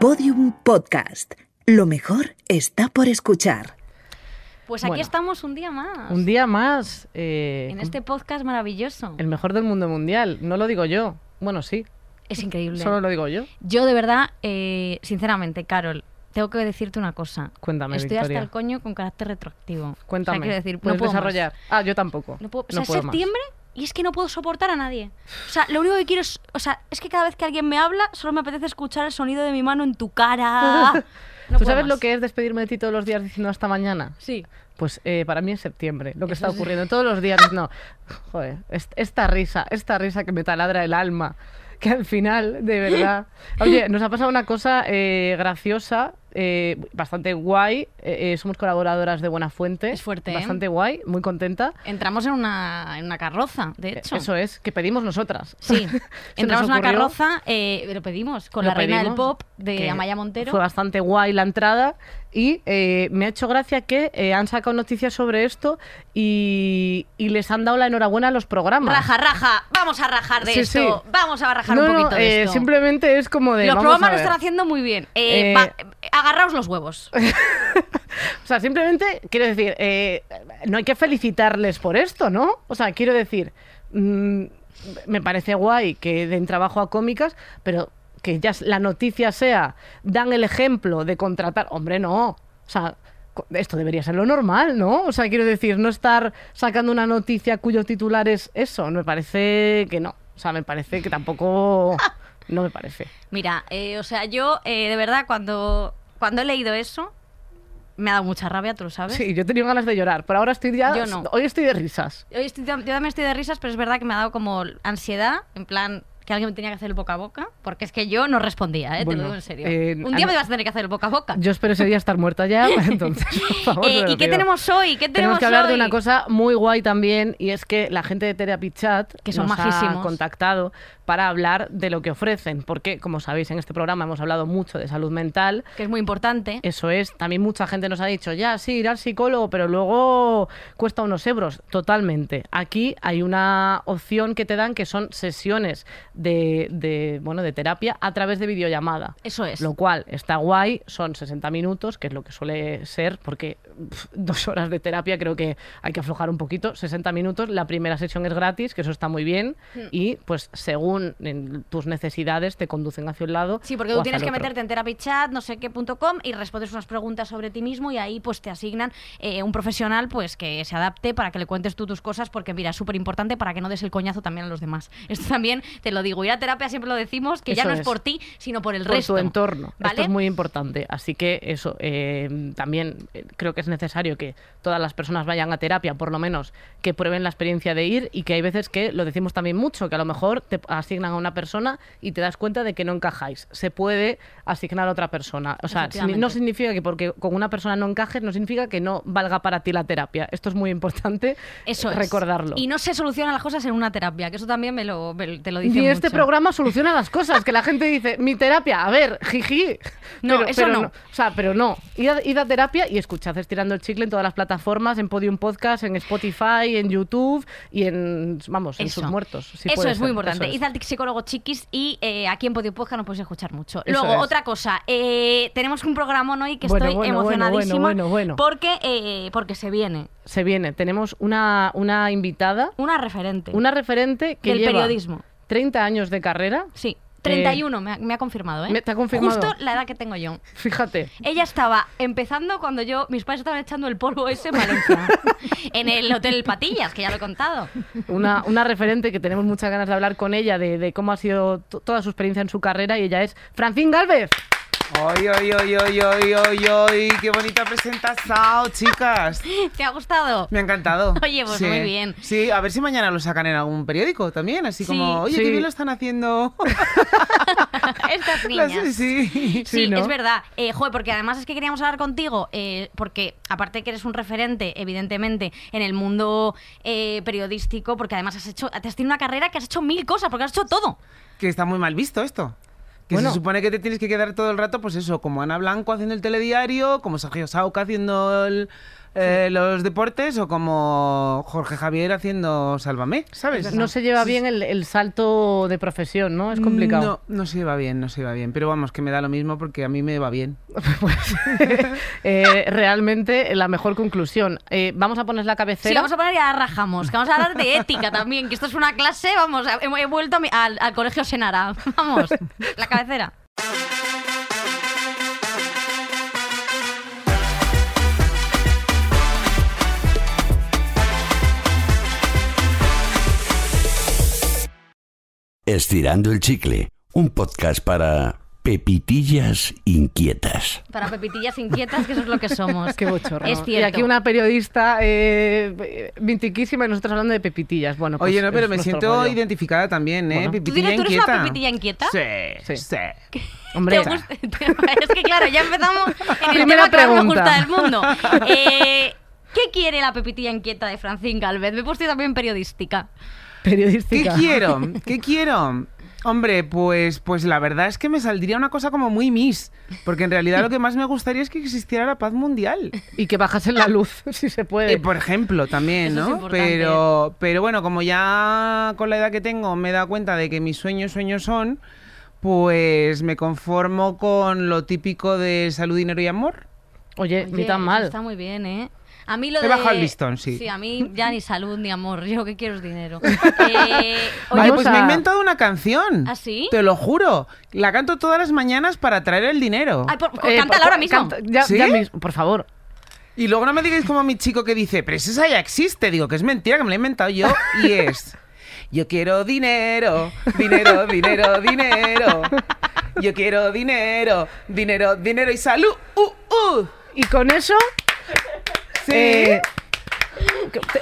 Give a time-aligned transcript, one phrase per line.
[0.00, 1.34] Podium Podcast.
[1.66, 3.76] Lo mejor está por escuchar.
[4.66, 5.02] Pues aquí Bueno.
[5.02, 6.10] estamos un día más.
[6.10, 7.08] Un día más.
[7.14, 9.14] eh, En este podcast maravilloso.
[9.18, 10.38] El mejor del mundo mundial.
[10.42, 11.16] No lo digo yo.
[11.40, 11.84] Bueno, sí.
[12.28, 12.78] Es increíble.
[12.82, 13.44] Solo lo digo yo.
[13.60, 17.52] Yo de verdad, eh, sinceramente, Carol, tengo que decirte una cosa.
[17.60, 18.38] Cuéntame, Estoy Victoria.
[18.38, 19.96] hasta el coño con carácter retroactivo.
[20.06, 20.38] Cuéntame.
[20.38, 21.22] O sea, quiero decir, no ¿Puedes puedo más.
[21.22, 21.52] desarrollar?
[21.70, 22.36] Ah, yo tampoco.
[22.40, 23.12] No puedo, o No sea, puedo más.
[23.76, 25.10] Y es que no puedo soportar a nadie.
[25.46, 26.40] O sea, lo único que quiero es.
[26.52, 29.12] O sea, es que cada vez que alguien me habla, solo me apetece escuchar el
[29.12, 31.04] sonido de mi mano en tu cara.
[31.48, 31.90] No ¿Tú sabes más.
[31.94, 34.14] lo que es despedirme de ti todos los días diciendo hasta mañana?
[34.18, 34.44] Sí.
[34.76, 37.40] Pues eh, para mí es septiembre, lo que Eso está es- ocurriendo todos los días.
[37.52, 37.70] No,
[38.32, 41.36] joder, es- esta risa, esta risa que me taladra el alma,
[41.78, 43.26] que al final, de verdad.
[43.60, 47.88] Oye, nos ha pasado una cosa eh, graciosa, eh, bastante guay.
[48.02, 49.90] eh, eh, somos colaboradoras de Buena Fuente.
[49.90, 50.34] Es fuerte, ¿eh?
[50.34, 51.72] Bastante guay, muy contenta.
[51.86, 54.16] Entramos en una, en una carroza, de hecho.
[54.16, 55.56] Eso es, que pedimos nosotras.
[55.60, 55.88] Sí,
[56.36, 60.50] entramos en una carroza, lo pedimos, con lo la reina del pop de Amaya Montero.
[60.50, 61.94] Fue bastante guay la entrada
[62.32, 65.78] y eh, me ha hecho gracia que eh, han sacado noticias sobre esto
[66.12, 68.94] y, y les han dado la enhorabuena a los programas.
[68.94, 71.02] Raja, raja, vamos a rajar de Sí, esto.
[71.04, 71.10] sí.
[71.10, 72.52] Vamos a rajar no, un no, poquito de eh, esto.
[72.52, 73.66] simplemente es como de.
[73.66, 75.06] Los vamos programas a lo están haciendo muy bien.
[75.56, 75.72] Va-
[76.26, 77.10] agarraos los huevos.
[78.44, 80.22] O sea, simplemente quiero decir, eh,
[80.66, 82.60] no hay que felicitarles por esto, ¿no?
[82.68, 83.52] O sea, quiero decir,
[83.92, 84.44] mm,
[85.06, 87.90] me parece guay que den trabajo a cómicas, pero
[88.22, 91.66] que ya la noticia sea, dan el ejemplo de contratar.
[91.70, 92.28] Hombre, no.
[92.28, 92.96] O sea,
[93.50, 95.02] esto debería ser lo normal, ¿no?
[95.02, 98.90] O sea, quiero decir, no estar sacando una noticia cuyo titular es eso.
[98.90, 100.10] Me parece que no.
[100.34, 101.96] O sea, me parece que tampoco.
[102.48, 103.08] No me parece.
[103.32, 107.12] Mira, eh, o sea, yo de verdad cuando, cuando he leído eso,
[107.96, 109.16] me ha dado mucha rabia, tú lo sabes.
[109.16, 110.94] Sí, yo he tenido ganas de llorar, pero ahora estoy ya.
[110.94, 111.24] Yo no.
[111.32, 112.26] Hoy estoy de risas.
[112.34, 114.64] Hoy estoy, yo también estoy de risas, pero es verdad que me ha dado como
[114.82, 117.92] ansiedad, en plan que alguien me tenía que hacer el boca a boca, porque es
[117.92, 118.98] que yo no respondía, ¿eh?
[119.00, 119.66] te Bueno, lo digo en serio.
[119.66, 121.36] eh, Un día me vas a tener que hacer el boca a boca.
[121.38, 123.86] Yo espero ese día estar muerta ya, entonces, por favor.
[123.86, 124.96] Eh, te lo ¿Y qué tenemos hoy?
[124.96, 128.02] ¿Qué tenemos, Tenemos que hablar de una cosa muy guay también y es que la
[128.02, 129.98] gente de Therapy Chat Que son nos majísimos.
[129.98, 130.72] ha contactado
[131.04, 134.76] para hablar de lo que ofrecen, porque como sabéis en este programa hemos hablado mucho
[134.78, 135.62] de salud mental.
[135.76, 136.58] Que es muy importante.
[136.64, 140.48] Eso es, también mucha gente nos ha dicho, ya, sí, ir al psicólogo, pero luego
[140.76, 141.62] cuesta unos euros.
[141.70, 142.42] Totalmente.
[142.50, 145.86] Aquí hay una opción que te dan que son sesiones
[146.16, 149.16] de, de, bueno, de terapia a través de videollamada.
[149.22, 149.60] Eso es.
[149.60, 153.58] Lo cual está guay, son 60 minutos, que es lo que suele ser, porque
[154.12, 156.74] dos horas de terapia creo que hay que aflojar un poquito.
[156.74, 159.80] 60 minutos, la primera sesión es gratis, que eso está muy bien, Hmm.
[159.90, 163.60] y pues según en tus necesidades te conducen hacia un lado.
[163.62, 164.40] Sí, porque tú tienes que otro.
[164.40, 168.20] meterte en therapychat, no sé qué.com y respondes unas preguntas sobre ti mismo y ahí
[168.20, 171.86] pues te asignan eh, un profesional pues que se adapte para que le cuentes tú
[171.86, 174.48] tus cosas porque mira, es súper importante para que no des el coñazo también a
[174.48, 174.90] los demás.
[175.08, 177.80] Esto también te lo digo, ir a terapia siempre lo decimos, que ya no es,
[177.82, 179.14] por ti, sino por el por resto.
[179.14, 179.74] tu entorno.
[179.78, 179.92] ¿vale?
[179.92, 180.86] Esto es muy importante.
[180.88, 185.52] Así que eso, eh, también eh, creo que es necesario que todas las personas vayan
[185.52, 186.52] a terapia, por lo menos
[186.82, 189.88] que prueben la experiencia de ir y que hay veces que lo decimos también mucho,
[189.88, 192.84] que a lo mejor te asignan a una persona y te das cuenta de que
[192.84, 193.48] no encajáis.
[193.50, 195.58] Se puede asignar a otra persona.
[195.62, 199.02] O sea, no significa que porque con una persona no encajes, no significa que no
[199.04, 200.28] valga para ti la terapia.
[200.30, 201.36] Esto es muy importante
[201.66, 201.96] Eso es.
[201.96, 202.54] recordarlo.
[202.56, 205.38] Y no se solucionan las cosas en una terapia, que eso también me lo, me-
[205.38, 208.90] te lo dicen este programa soluciona las cosas, que la gente dice, mi terapia, a
[208.90, 209.78] ver, jiji.
[210.22, 210.80] No, eso no.
[210.82, 211.76] O sea, pero no.
[211.96, 215.08] Id a, id a terapia y escuchad Estirando el Chicle en todas las plataformas, en
[215.08, 219.00] Podium Podcast, en Spotify, en YouTube y en, vamos, en Eso.
[219.00, 219.46] sus muertos.
[219.56, 220.46] si eso es muy importante.
[220.48, 220.54] es.
[220.54, 223.82] Id al psicólogo chiquis y eh, aquí en Podio Podcast nos podéis escuchar mucho.
[223.84, 224.22] Eso Luego, es.
[224.22, 224.82] otra cosa.
[224.86, 228.36] eh, tenemos un programa hoy que Bueno, estoy bueno, bueno, emocionadísima bueno, bueno, bueno.
[228.36, 230.72] Porque, eh, porque se viene Se viene.
[230.72, 235.22] Tenemos una, una invitada, una referente una referente que del lleva periodismo.
[235.46, 236.66] 30 años de carrera.
[236.74, 238.70] Sí, 31 me, ha, me ha confirmado, ¿eh?
[238.70, 239.40] me- te ha confirmado.
[239.40, 240.38] Justo la edad que tengo yo.
[240.54, 241.10] Fíjate.
[241.24, 245.08] Ella estaba empezando cuando yo, mis padres estaban echando el polvo ese en Valencia,
[245.72, 247.68] en el Hotel Patillas, que ya lo he contado.
[248.06, 251.16] Una, una referente que tenemos muchas ganas de hablar con ella, de, de cómo ha
[251.16, 254.30] sido to- toda su experiencia en su carrera, y ella es Francine Galvez.
[254.98, 256.58] ¡Ay, ay, ay, ay, ay, ay,
[256.88, 257.08] ay!
[257.20, 259.42] ¡Qué bonita presentación, chicas!
[259.76, 260.46] ¿Te ha gustado?
[260.50, 261.14] Me ha encantado.
[261.22, 261.64] Oye, pues Sí.
[261.66, 262.14] muy bien.
[262.22, 264.88] Sí, a ver si mañana lo sacan en algún periódico también, así Sí.
[264.88, 265.42] como, oye, Sí.
[265.42, 266.54] qué bien lo están haciendo.
[268.12, 268.94] Estas Las- niñas.
[268.94, 269.26] sí.
[269.28, 269.98] Sí, Sí, ¿no?
[269.98, 270.42] es verdad.
[270.56, 274.14] Eh, joder, porque además es que queríamos hablar contigo, eh, porque aparte que eres un
[274.14, 279.18] referente, evidentemente, en el mundo eh, periodístico, porque además has hecho, te has tenido una
[279.18, 280.98] carrera que has hecho mil cosas, porque has hecho todo.
[281.38, 282.54] Que está muy mal visto esto.
[283.08, 283.30] Que Bueno.
[283.30, 285.92] se supone que te tienes que quedar todo el rato, pues eso, como Ana Blanco
[285.92, 288.68] haciendo el telediario, como Sergio Sauca haciendo el,
[289.16, 293.74] eh, los deportes o como Jorge Javier haciendo Sálvame, ¿sabes?
[293.74, 296.52] No se lleva bien el, el salto de profesión, ¿no?
[296.52, 297.20] Es complicado.
[297.28, 298.52] No, no se lleva bien, no se lleva bien.
[298.52, 300.56] Pero vamos, que me da lo mismo porque a mí me va bien.
[301.00, 301.16] Pues,
[302.24, 304.58] eh, realmente la mejor conclusión.
[304.70, 305.90] Eh, vamos a poner la cabecera.
[305.90, 307.10] Sí, vamos a poner y rajamos.
[307.10, 308.48] Que vamos a hablar de ética también.
[308.48, 311.74] Que esto es una clase, vamos, he, he vuelto a mi- al, al colegio Senara.
[311.96, 312.30] Vamos,
[312.76, 313.32] la cabecera.
[325.66, 330.82] Estirando el chicle, un podcast para pepitillas inquietas.
[330.92, 332.94] Para pepitillas inquietas, que eso es lo que somos.
[332.96, 333.48] Qué bochorno.
[333.48, 333.86] Es Y cierto.
[333.88, 337.98] aquí una periodista eh, mintiquísima y nosotros hablando de pepitillas.
[337.98, 339.32] Bueno, pues Oye, no, pero me siento rollo.
[339.32, 340.34] identificada también, ¿eh?
[340.36, 340.50] Bueno.
[340.52, 342.06] ¿Tú, Pepitilla dirías- tú eres una pepitilla inquieta?
[342.12, 342.18] Sí,
[342.64, 342.76] Sí.
[342.76, 343.40] sí.
[343.74, 344.28] Hombre, ¿Te gusta?
[345.00, 347.42] es que claro, ya empezamos en el Primera tema que más me pregunta.
[347.42, 348.46] gusta del mundo.
[348.48, 349.14] Eh,
[349.52, 351.72] ¿Qué quiere la pepitilla inquieta de Francín Galvez?
[351.72, 353.08] Me he puesto yo también periodística.
[353.66, 354.80] ¿Qué quiero?
[355.04, 355.86] ¿Qué quiero?
[356.24, 359.70] Hombre, pues, pues la verdad es que me saldría una cosa como muy Miss,
[360.04, 362.90] porque en realidad lo que más me gustaría es que existiera la paz mundial.
[363.16, 364.94] Y que bajasen la luz, si se puede.
[364.94, 366.48] Eh, por ejemplo, también, Eso es ¿no?
[366.48, 370.50] pero, pero bueno, como ya con la edad que tengo me he dado cuenta de
[370.50, 371.78] que mis sueños sueños son,
[372.40, 376.66] pues me conformo con lo típico de salud, dinero y amor.
[377.18, 378.02] Oye, ni Oye, tan eso mal.
[378.02, 378.90] Está muy bien, ¿eh?
[379.28, 379.68] A mí lo He de...
[379.68, 380.56] bajado el listón, sí.
[380.58, 382.24] Sí, a mí ya ni salud ni amor.
[382.26, 383.20] Yo lo que quiero es dinero.
[383.68, 386.24] Eh, oye, Ay, Vamos pues me he a- inventado una canción.
[386.28, 386.68] ¿Ah, sí?
[386.70, 387.48] Te lo juro.
[387.72, 390.06] La canto todas las mañanas para traer el dinero.
[390.08, 391.28] ay, por- Eh, cántala por- ahora mismo.
[391.42, 391.76] ya, ¿Sí?
[391.76, 392.66] ya mismo, por favor.
[393.34, 396.10] Y luego no me digáis como mi chico que dice, pero esa ya existe.
[396.10, 397.48] Digo, que es mentira, que me la he inventado yo.
[397.82, 398.36] Y es,
[398.90, 402.42] yo quiero dinero, dinero, dinero, dinero.
[403.20, 405.92] Yo quiero dinero, dinero, dinero y salud.
[406.14, 406.20] Uh,
[406.78, 406.86] uh.
[407.14, 407.74] Y con eso,
[409.06, 409.12] Sí.
[409.14, 409.62] eh,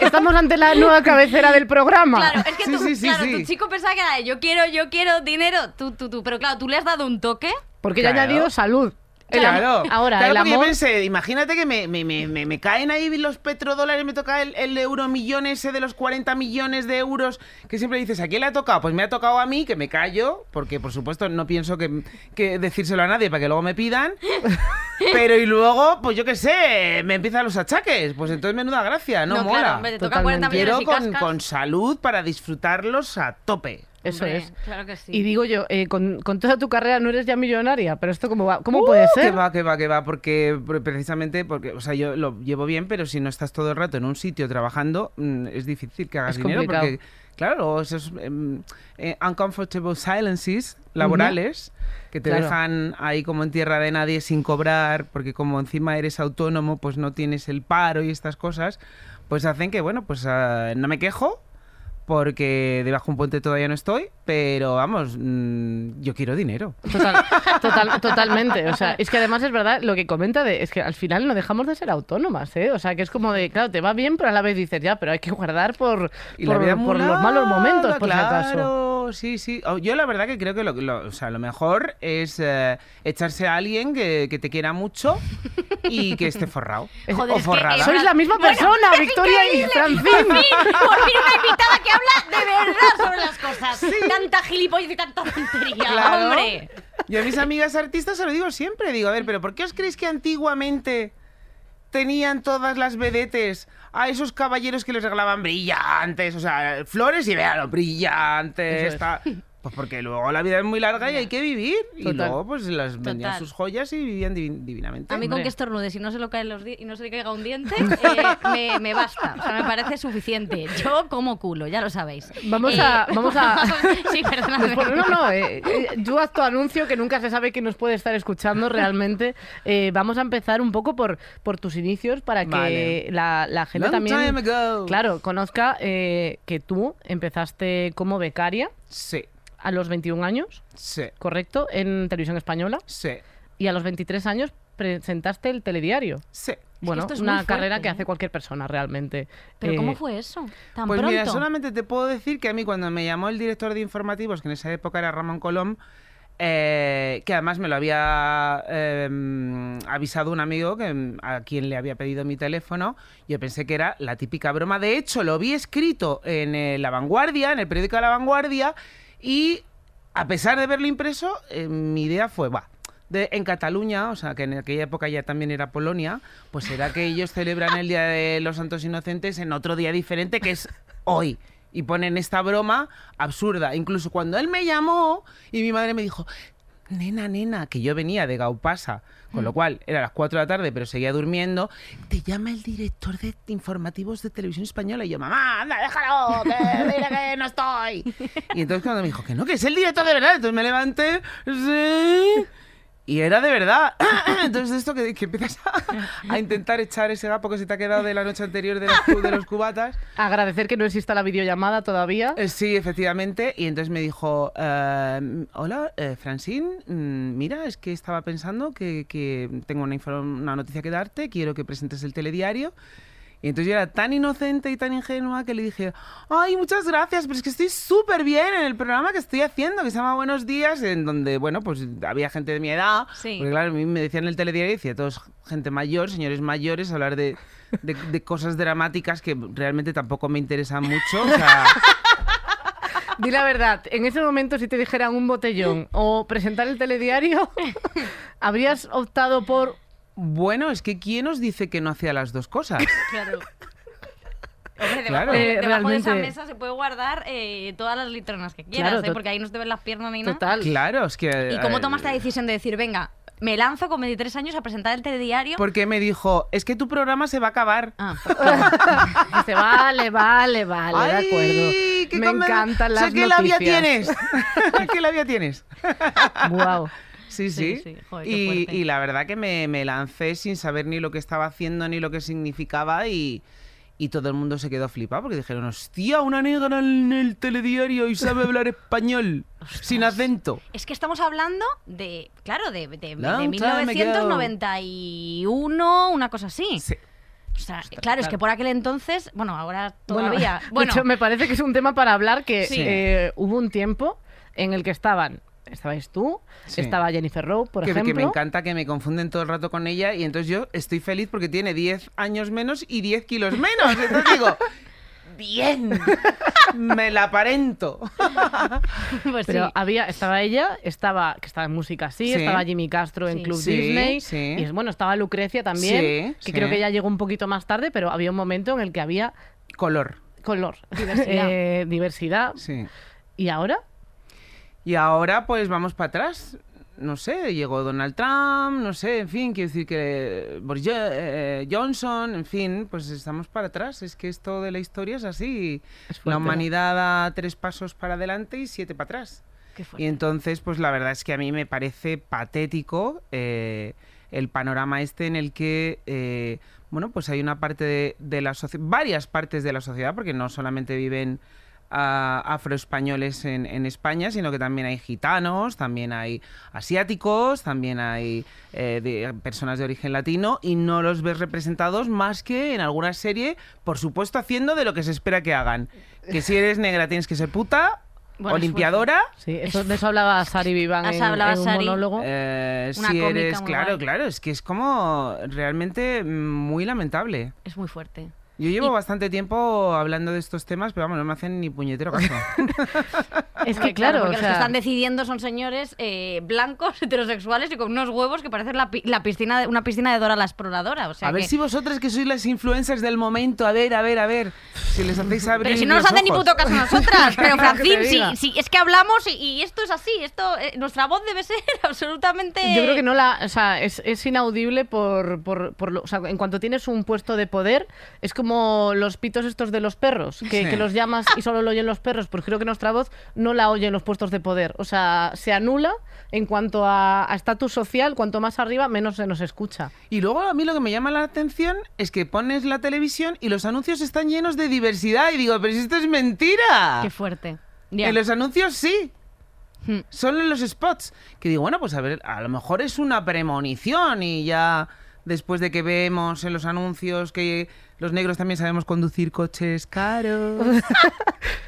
[0.00, 2.18] estamos ante la nueva cabecera del programa.
[2.30, 3.32] Claro, es que tú, sí, sí, claro, sí.
[3.32, 6.22] tu chico pensaba que era de yo quiero, yo quiero dinero, tú, tú, tú.
[6.22, 7.50] Pero claro, tú le has dado un toque.
[7.80, 8.28] Porque ya ha Claro.
[8.30, 8.92] añadido salud.
[9.40, 10.66] Claro, Ahora, claro, el porque yo amor.
[10.66, 14.76] pensé, imagínate que me, me, me, me- caen ahí los petrodólares, me toca el, el
[14.78, 18.46] euro millón ese de los 40 millones de euros, que siempre dices, ¿a quién le
[18.46, 18.80] ha tocado?
[18.80, 22.02] Pues me ha tocado a mí, que me callo, porque por supuesto no pienso que,
[22.34, 24.12] que decírselo a nadie para que luego me pidan,
[25.12, 29.26] pero y luego, pues yo qué sé, me empiezan los achaques, pues entonces menuda gracia,
[29.26, 29.58] no, No, mola.
[29.60, 30.48] claro, hombre, te toca Totalmente.
[30.48, 33.84] 40 millones Quiero con, con salud para disfrutarlos a tope.
[34.04, 34.52] Eso Hombre, es.
[34.64, 35.12] Claro que sí.
[35.12, 38.28] Y digo yo, eh, con, con toda tu carrera no eres ya millonaria, pero esto
[38.28, 39.32] cómo va, cómo puede Que ser.
[39.32, 42.66] Uh, va, que va, que va, porque pre- precisamente, porque, o sea, yo lo llevo
[42.66, 46.08] bien, pero si no estás todo el rato en un sitio trabajando, mm, es difícil
[46.08, 46.86] que hagas Es dinero, complicado.
[46.90, 47.04] porque,
[47.36, 48.12] claro, esos
[48.98, 51.72] eh, uncomfortable silences laborales
[52.10, 52.44] que te Claro.
[52.44, 56.96] dejan ahí como en tierra de nadie sin cobrar, porque como encima eres autónomo, pues
[56.98, 58.78] no tienes el paro y estas cosas,
[59.28, 61.40] pues hacen que, bueno, pues ah, no me quejo.
[62.06, 66.74] Porque debajo de un puente todavía no estoy, pero vamos, mm, yo quiero dinero.
[66.92, 67.24] Total,
[67.62, 68.68] total- totalmente.
[68.68, 71.26] O sea, es que además es verdad lo que comenta de, es que al final
[71.26, 72.72] no dejamos de ser autónomas, ¿eh?
[72.72, 74.82] O sea, que es como de, claro, te va bien, pero a la vez dices,
[74.82, 78.52] ya, pero hay que guardar por, Y por, por los malos momentos, por si acaso.
[78.52, 79.62] claro, sí, sí.
[79.80, 83.46] Yo la verdad que creo que lo, lo- o sea, lo mejor es eh, echarse
[83.48, 85.18] a alguien que, que te quiera mucho
[85.84, 86.88] y que esté forrado.
[87.10, 87.76] Joder, o es que, forrada.
[87.76, 89.62] eh, Sois la misma Bueno, persona, es Victoria y.
[89.64, 90.02] Francín.
[90.04, 93.80] Por fin, por fin una invitada que habla de verdad sobre las cosas.
[94.08, 96.26] Tanta gilipollas y tanta tontería, Claro.
[96.30, 96.70] hombre.
[97.08, 98.92] Yo a mis amigas artistas se lo digo siempre.
[98.92, 101.12] Digo, a ver, pero ¿por qué os creéis que antiguamente
[101.90, 106.34] tenían todas las vedetes a esos caballeros que les regalaban brillantes?
[106.34, 108.94] O sea, flores y véalo, brillantes.
[108.94, 109.00] Es.
[109.64, 111.74] Pues porque luego la vida es muy larga y hay que vivir.
[111.96, 113.38] Y luego pues las vendían Total.
[113.38, 115.12] sus joyas y vivían divi- divinamente.
[115.14, 117.10] A mí con que estornudes y no se, lo caen los y no se le
[117.10, 119.36] caiga un diente, eh, me, me basta.
[119.38, 120.66] O sea, me parece suficiente.
[120.82, 122.30] Yo como culo, ya lo sabéis.
[122.44, 123.56] Vamos Eh, a- vamos a-
[124.12, 124.66] sí, perdóname.
[124.66, 127.76] Después- no, no, eh, eh, yo haz tu anuncio que nunca se sabe quién nos
[127.76, 129.34] puede estar escuchando realmente.
[129.64, 133.06] Eh, vamos a empezar un poco por, por tus inicios para que Vale.
[133.12, 134.44] la, la gente Long también,
[134.86, 139.24] claro, conozca eh, que tú empezaste como becaria Sí,
[139.64, 141.66] a los 21 años, sí, ¿correcto?
[141.72, 142.78] En Televisión Española.
[142.86, 143.10] sí,
[143.58, 146.20] Y a los 23 años presentaste el telediario.
[146.30, 146.52] sí.
[146.80, 147.92] Bueno, esto es una carrera que ¿eh?
[147.92, 149.26] hace cualquier persona realmente.
[149.58, 150.44] ¿Pero Eh, cómo fue eso?
[150.74, 151.10] ¿Tan Pues pronto?
[151.12, 154.42] mira, solamente te puedo decir que a mí cuando me llamó el director de informativos,
[154.42, 155.76] que en esa época era Ramón Colom,
[156.38, 161.94] eh, que además me lo había eh, avisado un amigo que, a quien le había
[161.94, 162.96] pedido mi teléfono,
[163.28, 164.78] yo pensé que era la típica broma.
[164.78, 168.74] De hecho, lo vi escrito en eh, La Vanguardia, en el periódico de La Vanguardia,
[169.24, 169.62] y
[170.12, 172.68] a pesar de verlo impreso, eh, mi idea fue, va,
[173.08, 176.92] de, en Cataluña, o sea, que en aquella época ya también era Polonia, pues era
[176.92, 180.68] que ellos celebran el Día de los Santos Inocentes en otro día diferente, que es
[181.04, 181.38] hoy.
[181.72, 183.74] Y ponen esta broma absurda.
[183.74, 186.26] Incluso cuando él me llamó y mi madre me dijo,
[186.90, 189.02] nena, nena, que yo venía de Gaupasa,
[189.34, 191.70] con lo cual era las 4 de la tarde, pero seguía durmiendo,
[192.08, 196.84] te llama el director de informativos de televisión española y yo, mamá, anda, déjalo, que
[196.96, 198.14] mira que no estoy.
[198.54, 200.62] Y entonces cuando me dijo que no, que es el director de verdad, entonces me
[200.62, 202.46] levanté, sí.
[203.06, 203.94] Y era de verdad.
[204.44, 207.76] Entonces esto que, que empiezas a, a intentar echar ese gapo que se te ha
[207.78, 209.96] quedado de la noche anterior de los, de los cubatas.
[210.16, 212.34] Agradecer que no exista la videollamada todavía.
[212.36, 213.54] Eh, Sí, efectivamente.
[213.58, 219.04] Y entonces me dijo, eh, hola, eh, Francine, mm, mira, es que estaba pensando que,
[219.08, 222.72] que tengo una, una noticia que darte, quiero que presentes el telediario.
[223.44, 225.92] Y entonces yo era tan inocente y tan ingenua que le dije,
[226.30, 229.82] ay, muchas gracias, pero es que estoy súper bien en el programa que estoy haciendo,
[229.82, 233.06] que se llama Buenos Días, en donde, bueno, pues había gente de mi edad.
[233.20, 233.36] Sí.
[233.36, 236.90] Porque claro, a mí me decían en el telediario, decía todos gente mayor, señores mayores,
[236.90, 237.36] hablar de,
[237.82, 241.22] de- de cosas dramáticas que realmente tampoco me interesan mucho.
[241.22, 241.64] O sea,
[243.18, 247.48] Di la verdad, en ese momento si te dijeran un botellón o presentar el telediario,
[248.40, 249.76] ¿habrías optado por...
[250.16, 252.82] Bueno, es que ¿quién os dice que no hacía las dos cosas?
[253.10, 253.40] Claro.
[254.76, 255.32] Hombre, debajo, Claro.
[255.32, 259.06] de, debajo de esa mesa se puede guardar eh, todas las litronas que quieras, Claro,
[259.06, 259.12] ¿eh?
[259.12, 260.34] porque ahí no se te ven las piernas ni nada.
[260.34, 260.60] Total.
[260.60, 261.50] Claro, es que...
[261.54, 264.62] ¿Y cómo eh, tomaste la decisión de decir, venga, me lanzo con 23 años a
[264.62, 265.56] presentar el telediario?
[265.58, 267.92] Porque me dijo, es que tu programa se va a acabar.
[267.98, 268.16] Ah,
[269.36, 272.10] Dice, vale, vale, vale, de ¡Ay, acuerdo.
[272.10, 273.80] qué Me encantan las Sé qué labia noticias.
[273.80, 274.10] tienes.
[274.92, 275.64] ¿Qué labia tienes?
[276.50, 276.88] Guau.
[277.34, 277.82] Sí, Sí, sí.
[277.84, 281.18] sí, joder, qué y, la verdad que me, me lancé sin saber ni lo que
[281.18, 283.42] estaba haciendo ni lo que significaba y,
[283.98, 288.08] y todo el mundo se quedó flipado porque dijeron, hostia, una negra en el telediario
[288.08, 289.44] y sabe hablar español
[289.82, 290.60] sin acento.
[290.72, 293.84] Es que estamos hablando de, claro, de, de, de Long time ago.
[294.64, 296.80] 1991, una cosa así.
[296.80, 296.94] Sí.
[297.56, 300.60] O sea, claro, es que por aquel entonces, bueno, ahora todavía.
[300.60, 302.76] Bueno, Bueno, de hecho, me parece que es un tema para hablar que Sí.
[302.80, 304.18] eh, hubo un tiempo
[304.56, 305.40] en el que estaban,
[305.74, 306.80] estabais tú, Sí.
[306.80, 308.14] estaba Jennifer Rowe, por que, que ejemplo.
[308.14, 311.28] me encanta que me confunden todo el rato con ella y entonces yo estoy feliz
[311.30, 313.92] porque tiene 10 años menos y 10 kilos menos.
[314.02, 314.56] Entonces digo,
[315.36, 315.98] bien,
[316.74, 318.00] me la aparento.
[319.30, 319.72] pues Pero sí.
[319.74, 322.32] había, estaba ella, estaba, que estaba en música sí, Sí.
[322.34, 323.42] estaba Jimmy Castro en.
[323.42, 324.20] Club Sí, Disney.
[324.20, 324.56] sí.
[324.58, 327.66] Y es, bueno, estaba Lucrecia también, Sí, que creo que ya llegó un poquito más
[327.66, 329.32] tarde, pero había un momento en el que había
[329.76, 330.16] Color.
[330.42, 331.46] color, Diversidad.
[331.50, 332.52] eh, diversidad.
[332.56, 332.86] Sí.
[333.36, 333.78] ¿Y ahora?
[334.84, 336.58] Y ahora pues vamos para atrás.
[336.96, 342.36] No sé, llegó Donald Trump, no sé, en fin, quiero decir que Boris eh, Johnson,
[342.36, 344.02] en fin, pues estamos para atrás.
[344.02, 345.82] Es que esto de la historia es así.
[346.08, 349.42] Es la humanidad da tres pasos para adelante y siete para atrás.
[349.74, 353.94] Qué Y entonces, pues la verdad es que a mí me parece patético eh,
[354.30, 356.58] el panorama este en el que, eh,
[356.90, 360.32] bueno, pues hay una parte de, de la sociedad, varias partes de la sociedad, porque
[360.32, 361.40] no solamente viven
[361.90, 369.00] afroespañoles en, en España, sino que también hay gitanos, también hay asiáticos, también hay eh,
[369.02, 373.56] de- personas de origen latino y no los ves representados más que en alguna serie,
[373.84, 375.88] por supuesto, haciendo de lo que se espera que hagan.
[376.30, 378.00] Que si eres negra tienes que ser puta,
[378.38, 379.20] Bueno, o es limpiadora.
[379.36, 381.84] Sí, eso, de eso hablaba Sari Vivan Has en, hablado, en un Sari.
[381.84, 382.20] monólogo.
[382.24, 383.98] Eh, Una si eres, claro, guay.
[383.98, 387.52] claro, es que es como realmente muy lamentable.
[387.64, 388.28] Es muy fuerte.
[388.56, 391.70] Yo llevo Y- bastante tiempo hablando de estos temas, pero vamos, no me hacen ni
[391.70, 392.32] puñetero caso.
[393.66, 397.70] es que claro, porque o los que sea, están decidiendo son señores eh, blancos, heterosexuales
[397.72, 400.36] y con unos huevos que parecen la, pi- la piscina de, una piscina de Dora
[400.36, 401.08] la exploradora.
[401.08, 403.94] O sea a ver que- si vosotras que sois las influencers del momento, a ver,
[403.94, 404.52] a ver, a ver,
[404.92, 407.34] si les hacéis abrir Pero si no nos hacen ni puto caso a nosotras.
[407.36, 408.30] Pero diga.
[408.36, 410.10] sí, sí, es que hablamos y, y esto es así.
[410.20, 412.60] Esto, eh, nuestra voz debe ser absolutamente.
[412.74, 416.06] Yo creo que no la, o sea, es, es inaudible por, por, por lo- o
[416.06, 417.88] sea, en cuanto tienes un puesto de poder,
[418.20, 420.70] es como los pitos estos de los perros, que, Sí.
[420.70, 423.54] que los llamas y solo lo oyen los perros, pues creo que nuestra voz no
[423.54, 424.74] la oyen los puestos de poder.
[424.78, 425.92] O sea, se anula
[426.30, 429.90] en cuanto a a estatus social, cuanto más arriba, menos se nos escucha.
[430.10, 433.36] Y luego a mí lo que me llama la atención es que pones la televisión
[433.40, 437.00] y los anuncios están llenos de diversidad y digo, pero si esto es mentira.
[437.02, 437.58] Qué fuerte.
[437.90, 438.08] Ya.
[438.08, 439.10] En los anuncios sí.
[439.86, 440.00] Hmm.
[440.08, 441.12] Solo en los spots.
[441.40, 444.88] Que digo, bueno, pues a ver, a lo mejor es una premonición y ya
[445.24, 450.64] después de que vemos en los anuncios que los negros también sabemos conducir coches caros.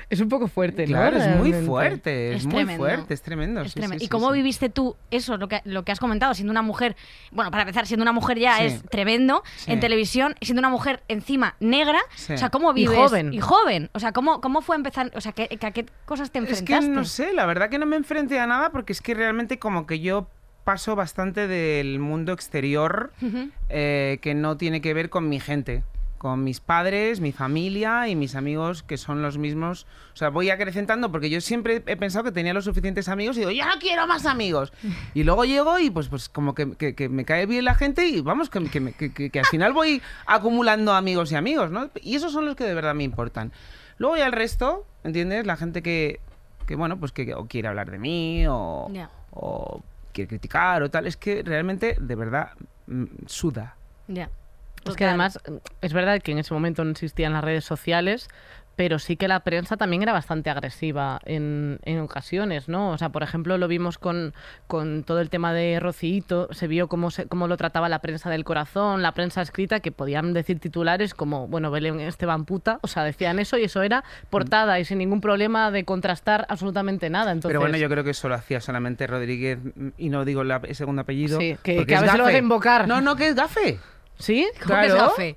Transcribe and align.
Es 0.09 0.21
un 0.21 0.29
poco 0.29 0.47
fuerte, 0.47 0.83
¿no? 0.87 0.93
claro, 0.93 1.17
es 1.17 1.37
muy 1.37 1.53
fuerte, 1.53 2.31
es, 2.31 2.37
Es 2.37 2.45
muy 2.45 2.55
tremendo. 2.55 2.85
fuerte, 2.85 3.13
es 3.15 3.23
tremendo. 3.23 3.61
Es 3.63 3.73
sí, 3.73 3.81
tremendo. 3.81 3.99
sí, 3.99 4.05
¿Y 4.05 4.07
sí, 4.07 4.09
cómo 4.09 4.29
sí. 4.31 4.35
viviste 4.37 4.69
tú 4.69 4.95
eso, 5.11 5.37
lo 5.37 5.49
que, 5.49 5.63
lo 5.65 5.85
que 5.85 5.91
has 5.91 5.99
comentado, 5.99 6.33
siendo 6.33 6.53
una 6.53 6.63
mujer, 6.63 6.95
bueno, 7.33 7.51
para 7.51 7.65
empezar, 7.65 7.87
siendo 7.89 8.03
una 8.05 8.13
mujer 8.13 8.39
ya 8.39 8.57
Sí. 8.59 8.65
es 8.67 8.83
tremendo 8.85 9.43
Sí. 9.57 9.73
en 9.73 9.81
televisión, 9.81 10.37
siendo 10.41 10.61
una 10.61 10.69
mujer 10.71 11.03
encima 11.09 11.57
negra, 11.59 11.99
Sí. 12.15 12.35
o 12.35 12.39
sea, 12.39 12.51
¿cómo 12.51 12.71
Y 12.71 12.75
vives? 12.87 12.97
joven. 12.97 13.35
Y 13.35 13.41
joven. 13.41 13.91
O 13.95 13.99
sea, 13.99 14.13
¿cómo, 14.13 14.41
cómo 14.41 14.61
fue 14.61 14.77
empezar? 14.77 15.11
O 15.17 15.21
sea, 15.21 15.33
¿qué, 15.33 15.49
que- 15.49 15.67
¿a 15.67 15.73
qué 15.73 15.87
cosas 16.05 16.31
te 16.31 16.39
Es 16.39 16.45
enfrentaste? 16.51 16.87
que 16.87 16.93
no 16.95 17.05
sé, 17.05 17.33
la 17.33 17.45
verdad 17.45 17.69
que 17.69 17.79
no 17.79 17.87
me 17.87 17.97
enfrenté 17.97 18.39
a 18.39 18.47
nada 18.47 18.71
porque 18.71 18.93
es 18.93 19.03
que 19.03 19.13
realmente 19.13 19.59
como 19.59 19.87
que 19.89 19.99
yo 19.99 20.29
paso 20.67 20.97
bastante 20.97 21.47
del 21.49 21.99
mundo 22.01 22.33
exterior 22.33 23.13
eh, 23.71 24.19
que 24.21 24.35
no 24.35 24.57
tiene 24.59 24.81
que 24.83 24.93
ver 24.93 25.09
con 25.09 25.29
mi 25.31 25.41
gente. 25.41 25.83
Con 26.19 26.43
mis 26.45 26.61
padres, 26.61 27.21
mi 27.21 27.31
familia 27.31 28.09
y 28.09 28.17
mis 28.17 28.35
amigos 28.35 28.83
que 28.83 28.97
son 28.97 29.21
los 29.23 29.37
mismos. 29.39 29.87
O 30.15 30.17
sea, 30.17 30.31
voy 30.31 30.49
acrecentando 30.51 31.13
porque 31.13 31.29
yo 31.31 31.41
siempre 31.43 31.83
he 31.87 31.97
pensado 31.97 32.25
que 32.25 32.33
tenía 32.33 32.55
los 32.55 32.65
suficientes 32.65 33.09
amigos 33.09 33.37
y 33.37 33.41
digo, 33.41 33.53
ya 33.53 33.67
no 33.67 33.79
quiero 33.79 34.07
más 34.07 34.25
amigos. 34.27 34.73
Y 35.15 35.25
luego 35.25 35.45
llego 35.45 35.79
y 35.79 35.91
pues, 35.91 36.09
pues 36.09 36.29
como 36.31 36.55
que, 36.55 36.73
que- 36.75 36.95
que 36.95 37.09
me 37.11 37.25
cae 37.27 37.45
bien 37.47 37.65
la 37.67 37.75
gente 37.75 38.07
y 38.07 38.23
vamos, 38.23 38.49
que, 38.51 38.59
al 39.39 39.45
final 39.47 39.73
voy 39.75 40.01
acumulando 40.27 40.95
amigos 40.95 41.31
y 41.33 41.37
amigos, 41.37 41.71
¿no? 41.71 41.91
Y 42.03 42.17
esos 42.17 42.33
son 42.33 42.45
los 42.47 42.57
que 42.57 42.65
de 42.65 42.75
verdad 42.75 42.95
me 42.95 43.05
importan. 43.05 43.53
Luego 43.99 44.17
ya 44.17 44.27
el 44.27 44.33
resto, 44.33 44.87
¿entiendes? 45.05 45.47
La 45.47 45.57
gente 45.57 45.83
que, 45.83 46.19
que 46.67 46.77
bueno, 46.77 46.99
pues 46.99 47.13
que 47.13 47.35
o 47.35 47.47
quiere 47.47 47.69
hablar 47.69 47.91
de 47.91 47.99
mí 47.99 48.47
o, 48.49 48.89
o 49.33 49.83
quiere 50.17 50.29
criticar 50.29 50.83
o 50.83 50.91
tal, 50.91 51.07
es 51.07 51.17
que 51.17 51.43
realmente, 51.45 51.97
de 52.01 52.15
verdad, 52.15 52.51
mm, 52.87 53.05
suda. 53.27 53.77
Ya. 54.09 54.31
Es 54.85 54.95
que 54.95 55.05
además 55.05 55.41
es 55.81 55.93
verdad 55.93 56.21
que 56.23 56.33
en 56.33 56.39
ese 56.39 56.55
momento 56.55 56.85
no 56.85 56.93
existían 56.93 57.33
las 57.33 57.43
redes 57.43 57.65
sociales, 57.65 58.29
pero 58.77 58.99
sí 58.99 59.17
que 59.17 59.27
la 59.27 59.41
prensa 59.41 59.77
también 59.79 60.03
era 60.03 60.13
bastante 60.13 60.51
agresiva 60.51 61.19
en, 61.25 61.81
en 61.85 61.99
ocasiones, 62.01 62.69
¿no? 62.69 62.91
O 62.91 62.99
sea, 62.99 63.09
por 63.09 63.23
ejemplo, 63.23 63.57
lo 63.59 63.69
vimos 63.69 63.97
con, 63.99 64.35
con 64.67 65.03
todo 65.03 65.21
el 65.21 65.31
tema 65.31 65.53
de 65.55 65.81
Rocito, 65.81 66.49
se 66.53 66.67
vio 66.69 66.87
cómo, 66.87 67.11
se, 67.11 67.27
cómo 67.27 67.49
lo 67.49 67.57
trataba 67.57 67.89
la 67.89 68.01
prensa 68.01 68.29
del 68.31 68.45
corazón, 68.45 69.03
la 69.03 69.13
prensa 69.13 69.41
escrita, 69.41 69.81
que 69.81 69.93
podían 69.93 70.35
decir 70.35 70.61
titulares 70.61 71.15
como, 71.15 71.49
bueno, 71.49 71.71
Belén 71.71 72.01
Esteban 72.01 72.45
puta, 72.45 72.79
o 72.83 72.87
sea, 72.87 73.03
decían 73.03 73.39
eso 73.39 73.57
y 73.57 73.65
eso 73.65 73.83
era 73.83 74.05
portada 74.31 74.79
y 74.79 74.85
sin 74.85 74.99
ningún 74.99 75.21
problema 75.23 75.71
de 75.71 75.85
contrastar 75.85 76.47
absolutamente 76.51 77.09
nada. 77.09 77.33
Entonces, 77.33 77.49
Pero 77.49 77.61
bueno, 77.61 77.79
yo 77.79 77.89
creo 77.89 78.05
que 78.05 78.11
eso 78.11 78.29
lo 78.29 78.35
hacía 78.35 78.61
solamente 78.61 79.07
Rodríguez 79.07 79.59
y 79.97 80.11
no 80.11 80.25
digo 80.27 80.45
la- 80.45 80.61
el 80.63 80.75
segundo 80.75 81.03
apellido. 81.03 81.39
Sí, 81.39 81.57
que- 81.63 81.87
que 81.87 81.95
a 81.95 81.99
es 81.99 82.03
veces 82.03 82.19
lo 82.19 82.25
vas 82.25 82.35
a 82.35 82.39
invocar. 82.39 82.87
No, 82.87 83.01
no, 83.01 83.17
que 83.17 83.29
es 83.29 83.35
gafe. 83.35 83.79
¿Sí? 84.19 84.47
¿Cómo 84.63 84.81
que 84.81 84.87
es 84.87 84.93
Claro. 84.95 85.09
gafe? 85.11 85.37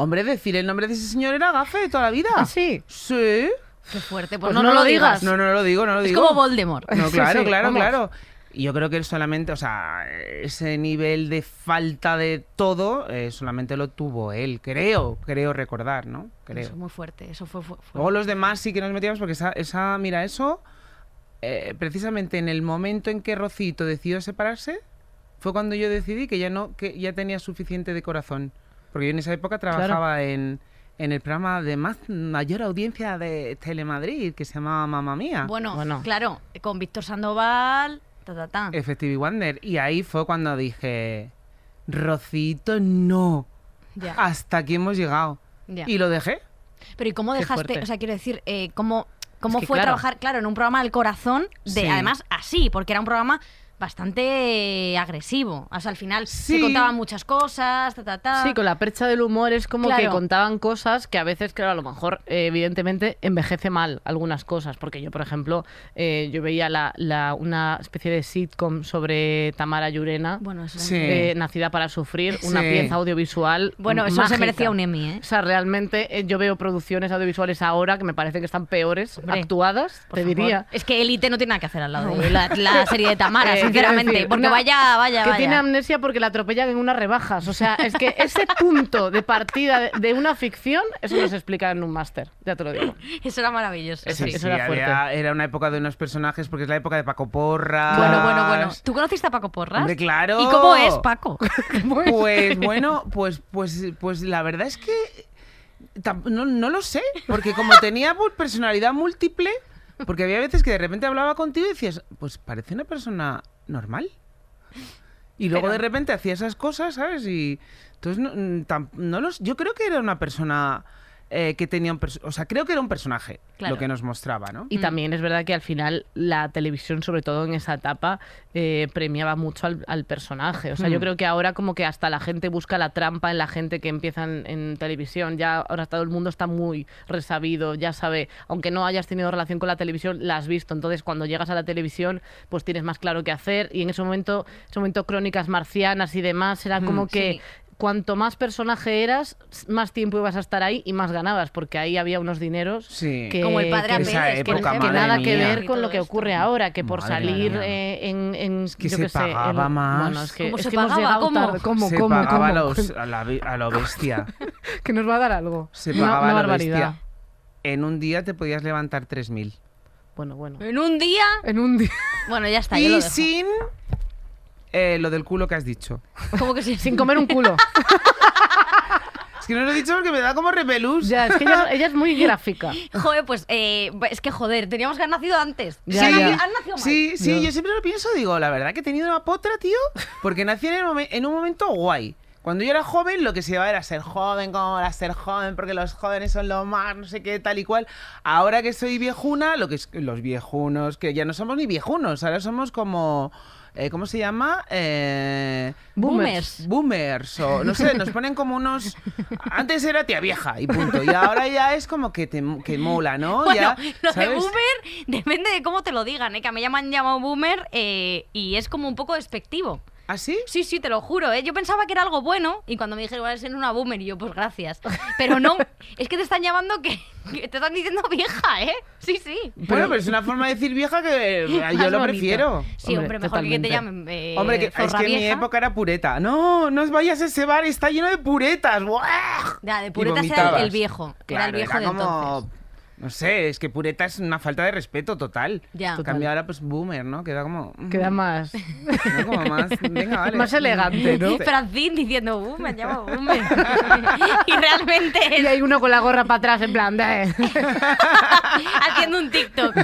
Hombre, 0.00 0.22
decir 0.22 0.54
el 0.54 0.64
nombre 0.64 0.86
de 0.86 0.94
ese 0.94 1.08
señor 1.08 1.34
era 1.34 1.50
gafe 1.50 1.78
de 1.78 1.88
toda 1.88 2.04
la 2.04 2.10
vida. 2.12 2.28
¿Ah, 2.36 2.46
sí? 2.46 2.82
Sí. 2.86 3.50
Qué 3.90 3.98
fuerte. 4.00 4.38
Pues, 4.38 4.52
Pues 4.52 4.54
no, 4.54 4.62
no 4.62 4.68
no 4.68 4.74
lo 4.76 4.84
digas. 4.84 5.24
No, 5.24 5.36
no 5.36 5.52
lo 5.52 5.64
digo, 5.64 5.86
no 5.86 5.94
lo 5.94 6.00
es 6.02 6.06
digo. 6.08 6.22
como 6.22 6.40
Voldemort. 6.40 6.88
No, 6.92 7.08
claro, 7.10 7.40
sí, 7.40 7.44
claro, 7.46 7.64
vamos. 7.68 7.80
claro. 7.80 8.10
Y 8.52 8.62
yo 8.62 8.72
creo 8.72 8.88
que 8.90 8.96
él 8.96 9.04
solamente, 9.04 9.50
o 9.52 9.56
sea, 9.56 10.06
ese 10.42 10.78
nivel 10.78 11.28
de 11.28 11.42
falta 11.42 12.16
de 12.16 12.44
todo, 12.56 13.08
eh, 13.10 13.30
solamente 13.32 13.76
lo 13.76 13.88
tuvo 13.88 14.32
él, 14.32 14.60
creo, 14.62 15.18
creo 15.26 15.52
recordar, 15.52 16.06
¿no? 16.06 16.20
Eso 16.26 16.44
Creo. 16.44 16.64
es 16.64 16.74
muy 16.76 16.88
fuerte. 16.88 17.28
Eso 17.30 17.44
fue, 17.46 17.62
fue- 17.62 17.76
fue- 17.76 17.98
Luego 17.98 18.10
los 18.12 18.26
demás 18.26 18.60
sí 18.60 18.72
que 18.72 18.80
nos 18.80 18.92
metíamos 18.92 19.18
porque 19.18 19.32
esa, 19.32 19.50
esa 19.50 19.98
mira, 19.98 20.22
eso, 20.24 20.62
eh, 21.42 21.74
precisamente 21.78 22.38
en 22.38 22.48
el 22.48 22.62
momento 22.62 23.10
en 23.10 23.20
que 23.20 23.34
Rocito 23.34 23.84
decidió 23.84 24.20
separarse, 24.20 24.78
fue 25.40 25.52
cuando 25.52 25.74
yo 25.74 25.90
decidí 25.90 26.26
que 26.28 26.38
ya 26.38 26.50
no, 26.50 26.74
que 26.76 26.98
ya 26.98 27.12
tenía 27.12 27.38
suficiente 27.40 27.92
de 27.94 28.02
corazón. 28.02 28.52
Porque 28.92 29.06
yo 29.06 29.10
en 29.10 29.18
esa 29.18 29.32
época 29.32 29.58
trabajaba 29.58 30.22
en, 30.22 30.60
en 30.98 31.12
el 31.12 31.20
programa 31.20 31.62
de 31.62 31.76
más 31.76 31.96
mayor 32.08 32.62
audiencia 32.62 33.18
de 33.18 33.56
Telemadrid, 33.60 34.34
que 34.34 34.44
se 34.44 34.54
llamaba 34.54 34.86
Mamma 34.86 35.14
Mía. 35.16 35.44
Bueno, 35.48 35.74
Bueno. 35.76 36.00
claro, 36.02 36.40
con 36.60 36.78
Víctor 36.78 37.04
Sandoval. 37.04 38.00
Ta, 38.24 38.34
ta, 38.34 38.48
ta. 38.48 38.70
Effective 38.72 39.16
Wonder. 39.16 39.58
Y 39.62 39.78
ahí 39.78 40.02
fue 40.02 40.26
cuando 40.26 40.56
dije, 40.56 41.30
Rocito, 41.86 42.78
no. 42.80 43.46
Ya, 43.94 44.12
Hasta 44.16 44.58
aquí 44.58 44.74
hemos 44.76 44.96
llegado. 44.96 45.38
ya. 45.66 45.84
Y 45.88 45.98
lo 45.98 46.08
dejé. 46.08 46.40
Pero 46.96 47.10
¿y 47.10 47.12
cómo 47.12 47.34
dejaste? 47.34 47.80
O 47.80 47.86
sea, 47.86 47.98
quiero 47.98 48.12
decir, 48.14 48.42
eh, 48.46 48.70
¿cómo, 48.74 49.06
cómo 49.40 49.58
Es 49.58 49.62
que, 49.62 49.66
fue 49.66 49.76
claro. 49.76 49.86
trabajar, 49.88 50.18
claro, 50.18 50.38
en 50.38 50.46
un 50.46 50.54
programa 50.54 50.82
del 50.82 50.92
corazón? 50.92 51.46
De, 51.64 51.70
Sí. 51.72 51.86
Además, 51.88 52.22
así, 52.30 52.70
porque 52.70 52.92
era 52.92 53.00
un 53.00 53.06
programa 53.06 53.40
bastante 53.78 54.96
agresivo. 54.98 55.68
O 55.70 55.80
sea, 55.80 55.90
al 55.90 55.96
final 55.96 56.26
se 56.26 56.60
contaban 56.60 56.94
muchas 56.94 57.24
cosas, 57.24 57.94
ta, 57.94 58.04
ta, 58.04 58.18
ta. 58.18 58.42
Sí, 58.42 58.54
con 58.54 58.64
la 58.64 58.78
percha 58.78 59.06
del 59.06 59.20
humor 59.22 59.52
es 59.52 59.68
como 59.68 59.88
que 59.94 60.06
contaban 60.08 60.58
cosas 60.58 61.06
que 61.06 61.18
a 61.18 61.24
veces, 61.24 61.52
claro, 61.52 61.72
a 61.72 61.74
lo 61.74 61.82
mejor, 61.82 62.20
eh, 62.26 62.46
evidentemente, 62.46 63.18
envejece 63.22 63.70
mal 63.70 64.00
algunas 64.04 64.44
cosas. 64.44 64.76
Porque 64.76 65.00
yo, 65.02 65.10
por 65.10 65.20
ejemplo, 65.22 65.64
eh, 65.94 66.30
yo 66.32 66.42
veía 66.42 66.68
la, 66.68 66.92
la- 66.96 67.34
una 67.34 67.78
especie 67.80 68.10
de 68.10 68.22
sitcom 68.22 68.84
sobre 68.84 69.52
Tamara 69.56 69.90
Llurena, 69.90 70.38
Bueno, 70.40 70.64
eso 70.64 70.78
Sí. 70.78 70.94
eh, 70.96 71.34
Nacida 71.36 71.70
para 71.70 71.88
Sufrir, 71.88 72.38
una 72.44 72.60
Sí. 72.62 72.68
pieza 72.70 72.94
audiovisual. 72.96 73.74
Bueno, 73.78 74.06
eso 74.06 74.16
mágica. 74.16 74.34
se 74.36 74.40
merecía 74.40 74.70
un 74.70 74.80
Emmy, 74.80 75.10
¿eh? 75.10 75.18
O 75.20 75.24
sea, 75.24 75.40
realmente 75.42 76.18
eh, 76.18 76.24
yo 76.26 76.38
veo 76.38 76.56
producciones 76.56 77.12
audiovisuales 77.12 77.62
ahora 77.62 77.98
que 77.98 78.04
me 78.04 78.14
parece 78.14 78.38
que 78.40 78.44
están 78.46 78.66
peores 78.66 79.18
Hombre, 79.18 79.40
actuadas, 79.40 80.00
te 80.12 80.20
favor. 80.22 80.24
diría. 80.24 80.66
Es 80.72 80.84
que 80.84 81.00
Élite 81.02 81.30
no 81.30 81.38
tiene 81.38 81.50
nada 81.50 81.60
que 81.60 81.66
hacer 81.66 81.82
al 81.82 81.92
lado 81.92 82.14
de 82.16 82.30
la, 82.30 82.48
la 82.56 82.86
serie 82.86 83.08
de 83.08 83.16
Tamara, 83.16 83.54
Eh, 83.58 83.60
sinceramente. 83.72 84.12
decir, 84.12 84.28
porque 84.28 84.40
una- 84.46 84.50
vaya, 84.50 84.96
vaya, 84.96 85.22
que 85.24 85.30
vaya. 85.30 85.38
tiene 85.38 85.56
amnesia 85.56 85.98
porque 85.98 86.20
la 86.20 86.28
atropellan 86.28 86.68
en 86.68 86.76
unas 86.76 86.96
rebajas. 86.96 87.46
O 87.48 87.52
sea, 87.52 87.74
es 87.76 87.94
que 87.94 88.14
ese 88.18 88.46
punto 88.58 89.10
de 89.10 89.22
partida 89.22 89.78
de, 89.80 89.90
de 89.98 90.12
una 90.14 90.34
ficción, 90.34 90.82
eso 91.02 91.16
no 91.16 91.28
se 91.28 91.36
explica 91.36 91.70
en 91.70 91.82
un 91.82 91.90
máster, 91.90 92.30
ya 92.44 92.56
te 92.56 92.64
lo 92.64 92.72
digo. 92.72 92.94
Eso 93.24 93.40
era 93.40 93.50
maravilloso. 93.50 94.02
Eso- 94.08 94.24
sí. 94.24 94.30
eso 94.34 94.46
era 94.46 94.64
había- 94.66 94.66
fuerte. 94.86 95.18
era 95.18 95.32
una 95.32 95.44
época 95.44 95.70
de 95.70 95.78
unos 95.78 95.96
personajes, 95.96 96.48
porque 96.48 96.64
es 96.64 96.68
la 96.68 96.76
época 96.76 96.96
de 96.96 97.04
Paco 97.04 97.28
Porra. 97.28 97.96
Bueno, 97.96 98.22
bueno, 98.22 98.48
bueno. 98.48 98.70
¿Tú 98.82 98.92
conociste 98.92 99.26
a 99.26 99.30
Paco 99.30 99.50
Porras? 99.50 99.80
Hombre, 99.80 99.96
claro. 99.96 100.40
¿Y 100.40 100.46
cómo 100.46 100.74
es 100.76 100.94
Paco? 100.98 101.38
Pues 102.10 102.58
bueno, 102.58 103.04
pues, 103.12 103.40
pues, 103.50 103.84
pues 104.00 104.22
la 104.22 104.42
verdad 104.42 104.66
es 104.66 104.76
que 104.78 104.92
no, 106.24 106.44
no 106.44 106.70
lo 106.70 106.82
sé, 106.82 107.02
porque 107.26 107.52
como 107.54 107.72
tenía 107.80 108.16
personalidad 108.36 108.92
múltiple, 108.92 109.50
porque 110.06 110.24
había 110.24 110.38
veces 110.38 110.62
que 110.62 110.70
de 110.70 110.78
repente 110.78 111.06
hablaba 111.06 111.34
contigo 111.34 111.66
y 111.66 111.70
decías, 111.70 112.04
pues 112.18 112.38
parece 112.38 112.74
una 112.74 112.84
persona 112.84 113.42
normal. 113.68 114.10
Y 115.38 115.48
luego 115.50 115.66
Pero- 115.66 115.72
de 115.72 115.78
repente 115.78 116.12
hacía 116.12 116.32
esas 116.32 116.56
cosas, 116.56 116.96
¿sabes? 116.96 117.24
Y 117.26 117.60
entonces 117.94 118.22
no, 118.22 118.30
mm, 118.34 118.66
tam- 118.66 118.88
no 118.94 119.20
los, 119.20 119.38
yo 119.38 119.56
creo 119.56 119.72
que 119.74 119.86
era 119.86 120.00
una 120.00 120.18
persona 120.18 120.84
eh, 121.30 121.54
que 121.56 121.66
tenía 121.66 121.92
un 121.92 122.00
o 122.22 122.32
sea, 122.32 122.46
creo 122.46 122.64
que 122.64 122.72
era 122.72 122.80
un 122.80 122.88
personaje 122.88 123.40
Claro. 123.58 123.74
lo 123.74 123.78
que 123.78 123.88
nos 123.88 124.02
mostraba, 124.02 124.52
¿no? 124.52 124.66
Y 124.70 124.78
también 124.78 125.12
es 125.12 125.20
verdad 125.20 125.44
que 125.44 125.52
al 125.52 125.60
final 125.60 126.06
la 126.14 126.48
televisión, 126.50 127.02
sobre 127.02 127.22
todo 127.22 127.44
en 127.44 127.54
esa 127.54 127.74
etapa, 127.74 128.20
eh, 128.54 128.86
premiaba 128.94 129.34
mucho 129.36 129.66
al, 129.66 129.84
al 129.88 130.04
personaje. 130.04 130.72
O 130.72 130.76
sea, 130.76 130.88
yo 130.88 130.98
Hmm. 130.98 131.00
creo 131.00 131.16
que 131.16 131.26
ahora 131.26 131.52
como 131.52 131.74
que 131.74 131.84
hasta 131.84 132.08
la 132.08 132.20
gente 132.20 132.48
busca 132.48 132.78
la 132.78 132.90
trampa 132.90 133.30
en 133.30 133.38
la 133.38 133.46
gente 133.48 133.80
que 133.80 133.88
empieza 133.88 134.24
en, 134.24 134.44
en 134.46 134.76
televisión. 134.78 135.36
Ya 135.38 135.56
ahora 135.60 135.86
todo 135.86 136.02
el 136.02 136.08
mundo 136.08 136.30
está 136.30 136.46
muy 136.46 136.86
resabido, 137.08 137.74
ya 137.74 137.92
sabe, 137.92 138.28
aunque 138.46 138.70
no 138.70 138.86
hayas 138.86 139.06
tenido 139.06 139.30
relación 139.30 139.58
con 139.58 139.66
la 139.66 139.76
televisión, 139.76 140.18
la 140.26 140.36
has 140.36 140.46
visto. 140.46 140.72
Entonces 140.72 141.02
cuando 141.02 141.26
llegas 141.26 141.50
a 141.50 141.54
la 141.54 141.64
televisión, 141.64 142.22
pues 142.48 142.64
tienes 142.64 142.84
más 142.84 142.98
claro 142.98 143.24
qué 143.24 143.32
hacer. 143.32 143.68
Y 143.72 143.82
en 143.82 143.90
ese 143.90 144.02
momento, 144.02 144.46
ese 144.70 144.78
momento 144.78 145.04
crónicas 145.04 145.48
marcianas 145.48 146.14
y 146.14 146.20
demás, 146.20 146.64
era 146.64 146.80
como 146.80 147.04
Hmm. 147.04 147.08
que... 147.08 147.32
Sí. 147.32 147.40
Cuanto 147.78 148.16
más 148.16 148.34
personaje 148.34 149.04
eras, 149.04 149.36
más 149.68 149.92
tiempo 149.92 150.18
ibas 150.18 150.34
a 150.34 150.40
estar 150.40 150.64
ahí 150.64 150.82
y 150.84 150.92
más 150.92 151.12
ganabas, 151.12 151.50
porque 151.50 151.78
ahí 151.78 151.96
había 151.96 152.18
unos 152.18 152.40
dineros 152.40 152.86
Sí. 152.86 153.28
que, 153.30 153.40
Como 153.40 153.60
el 153.60 153.70
padre 153.70 153.98
que- 153.98 154.04
Pérez, 154.04 154.44
que, 154.44 154.50
época, 154.50 154.72
que 154.80 154.90
nada 154.90 155.18
que 155.18 155.36
mía. 155.36 155.46
ver 155.48 155.62
Y 155.62 155.66
con 155.68 155.80
lo 155.80 155.88
que 155.88 155.98
esto. 155.98 156.10
ocurre 156.12 156.34
ahora, 156.34 156.72
que 156.72 156.82
por 156.82 157.00
Madre 157.02 157.14
salir 157.14 157.56
eh, 157.62 158.08
en, 158.10 158.34
en 158.34 158.66
que 158.76 158.88
yo 158.88 158.96
se 158.96 159.02
qué 159.04 159.08
sé, 159.08 159.18
en- 159.28 159.32
pagaba 159.32 159.68
más. 159.68 160.02
Bueno, 160.08 160.22
es 160.24 160.32
que, 160.32 160.44
¿Cómo 160.46 160.56
es 160.56 160.62
se 160.64 160.70
que 160.70 160.74
hemos 160.76 160.86
pagaba? 160.88 161.00
llegado 161.06 161.20
¿Cómo? 161.24 161.40
tarde. 161.46 161.60
¿Cómo, 161.60 161.88
se 161.88 161.94
cómo, 161.96 162.08
pagaba 162.16 162.48
a, 162.48 162.50
cómo? 162.50 162.64
los- 162.74 162.90
a, 162.90 163.06
la, 163.06 163.20
a 163.20 163.56
lo 163.56 163.70
bestia. 163.70 164.26
que 164.82 164.92
nos 164.92 165.08
va 165.08 165.14
a 165.14 165.18
dar 165.20 165.30
algo. 165.32 165.68
Se 165.72 165.92
Una- 165.92 166.00
pagaba 166.00 166.20
una 166.22 166.30
a 166.30 166.32
lo 166.32 166.36
barbaridad. 166.48 166.78
bestia. 166.90 167.02
En 167.62 167.84
un 167.84 168.00
día 168.00 168.24
te 168.24 168.34
podías 168.34 168.64
levantar 168.64 169.06
3.000. 169.06 169.52
Bueno, 170.16 170.34
bueno. 170.34 170.60
En 170.62 170.78
un 170.78 170.98
día. 170.98 171.22
En 171.44 171.60
un 171.60 171.78
día. 171.78 171.90
Bueno, 172.28 172.48
ya 172.48 172.58
está. 172.58 172.76
yo 172.80 172.88
lo 172.88 172.96
Y 172.96 173.00
dejo. 173.02 173.08
sin 173.14 173.46
eh, 174.72 174.98
lo 175.00 175.10
del 175.10 175.24
culo 175.24 175.46
que 175.48 175.54
has 175.54 175.64
dicho. 175.64 176.00
¿Cómo 176.38 176.54
que 176.54 176.62
sí? 176.62 176.76
Sin 176.76 176.96
comer 176.96 177.18
un 177.18 177.26
culo. 177.26 177.56
Es 179.40 179.46
que 179.46 179.54
no 179.54 179.64
lo 179.64 179.70
he 179.70 179.74
dicho 179.74 179.94
porque 179.94 180.10
me 180.12 180.20
da 180.20 180.34
como 180.34 180.50
repelús. 180.50 181.08
ya, 181.08 181.26
es 181.28 181.36
que 181.36 181.44
ella, 181.44 181.68
ella 181.72 181.86
es 181.86 181.94
muy 181.94 182.14
gráfica. 182.20 182.70
Joder, 182.92 183.24
pues 183.24 183.46
eh, 183.48 183.90
es 184.10 184.20
que 184.20 184.30
joder, 184.30 184.68
teníamos 184.68 184.96
que 184.98 185.04
haber 185.04 185.10
nacido 185.16 185.38
antes. 185.38 185.80
Ya, 185.86 186.04
Sí, 186.06 186.18
ya. 186.18 186.26
Han 186.34 186.52
nacido 186.52 186.76
mal. 186.76 186.78
Sí, 186.80 187.16
sí, 187.16 187.42
yo 187.42 187.50
siempre 187.52 187.72
lo 187.74 187.80
pienso, 187.80 188.08
digo, 188.14 188.38
la 188.38 188.50
verdad 188.50 188.74
que 188.74 188.80
he 188.80 188.82
tenido 188.82 189.06
una 189.08 189.24
potra, 189.24 189.52
tío, 189.58 189.78
porque 190.22 190.44
nací 190.44 190.66
en, 190.66 190.74
el 190.74 190.84
momen- 190.84 191.08
en 191.12 191.24
un 191.24 191.32
momento 191.34 191.66
guay. 191.68 192.14
Cuando 192.42 192.62
yo 192.64 192.70
era 192.70 192.82
joven, 192.82 193.24
lo 193.24 193.32
que 193.32 193.40
se 193.42 193.52
llevaba 193.52 193.70
era 193.70 193.82
ser 193.82 194.00
joven, 194.02 194.52
como 194.52 194.78
era 194.78 194.92
ser 194.92 195.12
joven, 195.12 195.54
porque 195.56 195.72
los 195.74 195.94
jóvenes 195.94 196.32
son 196.32 196.48
lo 196.48 196.64
más, 196.66 196.96
no 196.96 197.04
sé 197.04 197.22
qué, 197.22 197.38
tal 197.40 197.58
y 197.58 197.64
cual. 197.64 197.86
Ahora 198.24 198.62
que 198.62 198.72
soy 198.72 198.98
viejuna, 198.98 199.56
lo 199.56 199.68
que 199.68 199.76
es 199.76 199.88
los 199.92 200.20
viejunos, 200.20 200.98
que 200.98 201.14
ya 201.14 201.24
no 201.24 201.32
somos 201.32 201.56
ni 201.56 201.66
viejunos, 201.66 202.22
ahora 202.22 202.40
somos 202.40 202.70
como, 202.70 203.32
eh, 203.78 203.90
¿cómo 203.90 204.06
se 204.06 204.18
llama? 204.18 204.64
Eh, 204.70 205.72
Boomers. 205.94 206.66
boomers, 206.66 207.38
o 207.40 207.62
no 207.62 207.74
sé, 207.74 207.94
nos 207.94 208.10
ponen 208.10 208.34
como 208.34 208.56
unos... 208.56 208.96
Antes 209.50 209.84
era 209.84 210.04
tía 210.04 210.18
vieja 210.20 210.60
y 210.60 210.66
punto, 210.66 211.02
y 211.04 211.08
ahora 211.10 211.46
ya 211.46 211.74
es 211.74 211.86
como 211.86 212.12
que, 212.12 212.26
te, 212.26 212.42
que 212.64 212.76
mola, 212.76 213.18
¿no? 213.18 213.44
Bueno, 213.44 213.60
ya, 213.60 213.76
lo 214.02 214.08
de 214.10 214.14
¿sabes? 214.14 214.38
boomer 214.38 215.06
depende 215.06 215.50
de 215.50 215.62
cómo 215.62 215.82
te 215.82 215.92
lo 215.92 216.02
digan, 216.04 216.34
¿eh? 216.34 216.42
que 216.42 216.48
a 216.48 216.52
mí 216.52 216.60
ya 216.60 216.70
me 216.70 216.78
han 216.78 216.90
llamado 216.90 217.20
boomer 217.20 217.68
eh, 217.70 218.26
y 218.32 218.56
es 218.56 218.68
como 218.68 218.88
un 218.88 218.96
poco 218.96 219.14
despectivo. 219.14 219.80
¿Ah, 220.10 220.16
sí? 220.16 220.38
Sí, 220.46 220.64
sí, 220.64 220.80
te 220.80 220.88
lo 220.88 221.02
juro, 221.02 221.30
¿eh? 221.32 221.42
Yo 221.42 221.52
pensaba 221.52 221.84
que 221.84 221.92
era 221.92 222.00
algo 222.02 222.22
bueno 222.22 222.62
y 222.66 222.78
cuando 222.78 222.96
me 222.96 223.02
dijeron, 223.02 223.22
vas 223.24 223.34
a 223.34 223.36
ser 223.36 223.54
una 223.54 223.72
boomer, 223.72 224.00
y 224.00 224.06
yo, 224.06 224.16
pues 224.16 224.32
gracias. 224.34 224.80
Pero 225.18 225.38
no, 225.38 225.56
es 225.98 226.08
que 226.08 226.16
te 226.16 226.22
están 226.22 226.42
llamando 226.42 226.80
que, 226.80 226.98
que 227.30 227.46
te 227.46 227.58
están 227.58 227.74
diciendo 227.74 228.00
vieja, 228.10 228.62
¿eh? 228.62 228.72
Sí, 229.00 229.20
sí. 229.22 229.38
Bueno, 229.54 229.86
pero 229.86 230.00
es 230.00 230.06
una 230.08 230.22
forma 230.22 230.48
de 230.48 230.54
decir 230.54 230.72
vieja 230.72 231.02
que 231.02 231.44
eh, 231.44 231.46
yo 231.78 231.90
lo 231.90 232.02
prefiero. 232.02 232.64
Sí, 232.78 232.96
hombre, 232.96 233.16
Hombre, 233.16 233.18
mejor 233.18 233.42
que 233.46 233.58
te 233.58 233.68
llamen 233.68 234.06
eh, 234.08 234.34
Hombre, 234.38 234.58
que, 234.58 234.66
es 234.66 234.94
que 234.94 235.04
en 235.04 235.12
mi 235.12 235.24
época 235.26 235.58
era 235.58 235.74
pureta. 235.74 236.18
No, 236.20 236.70
no 236.70 236.82
os 236.82 236.90
vayas 236.90 237.20
a 237.20 237.26
ese 237.26 237.44
bar, 237.44 237.66
está 237.66 237.90
lleno 237.90 238.08
de 238.08 238.16
puretas. 238.16 238.82
¡Buah! 238.82 239.58
Ya, 239.60 239.82
de 239.82 239.92
puretas 239.92 240.24
era 240.24 240.58
el- 240.62 240.70
viejo, 240.70 241.08
era 241.08 241.18
el 241.18 241.26
Claro, 241.26 241.56
viejo 241.58 241.72
era 241.72 241.80
de 241.80 241.86
como... 241.86 242.00
entonces. 242.38 242.57
No 243.00 243.10
sé, 243.10 243.48
es 243.48 243.58
que 243.58 243.70
pureta 243.70 244.04
es 244.04 244.18
una 244.18 244.38
falta 244.38 244.64
de 244.64 244.70
respeto 244.72 245.16
total. 245.16 245.62
Ya. 245.72 245.90
Total. 245.96 246.04
cambio 246.14 246.28
ahora 246.28 246.46
pues 246.46 246.60
boomer, 246.60 247.04
¿no? 247.04 247.22
Queda 247.24 247.42
como... 247.42 247.72
mm, 247.76 247.88
Queda 247.90 248.10
más. 248.10 248.50
queda 248.50 249.24
como 249.24 249.44
más... 249.44 249.70
Venga, 249.90 250.20
vale. 250.20 250.36
Más 250.36 250.52
elegante, 250.52 251.18
¿no? 251.18 251.28
Sí. 251.38 251.38
Francine 251.44 251.94
diciendo, 251.94 252.56
me 252.58 252.72
llamo 252.72 253.02
boomer. 253.04 253.40
y 254.46 254.52
realmente 254.52 255.20
Y 255.40 255.46
hay 255.46 255.62
uno 255.62 255.78
con 255.80 255.90
la 255.90 256.00
gorra 256.00 256.24
para 256.24 256.38
atrás, 256.38 256.62
en 256.62 256.72
plan, 256.72 256.96
de... 256.96 257.04
haciendo 258.90 259.18
un 259.18 259.30
TikTok. 259.30 259.74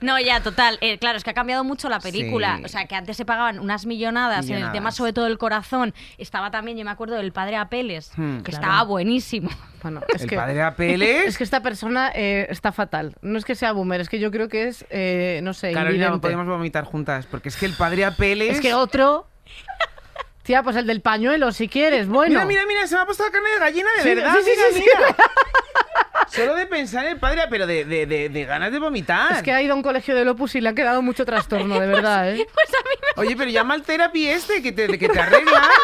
no, 0.00 0.18
ya, 0.20 0.40
total. 0.42 0.78
Eh, 0.80 0.98
claro, 0.98 1.18
es 1.18 1.24
que 1.24 1.30
ha 1.30 1.34
cambiado 1.34 1.64
mucho 1.64 1.88
la 1.88 2.00
película. 2.00 2.56
Sí. 2.58 2.64
O 2.64 2.68
sea, 2.68 2.86
que 2.86 2.94
antes 2.94 3.16
se 3.16 3.24
pagaban 3.24 3.58
unas 3.58 3.86
millonadas, 3.86 4.46
en 4.46 4.52
el 4.52 4.56
Millonadas. 4.56 4.72
tema 4.72 4.90
sobre 4.90 5.12
todo 5.12 5.26
el 5.26 5.38
corazón. 5.38 5.94
Estaba 6.18 6.50
también, 6.50 6.76
yo 6.78 6.84
me 6.84 6.90
acuerdo, 6.90 7.16
del 7.16 7.32
padre 7.32 7.56
Apeles, 7.56 8.10
Hmm. 8.16 8.38
que 8.38 8.50
Claro. 8.52 8.64
estaba 8.66 8.82
buenísimo. 8.84 9.50
Bueno, 9.86 10.00
es 10.12 10.22
El 10.22 10.28
que... 10.30 10.34
padre 10.34 10.62
Apeles... 10.62 11.26
Es 11.28 11.38
que 11.38 11.44
esta 11.44 11.62
persona 11.62 12.10
eh, 12.12 12.48
está 12.50 12.72
fatal. 12.72 13.14
No 13.22 13.38
es 13.38 13.44
que 13.44 13.54
sea 13.54 13.70
boomer, 13.70 14.00
es 14.00 14.08
que 14.08 14.18
yo 14.18 14.32
creo 14.32 14.48
que 14.48 14.66
es, 14.66 14.84
eh, 14.90 15.38
no 15.44 15.54
sé, 15.54 15.70
Carolina, 15.72 16.06
invidente. 16.06 16.22
podemos 16.22 16.44
vomitar 16.48 16.82
juntas, 16.82 17.26
porque 17.26 17.50
es 17.50 17.56
que 17.56 17.66
el 17.66 17.72
padre 17.74 18.04
Apeles... 18.04 18.56
Es 18.56 18.60
que 18.60 18.74
otro... 18.74 19.28
Tía, 20.42 20.64
pues 20.64 20.74
el 20.74 20.88
del 20.88 21.02
pañuelo, 21.02 21.52
si 21.52 21.68
quieres, 21.68 22.08
bueno. 22.08 22.30
Mira, 22.30 22.44
mira, 22.46 22.66
mira, 22.66 22.86
se 22.88 22.96
me 22.96 23.00
ha 23.02 23.04
puesto 23.06 23.24
la 23.24 23.30
carne 23.30 23.48
de 23.50 23.58
gallina 23.60 23.88
de 23.96 24.02
Sí, 24.02 24.08
verdad. 24.14 24.34
sí, 24.34 24.40
sí, 24.44 24.50
mira, 24.56 24.68
sí, 24.70 24.74
sí. 24.74 24.84
mira. 24.96 25.16
Solo 26.28 26.54
de 26.56 26.66
pensar 26.66 27.04
en 27.04 27.12
el 27.12 27.18
padre, 27.20 27.42
pero 27.48 27.66
de, 27.68 27.84
de, 27.84 28.06
de, 28.06 28.28
de 28.28 28.44
ganas 28.44 28.72
de 28.72 28.80
vomitar. 28.80 29.32
Es 29.32 29.42
que 29.42 29.52
ha 29.52 29.62
ido 29.62 29.72
a 29.72 29.76
un 29.76 29.82
colegio 29.82 30.16
de 30.16 30.24
Lopus 30.24 30.56
y 30.56 30.60
le 30.60 30.68
ha 30.68 30.74
quedado 30.74 31.00
mucho 31.02 31.24
trastorno, 31.24 31.78
de 31.78 31.86
verdad, 31.86 32.30
¿eh? 32.32 32.44
Pues 32.54 32.68
a 32.68 32.82
mí 32.88 32.94
me 33.16 33.22
Oye, 33.22 33.36
pero 33.36 33.50
llama 33.52 33.74
al 33.74 33.82
therapy 33.82 34.26
este 34.28 34.62
que 34.62 34.72
te, 34.72 34.98
que 34.98 35.08
te 35.08 35.20
arregla. 35.20 35.62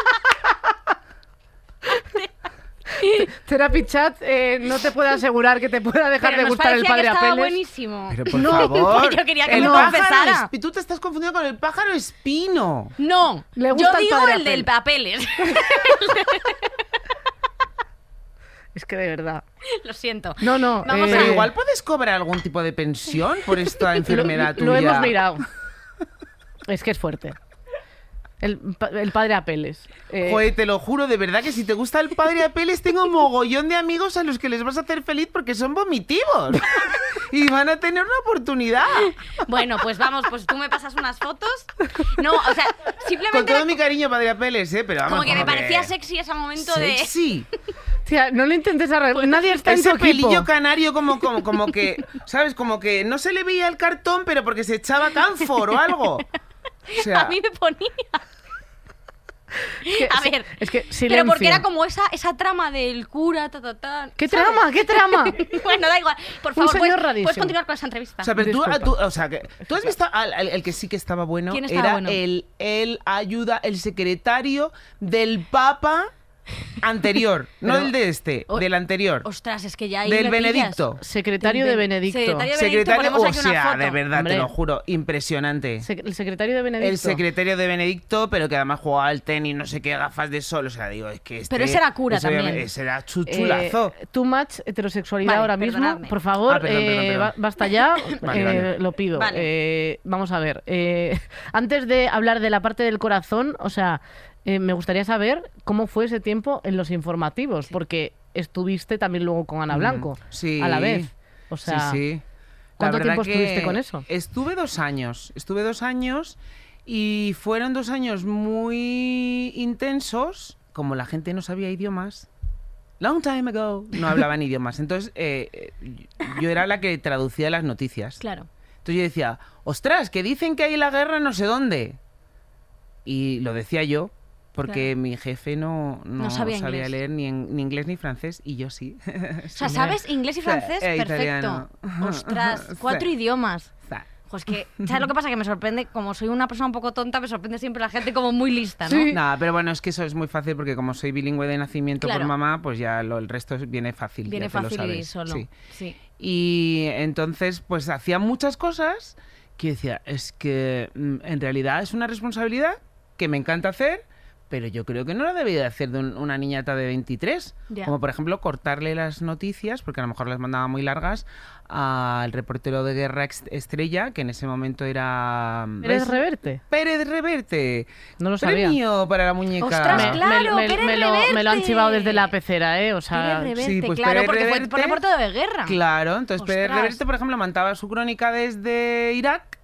Therapy 3.45 3.83
Chat 3.85 4.17
eh, 4.21 4.57
no 4.61 4.79
te 4.79 4.91
puede 4.91 5.09
asegurar 5.09 5.59
que 5.59 5.67
te 5.67 5.81
pueda 5.81 6.09
dejar 6.09 6.31
Pero 6.31 6.43
de 6.43 6.49
nos 6.49 6.57
gustar 6.57 6.73
el 6.77 6.83
padre 6.85 7.01
que 7.01 7.07
estaba 7.09 7.27
Apeles. 7.33 7.37
buenísimo. 7.51 8.07
Pero 8.11 8.23
por 8.31 8.39
No, 8.39 8.51
favor. 8.51 9.15
yo 9.17 9.25
quería 9.25 9.45
que 9.47 9.55
el 9.57 9.63
me 9.63 9.69
pájaro 9.69 9.91
confesara. 9.91 10.49
es- 10.51 10.59
Tú 10.61 10.71
te 10.71 10.79
estás 10.79 10.99
confundiendo 10.99 11.37
con 11.37 11.45
el 11.47 11.57
pájaro 11.57 11.91
espino. 11.93 12.89
No, 12.97 13.43
Le 13.55 13.67
yo 13.69 13.75
gusta 13.75 13.97
el 13.97 14.03
digo 14.05 14.17
padre 14.17 14.33
el 14.35 14.43
del 14.45 14.65
Apeles. 14.67 15.27
Es 18.75 18.85
que 18.85 18.95
de 18.97 19.07
verdad. 19.07 19.43
Lo 19.83 19.93
siento. 19.93 20.35
No, 20.41 20.57
no. 20.57 20.83
Vamos 20.87 21.09
eh, 21.09 21.13
a- 21.13 21.17
Pero 21.19 21.31
igual 21.33 21.53
puedes 21.53 21.83
cobrar 21.83 22.15
algún 22.15 22.41
tipo 22.41 22.63
de 22.63 22.73
pensión 22.73 23.37
por 23.45 23.59
esta 23.59 23.95
enfermedad 23.95 24.55
lo, 24.57 24.65
lo 24.73 24.75
tuya. 24.77 24.89
hemos 24.89 25.01
mirado. 25.01 25.37
Es 26.67 26.81
que 26.81 26.89
es 26.91 26.97
fuerte. 26.97 27.33
El, 28.43 28.59
el 28.99 29.11
padre 29.13 29.35
Apeles. 29.35 29.87
Eh, 30.09 30.29
Joder, 30.29 30.53
te 30.53 30.65
lo 30.65 30.77
juro, 30.77 31.07
de 31.07 31.15
verdad 31.15 31.41
que 31.41 31.53
si 31.53 31.63
te 31.63 31.71
gusta 31.73 32.01
el 32.01 32.09
padre 32.09 32.43
Apeles, 32.43 32.81
tengo 32.81 33.07
mogollón 33.07 33.69
de 33.69 33.75
amigos 33.75 34.17
a 34.17 34.23
los 34.23 34.37
que 34.37 34.49
les 34.49 34.63
vas 34.63 34.77
a 34.77 34.81
hacer 34.81 35.01
feliz 35.01 35.29
porque 35.31 35.55
son 35.55 35.73
vomitivos. 35.73 36.57
y 37.31 37.49
van 37.49 37.69
a 37.69 37.79
tener 37.79 38.03
una 38.03 38.11
oportunidad. 38.25 38.85
Bueno, 39.47 39.77
pues 39.81 39.97
vamos, 39.97 40.25
pues 40.29 40.45
tú 40.45 40.57
me 40.57 40.67
pasas 40.69 40.93
unas 40.95 41.17
fotos. 41.19 41.49
No, 42.21 42.33
o 42.33 42.53
sea, 42.53 42.65
Con 42.83 42.93
simplemente 43.07 43.53
todo 43.53 43.65
mi 43.65 43.77
cariño, 43.77 44.09
padre 44.09 44.29
Apeles, 44.31 44.73
¿eh? 44.73 44.83
Pero 44.83 45.01
vamos, 45.01 45.19
como 45.19 45.31
que 45.31 45.35
me 45.39 45.45
parecía 45.45 45.83
sexy 45.83 46.17
ese 46.19 46.33
momento 46.33 46.73
de... 46.75 46.97
Sexy. 46.97 47.45
tía, 48.03 48.29
no 48.31 48.45
lo 48.45 48.53
intentes 48.53 48.91
arreglar. 48.91 49.25
Nadie 49.25 49.53
está 49.53 49.71
en 49.71 49.81
tu 49.81 49.89
Ese 49.89 49.97
pelillo 49.99 50.27
equipo. 50.27 50.43
canario 50.43 50.91
como, 50.93 51.19
como, 51.19 51.43
como 51.43 51.67
que, 51.71 52.03
¿sabes? 52.25 52.55
Como 52.55 52.79
que 52.81 53.05
no 53.05 53.17
se 53.17 53.31
le 53.31 53.43
veía 53.45 53.69
el 53.69 53.77
cartón, 53.77 54.23
pero 54.25 54.43
porque 54.43 54.65
se 54.65 54.75
echaba 54.75 55.11
canfor 55.11 55.69
o 55.69 55.77
algo. 55.79 56.17
O 56.17 57.01
sea, 57.03 57.21
A 57.21 57.29
mí 57.29 57.39
me 57.41 57.49
ponía... 57.51 57.89
Que- 59.83 60.09
A 60.11 60.21
ver, 60.21 60.45
es 60.59 60.69
que 60.69 60.81
pero 60.81 60.93
silencio. 60.93 61.25
porque 61.25 61.47
era 61.47 61.61
como 61.61 61.85
esa, 61.85 62.01
esa 62.11 62.35
trama 62.35 62.71
del 62.71 63.07
cura, 63.07 63.49
ta, 63.49 63.61
ta, 63.61 63.73
ta, 63.75 64.09
¿Qué 64.17 64.27
¿sabes? 64.27 64.45
trama? 64.47 64.71
¿Qué 64.71 64.83
trama? 64.83 65.23
bueno, 65.63 65.87
da 65.87 65.99
igual. 65.99 66.15
Por 66.41 66.53
favor, 66.53 66.77
puedes, 66.77 66.95
puedes 67.23 67.37
continuar 67.37 67.65
con 67.65 67.75
esa 67.75 67.85
entrevista. 67.85 68.21
o 68.21 68.25
sea, 68.25 68.35
pero 68.35 68.51
tú, 68.51 68.63
tú- 68.83 68.95
o 68.99 69.11
sea, 69.11 69.29
que 69.29 69.47
tú 69.67 69.75
has 69.75 69.83
visto 69.85 70.05
al, 70.11 70.33
al- 70.33 70.49
el 70.49 70.63
que 70.63 70.71
sí 70.73 70.87
que 70.87 70.95
estaba 70.95 71.23
bueno 71.25 71.51
¿Quién 71.51 71.65
estaba 71.65 71.81
era 71.81 71.91
bueno? 71.93 72.09
el 72.09 72.45
el 72.59 72.99
ayuda 73.05 73.57
el 73.63 73.77
secretario 73.79 74.71
del 74.99 75.45
Papa 75.49 76.05
anterior, 76.81 77.47
no 77.61 77.73
Pero- 77.73 77.85
el 77.85 77.91
de 77.91 78.09
este, 78.09 78.45
O- 78.47 78.59
del 78.59 78.73
anterior, 78.73 79.21
Ostras, 79.25 79.63
es 79.65 79.75
que 79.77 79.89
ya 79.89 80.01
ahí 80.01 80.11
del. 80.11 80.29
Benedicto. 80.29 80.97
Secretario 81.01 81.65
de 81.65 81.75
Benedicto. 81.75 82.19
Secretario 82.19 82.53
de 82.53 82.59
Secretario, 82.59 83.11
ponemos 83.11 83.37
o 83.37 83.41
sea, 83.41 83.63
foto. 83.63 83.77
de 83.77 83.89
verdad, 83.91 84.19
Hombre. 84.19 84.33
te 84.33 84.39
lo 84.39 84.47
juro, 84.47 84.83
impresionante. 84.87 85.81
Se- 85.81 85.93
el 85.93 86.13
secretario 86.13 86.55
de 86.55 86.61
Benedicto. 86.61 86.89
El 86.91 86.97
secretario 86.97 87.57
de 87.57 87.67
Benedicto, 87.67 88.29
pero 88.29 88.49
que 88.49 88.55
además 88.55 88.79
jugaba 88.79 89.07
al 89.07 89.21
tenis, 89.21 89.55
no 89.55 89.65
sé 89.65 89.81
qué, 89.81 89.91
gafas 89.97 90.29
de 90.29 90.41
sol. 90.41 90.67
O 90.67 90.69
sea, 90.69 90.89
digo, 90.89 91.09
es 91.09 91.19
que 91.21 91.39
este... 91.39 91.53
Pero 91.55 91.63
ese 91.65 91.77
era 91.77 91.93
cura 91.93 92.17
ese 92.17 92.27
también. 92.29 92.57
Ese 92.57 92.81
era 92.81 92.99
Eh, 92.99 93.03
chuchulazo. 93.05 93.93
too 94.11 94.25
much 94.25 94.59
heterosexualidad 94.65 95.31
Vale, 95.33 95.41
ahora 95.41 95.57
mismo. 95.57 95.73
perdonadme. 95.79 96.07
Por 96.07 96.19
favor, 96.21 96.55
Ah, 96.55 96.59
perdón, 96.59 96.83
perdón, 96.83 97.03
eh, 97.03 97.07
perdón. 97.07 97.19
ba- 97.19 97.33
basta 97.37 97.67
ya. 97.67 97.95
Vale, 98.21 98.41
eh, 98.41 98.45
vale. 98.45 98.79
Lo 98.79 98.91
pido. 98.91 99.19
Vale. 99.19 99.37
Eh, 99.39 99.99
vamos 100.03 100.31
a 100.31 100.39
ver. 100.39 100.63
eh, 100.65 101.19
antes 101.53 101.87
de 101.87 102.07
hablar 102.07 102.39
de 102.39 102.49
la 102.49 102.61
parte 102.61 102.83
del 102.83 102.99
corazón, 102.99 103.55
o 103.59 103.69
sea, 103.69 104.01
eh, 104.45 104.59
me 104.59 104.73
gustaría 104.73 105.05
saber 105.05 105.51
cómo 105.63 105.87
fue 105.87 106.05
ese 106.05 106.19
tiempo 106.19 106.61
en 106.63 106.77
los 106.77 106.91
informativos, 106.91 107.67
porque 107.67 108.13
estuviste 108.33 108.97
también 108.97 109.25
luego 109.25 109.45
con 109.45 109.61
Ana 109.61 109.75
Mm, 109.75 109.79
Blanco 109.79 110.17
sí. 110.29 110.61
a 110.61 110.67
la 110.67 110.79
vez. 110.79 111.13
O 111.49 111.57
sea, 111.57 111.91
sí, 111.91 111.97
sí. 111.97 112.13
La 112.15 112.89
¿cuánto 112.89 112.99
tiempo 112.99 113.21
estuviste 113.21 113.63
con 113.63 113.77
eso? 113.77 114.03
Estuve 114.09 114.55
dos 114.55 114.79
años. 114.79 115.31
Estuve 115.35 115.61
dos 115.63 115.81
años 115.83 116.37
y 116.85 117.35
fueron 117.39 117.73
dos 117.73 117.89
años 117.89 118.25
muy 118.25 119.53
intensos. 119.55 120.57
Como 120.73 120.95
la 120.95 121.05
gente 121.05 121.33
no 121.33 121.41
sabía 121.41 121.69
idiomas. 121.69 122.29
Long 122.99 123.21
time 123.21 123.51
ago. 123.51 123.85
No 123.91 124.07
hablaban 124.07 124.41
idiomas. 124.41 124.79
Entonces, 124.79 125.11
eh, 125.15 125.49
eh, 125.53 125.71
yo 126.41 126.49
era 126.49 126.67
la 126.67 126.81
que 126.81 126.97
traducía 126.97 127.49
las 127.49 127.63
noticias. 127.63 128.17
Claro. 128.17 128.47
Entonces 128.79 128.95
yo 128.95 129.01
decía, 129.03 129.39
ostras, 129.63 130.09
que 130.09 130.23
dicen 130.23 130.55
que 130.55 130.63
hay 130.63 130.75
la 130.75 130.89
guerra 130.89 131.19
no 131.19 131.31
sé 131.33 131.45
dónde. 131.45 131.95
Y 133.05 133.39
lo 133.41 133.53
decía 133.53 133.83
yo, 133.83 134.09
porque 134.53 134.91
Claro. 134.93 134.97
mi 135.01 135.17
jefe 135.17 135.55
no, 135.55 136.01
no, 136.05 136.23
No 136.23 136.29
sabía 136.29 136.57
inglés. 136.57 136.89
leer 136.89 137.09
ni, 137.09 137.25
en- 137.25 137.55
ni 137.55 137.61
inglés 137.61 137.87
ni 137.87 137.97
francés, 137.97 138.41
y 138.45 138.55
yo 138.55 138.69
sí. 138.69 138.97
O 139.45 139.49
sea, 139.49 139.67
¿sabes 139.69 140.07
inglés 140.09 140.37
y 140.37 140.41
francés? 140.41 140.77
eh, 140.81 140.95
Perfecto. 140.97 141.13
italiano. 141.13 141.69
Ostras, 142.07 142.67
cuatro 142.79 143.09
idiomas. 143.09 143.71
Pues 144.29 144.45
que, 144.45 144.65
¿sabes 144.87 144.99
lo 145.01 145.07
que 145.07 145.13
pasa? 145.13 145.29
Que 145.29 145.35
me 145.35 145.45
sorprende, 145.45 145.85
como 145.85 146.15
soy 146.15 146.27
una 146.27 146.47
persona 146.47 146.65
un 146.65 146.71
poco 146.71 146.91
tonta, 146.91 147.19
me 147.19 147.27
sorprende 147.27 147.59
siempre 147.59 147.79
la 147.81 147.89
gente 147.89 148.13
como 148.13 148.31
muy 148.31 148.49
lista, 148.49 148.85
¿no? 148.89 148.95
Sí. 148.97 149.13
Nada, 149.13 149.37
pero 149.37 149.53
bueno, 149.53 149.69
es 149.69 149.79
que 149.79 149.91
eso 149.91 150.03
es 150.03 150.15
muy 150.15 150.25
fácil 150.27 150.55
porque 150.55 150.75
como 150.75 150.95
soy 150.95 151.11
bilingüe 151.11 151.45
de 151.45 151.55
nacimiento 151.59 152.07
Claro. 152.07 152.21
por 152.21 152.29
mamá, 152.29 152.59
pues 152.59 152.79
ya 152.79 153.03
lo, 153.03 153.19
el 153.19 153.29
resto 153.29 153.55
viene 153.67 153.93
fácil. 153.93 154.29
Viene 154.29 154.47
ya 154.47 154.51
te 154.51 154.57
lo 154.57 154.69
fácil 154.71 154.81
y 154.85 155.03
sabes. 155.03 155.07
solo. 155.07 155.33
Sí. 155.35 155.47
Sí. 155.71 155.95
Y 156.17 156.85
entonces, 156.93 157.59
pues 157.61 157.87
hacía 157.89 158.17
muchas 158.17 158.57
cosas 158.57 159.17
que 159.55 159.67
decía, 159.67 160.01
es 160.03 160.31
que 160.31 160.89
mm, 160.95 161.17
en 161.25 161.39
realidad 161.39 161.83
es 161.83 161.93
una 161.93 162.07
responsabilidad 162.07 162.81
que 163.17 163.27
me 163.27 163.37
encanta 163.37 163.69
hacer, 163.69 164.03
pero 164.53 164.67
yo 164.67 164.85
creo 164.85 165.03
que 165.03 165.15
no 165.15 165.23
la 165.23 165.33
debería 165.33 165.61
de 165.61 165.65
hacer 165.65 165.89
de 165.89 165.97
un- 165.97 166.15
una 166.15 166.37
niñata 166.37 166.75
de 166.75 166.85
23. 166.85 167.55
Ya. 167.69 167.85
Como 167.85 167.99
por 167.99 168.11
ejemplo 168.11 168.39
cortarle 168.39 168.93
las 168.93 169.23
noticias, 169.23 169.81
porque 169.81 169.99
a 169.99 170.03
lo 170.03 170.09
mejor 170.09 170.27
las 170.27 170.37
mandaba 170.37 170.67
muy 170.67 170.83
largas, 170.83 171.25
al 171.67 172.31
reportero 172.31 172.83
de 172.83 172.93
guerra 172.93 173.23
estrella, 173.49 174.11
que 174.11 174.21
en 174.21 174.29
ese 174.29 174.45
momento 174.45 174.85
era... 174.85 175.65
¿Eres 175.81 176.01
¿ves? 176.01 176.07
Reverte? 176.07 176.61
Pérez 176.69 177.07
Reverte. 177.07 177.87
No 178.19 178.29
lo 178.29 178.37
sabía. 178.37 178.67
Premio 178.67 179.07
para 179.09 179.25
la 179.25 179.33
muñeca. 179.33 179.65
Ostras, 179.65 180.03
Me- 180.05 180.11
claro, 180.11 180.55
me, 180.55 180.61
me- 180.61 180.67
Pérez 180.67 180.85
me 180.85 180.97
lo, 180.97 181.13
me 181.33 181.43
lo 181.43 181.49
han 181.49 181.63
chivado 181.63 181.89
desde 181.89 182.13
la 182.13 182.27
pecera, 182.29 182.79
¿eh? 182.79 182.93
O 182.93 183.01
sea, 183.01 183.39
Pérez 183.39 183.57
Reverte, 183.57 183.65
sí, 183.65 183.81
pues 183.81 183.97
claro, 183.97 184.13
Pérez 184.19 184.25
porque 184.27 184.45
fue 184.45 184.59
Reverte- 184.59 184.69
por 184.69 184.79
reportero 184.81 185.17
de 185.17 185.31
guerra. 185.31 185.65
Claro, 185.65 186.17
entonces 186.17 186.45
Pérez 186.45 186.65
Ostras. 186.65 186.77
Reverte, 186.83 187.05
por 187.07 187.15
ejemplo, 187.15 187.37
mandaba 187.37 187.73
su 187.73 187.89
crónica 187.89 188.31
desde 188.31 189.13
Irak. 189.15 189.57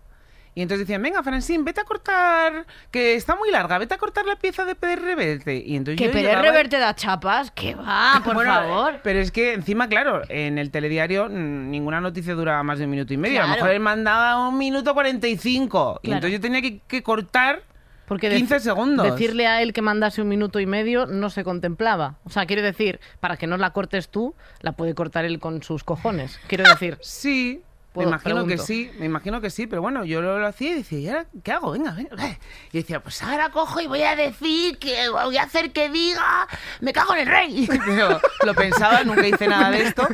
Y 0.60 0.62
entonces 0.62 0.86
decían, 0.86 1.02
venga, 1.02 1.24
Francine, 1.24 1.64
vete 1.64 1.80
a 1.80 1.86
cortar, 1.86 2.66
que 2.92 3.14
está 3.16 3.34
muy 3.38 3.50
larga, 3.50 3.78
vete 3.78 3.94
a 3.94 3.98
cortar 3.98 4.26
la 4.26 4.36
pieza 4.36 4.66
de 4.66 4.76
Pérez 4.76 5.02
Reverte. 5.02 5.56
Y 5.56 5.78
entonces 5.78 5.98
Que 6.06 6.12
Pérez 6.12 6.34
y- 6.34 6.36
Reverte 6.42 6.78
da 6.80 6.94
chapas, 6.94 7.50
que 7.52 7.76
va, 7.76 8.20
por 8.26 8.34
Bueno, 8.34 8.52
favor. 8.54 9.00
Pero 9.02 9.20
es 9.20 9.32
que 9.32 9.54
encima, 9.54 9.88
claro, 9.88 10.22
en 10.28 10.58
el 10.58 10.70
telediario 10.70 11.30
mm, 11.30 11.70
ninguna 11.72 12.02
noticia 12.02 12.34
duraba 12.34 12.62
más 12.64 12.78
de 12.78 12.84
un 12.84 12.92
minuto 12.92 13.14
y 13.14 13.18
medio. 13.18 13.40
A 13.42 13.48
lo 13.48 13.54
mejor 13.54 13.70
él 13.70 13.80
mandaba 13.80 14.50
un 14.50 14.58
minuto 14.58 14.94
45. 14.94 16.02
Y 16.04 16.08
Claro. 16.08 16.18
entonces 16.18 16.32
yo 16.38 16.42
tenía 16.42 16.62
que, 16.62 16.80
que 16.88 17.04
cortar 17.04 17.64
Porque 18.06 18.30
15 18.30 18.58
dec- 18.58 18.60
segundos. 18.60 19.10
Decirle 19.12 19.48
a 19.48 19.62
él 19.62 19.72
que 19.72 19.82
mandase 19.82 20.22
un 20.22 20.28
minuto 20.28 20.60
y 20.60 20.66
medio 20.66 21.06
no 21.06 21.30
se 21.30 21.46
contemplaba. 21.46 22.16
O 22.26 22.30
sea, 22.32 22.46
quiero 22.46 22.64
decir, 22.64 23.00
para 23.22 23.38
que 23.38 23.48
no 23.48 23.56
la 23.56 23.70
cortes 23.72 24.10
tú, 24.10 24.36
la 24.60 24.74
puede 24.74 24.94
cortar 24.94 25.24
él 25.24 25.40
con 25.40 25.64
sus 25.64 25.86
cojones. 25.86 26.38
Quiero 26.48 26.66
decir, 26.70 26.98
Sí, 27.02 27.62
Me 27.96 28.04
imagino 28.04 28.46
que 28.46 28.58
sí, 28.58 28.92
me 29.00 29.08
imagino 29.08 29.42
que 29.42 29.50
sí, 29.50 29.66
pero 29.68 29.82
bueno, 29.82 30.06
yo 30.06 30.22
lo, 30.22 30.40
lo 30.40 30.48
hacía 30.48 30.72
y 30.72 30.76
decía, 30.76 31.00
¿y 31.00 31.08
ahora 31.10 31.26
qué 31.44 31.52
hago? 31.52 31.72
Venga, 31.72 31.92
venga. 31.92 32.38
Y 32.72 32.78
decía, 32.78 33.02
pues 33.02 33.22
ahora 33.24 33.50
cojo 33.50 33.82
y 33.82 33.88
voy 33.88 34.04
a 34.04 34.16
decir 34.16 34.78
que 34.78 35.10
voy 35.10 35.38
a 35.38 35.44
hacer 35.44 35.72
que 35.72 35.90
diga, 35.90 36.48
me 36.82 36.94
cago 36.94 37.14
en 37.16 37.22
el 37.22 37.28
rey. 37.28 37.68
Pero 37.86 38.22
lo 38.46 38.54
pensaba, 38.54 39.04
nunca 39.04 39.28
hice 39.28 39.48
nada 39.48 39.72
de 39.72 39.82
esto, 39.88 40.08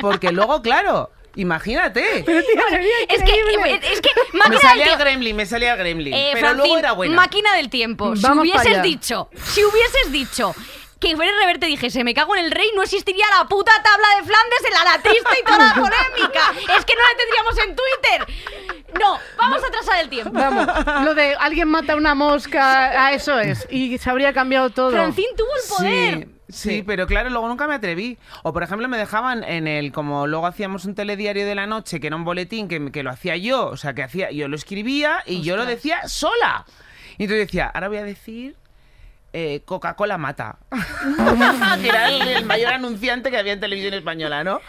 porque 0.00 0.32
luego, 0.32 0.60
claro, 0.62 1.10
imagínate. 1.36 2.18
Es 2.18 2.24
que, 2.24 2.32
es 3.12 4.00
que 4.00 4.10
Me 4.50 4.58
salía 4.58 4.92
el 4.92 4.98
gremlin, 4.98 5.36
me 5.36 5.46
salía 5.46 5.72
el 5.72 5.78
gremlin, 5.78 6.12
Eh, 6.12 6.30
pero 6.34 6.48
Francín, 6.48 6.58
luego 6.64 6.78
era 6.78 6.92
buena. 6.92 7.14
máquina 7.14 7.54
del 7.54 7.70
tiempo. 7.70 8.16
Si 8.16 8.22
Vamos 8.22 8.42
hubieses 8.42 8.82
dicho, 8.82 9.28
si 9.44 9.62
hubieses 9.64 10.10
dicho 10.12 10.54
que 11.06 11.16
Pérez 11.16 11.34
Reverte 11.40 11.66
dijese 11.66 12.02
me 12.02 12.14
cago 12.14 12.34
en 12.36 12.44
el 12.46 12.50
rey, 12.50 12.68
no 12.74 12.82
existiría 12.82 13.24
la 13.38 13.46
puta 13.46 13.70
tabla 13.82 14.08
de 14.16 14.26
Flandes, 14.26 14.58
el 14.68 14.76
alatrista 14.76 15.30
y 15.40 15.44
toda 15.44 15.58
la 15.58 15.74
polémica. 15.74 16.76
Es 16.76 16.84
que 16.84 16.94
no 16.94 17.00
la 17.00 17.16
tendríamos 17.16 17.58
en 17.64 17.76
Twitter. 17.76 18.98
No, 18.98 19.18
vamos 19.36 19.62
a 19.62 19.66
atrasar 19.68 20.00
el 20.02 20.08
tiempo. 20.08 20.32
Vamos, 20.32 20.66
lo 21.04 21.14
de 21.14 21.34
alguien 21.36 21.68
mata 21.68 21.94
una 21.96 22.14
mosca, 22.14 23.06
a 23.06 23.12
eso 23.12 23.38
es. 23.38 23.66
Y 23.70 23.98
se 23.98 24.10
habría 24.10 24.32
cambiado 24.32 24.70
todo. 24.70 24.90
Francín 24.90 25.26
tuvo 25.36 25.48
el 25.54 25.68
poder. 25.68 26.28
Sí, 26.48 26.70
sí, 26.70 26.82
pero 26.82 27.06
claro, 27.06 27.30
luego 27.30 27.46
nunca 27.46 27.68
me 27.68 27.74
atreví. 27.74 28.18
O 28.42 28.52
por 28.52 28.62
ejemplo, 28.62 28.88
me 28.88 28.98
dejaban 28.98 29.44
en 29.44 29.68
el, 29.68 29.92
como 29.92 30.26
luego 30.26 30.46
hacíamos 30.46 30.86
un 30.86 30.94
telediario 30.94 31.46
de 31.46 31.54
la 31.54 31.66
noche, 31.66 32.00
que 32.00 32.08
era 32.08 32.16
un 32.16 32.24
boletín 32.24 32.68
que, 32.68 32.90
que 32.90 33.02
lo 33.02 33.10
hacía 33.10 33.36
yo, 33.36 33.66
o 33.66 33.76
sea, 33.76 33.94
que 33.94 34.02
hacía, 34.02 34.30
yo 34.30 34.48
lo 34.48 34.56
escribía 34.56 35.22
y 35.26 35.42
yo 35.42 35.56
lo 35.56 35.66
decía 35.66 36.08
sola. 36.08 36.64
Y 37.18 37.24
entonces 37.24 37.46
decía, 37.46 37.70
ahora 37.72 37.88
voy 37.88 37.98
a 37.98 38.04
decir 38.04 38.56
eh, 39.38 39.60
Coca-Cola 39.66 40.16
mata. 40.16 40.56
que 41.82 41.88
era 41.90 42.08
el, 42.08 42.22
el 42.26 42.44
mayor 42.46 42.72
anunciante 42.72 43.30
que 43.30 43.36
había 43.36 43.52
en 43.52 43.60
televisión 43.60 43.92
española, 43.92 44.42
¿no? 44.44 44.60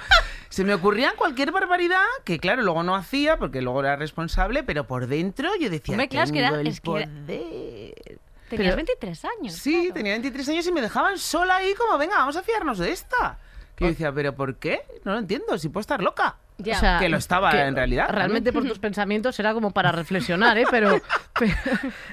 Se 0.49 0.65
me 0.65 0.73
ocurría 0.73 1.13
cualquier 1.15 1.51
barbaridad 1.53 2.01
que, 2.25 2.37
claro, 2.39 2.61
luego 2.63 2.83
no 2.83 2.93
hacía 2.95 3.37
porque 3.37 3.61
luego 3.61 3.79
era 3.79 3.95
responsable, 3.95 4.63
pero 4.63 4.85
por 4.85 5.07
dentro 5.07 5.49
yo 5.59 5.69
decía, 5.69 5.93
Hombre, 5.93 6.09
claro, 6.09 6.25
es 6.25 6.31
que 6.33 6.39
era- 6.39 6.49
"Tengo 6.49 6.61
el 6.61 6.67
es 6.67 6.81
que 6.81 6.91
era- 6.91 7.05
poder". 7.05 8.19
Tenías 8.49 8.73
Pero- 8.73 8.75
23 8.77 9.25
años. 9.39 9.53
Sí, 9.53 9.73
claro. 9.73 9.93
tenía 9.93 10.11
23 10.13 10.49
años 10.49 10.67
y 10.67 10.71
me 10.71 10.81
dejaban 10.81 11.17
sola 11.17 11.57
ahí 11.57 11.73
como, 11.73 11.97
venga, 11.97 12.17
vamos 12.17 12.35
a 12.37 12.43
fiarnos 12.43 12.77
de 12.77 12.91
esta. 12.91 13.37
Que 13.75 13.85
yo 13.85 13.89
decía, 13.91 14.11
¿pero 14.11 14.35
por 14.35 14.55
qué? 14.55 14.81
No 15.05 15.13
lo 15.13 15.19
entiendo, 15.19 15.57
si 15.57 15.69
puedo 15.69 15.81
estar 15.81 16.01
loca. 16.01 16.37
Ya. 16.59 16.77
O 16.77 16.79
sea, 16.79 16.97
Que 16.99 17.07
lo 17.09 17.17
estaba 17.17 17.51
que 17.51 17.59
en 17.61 17.75
realidad, 17.75 18.09
Realmente 18.09 18.51
por 18.51 18.67
tus 18.67 18.79
pensamientos 18.87 19.39
era 19.39 19.53
como 19.53 19.71
para 19.71 19.91
reflexionar, 19.91 20.57
¿eh? 20.57 20.65
Pero, 20.71 20.99
pero, 21.39 21.53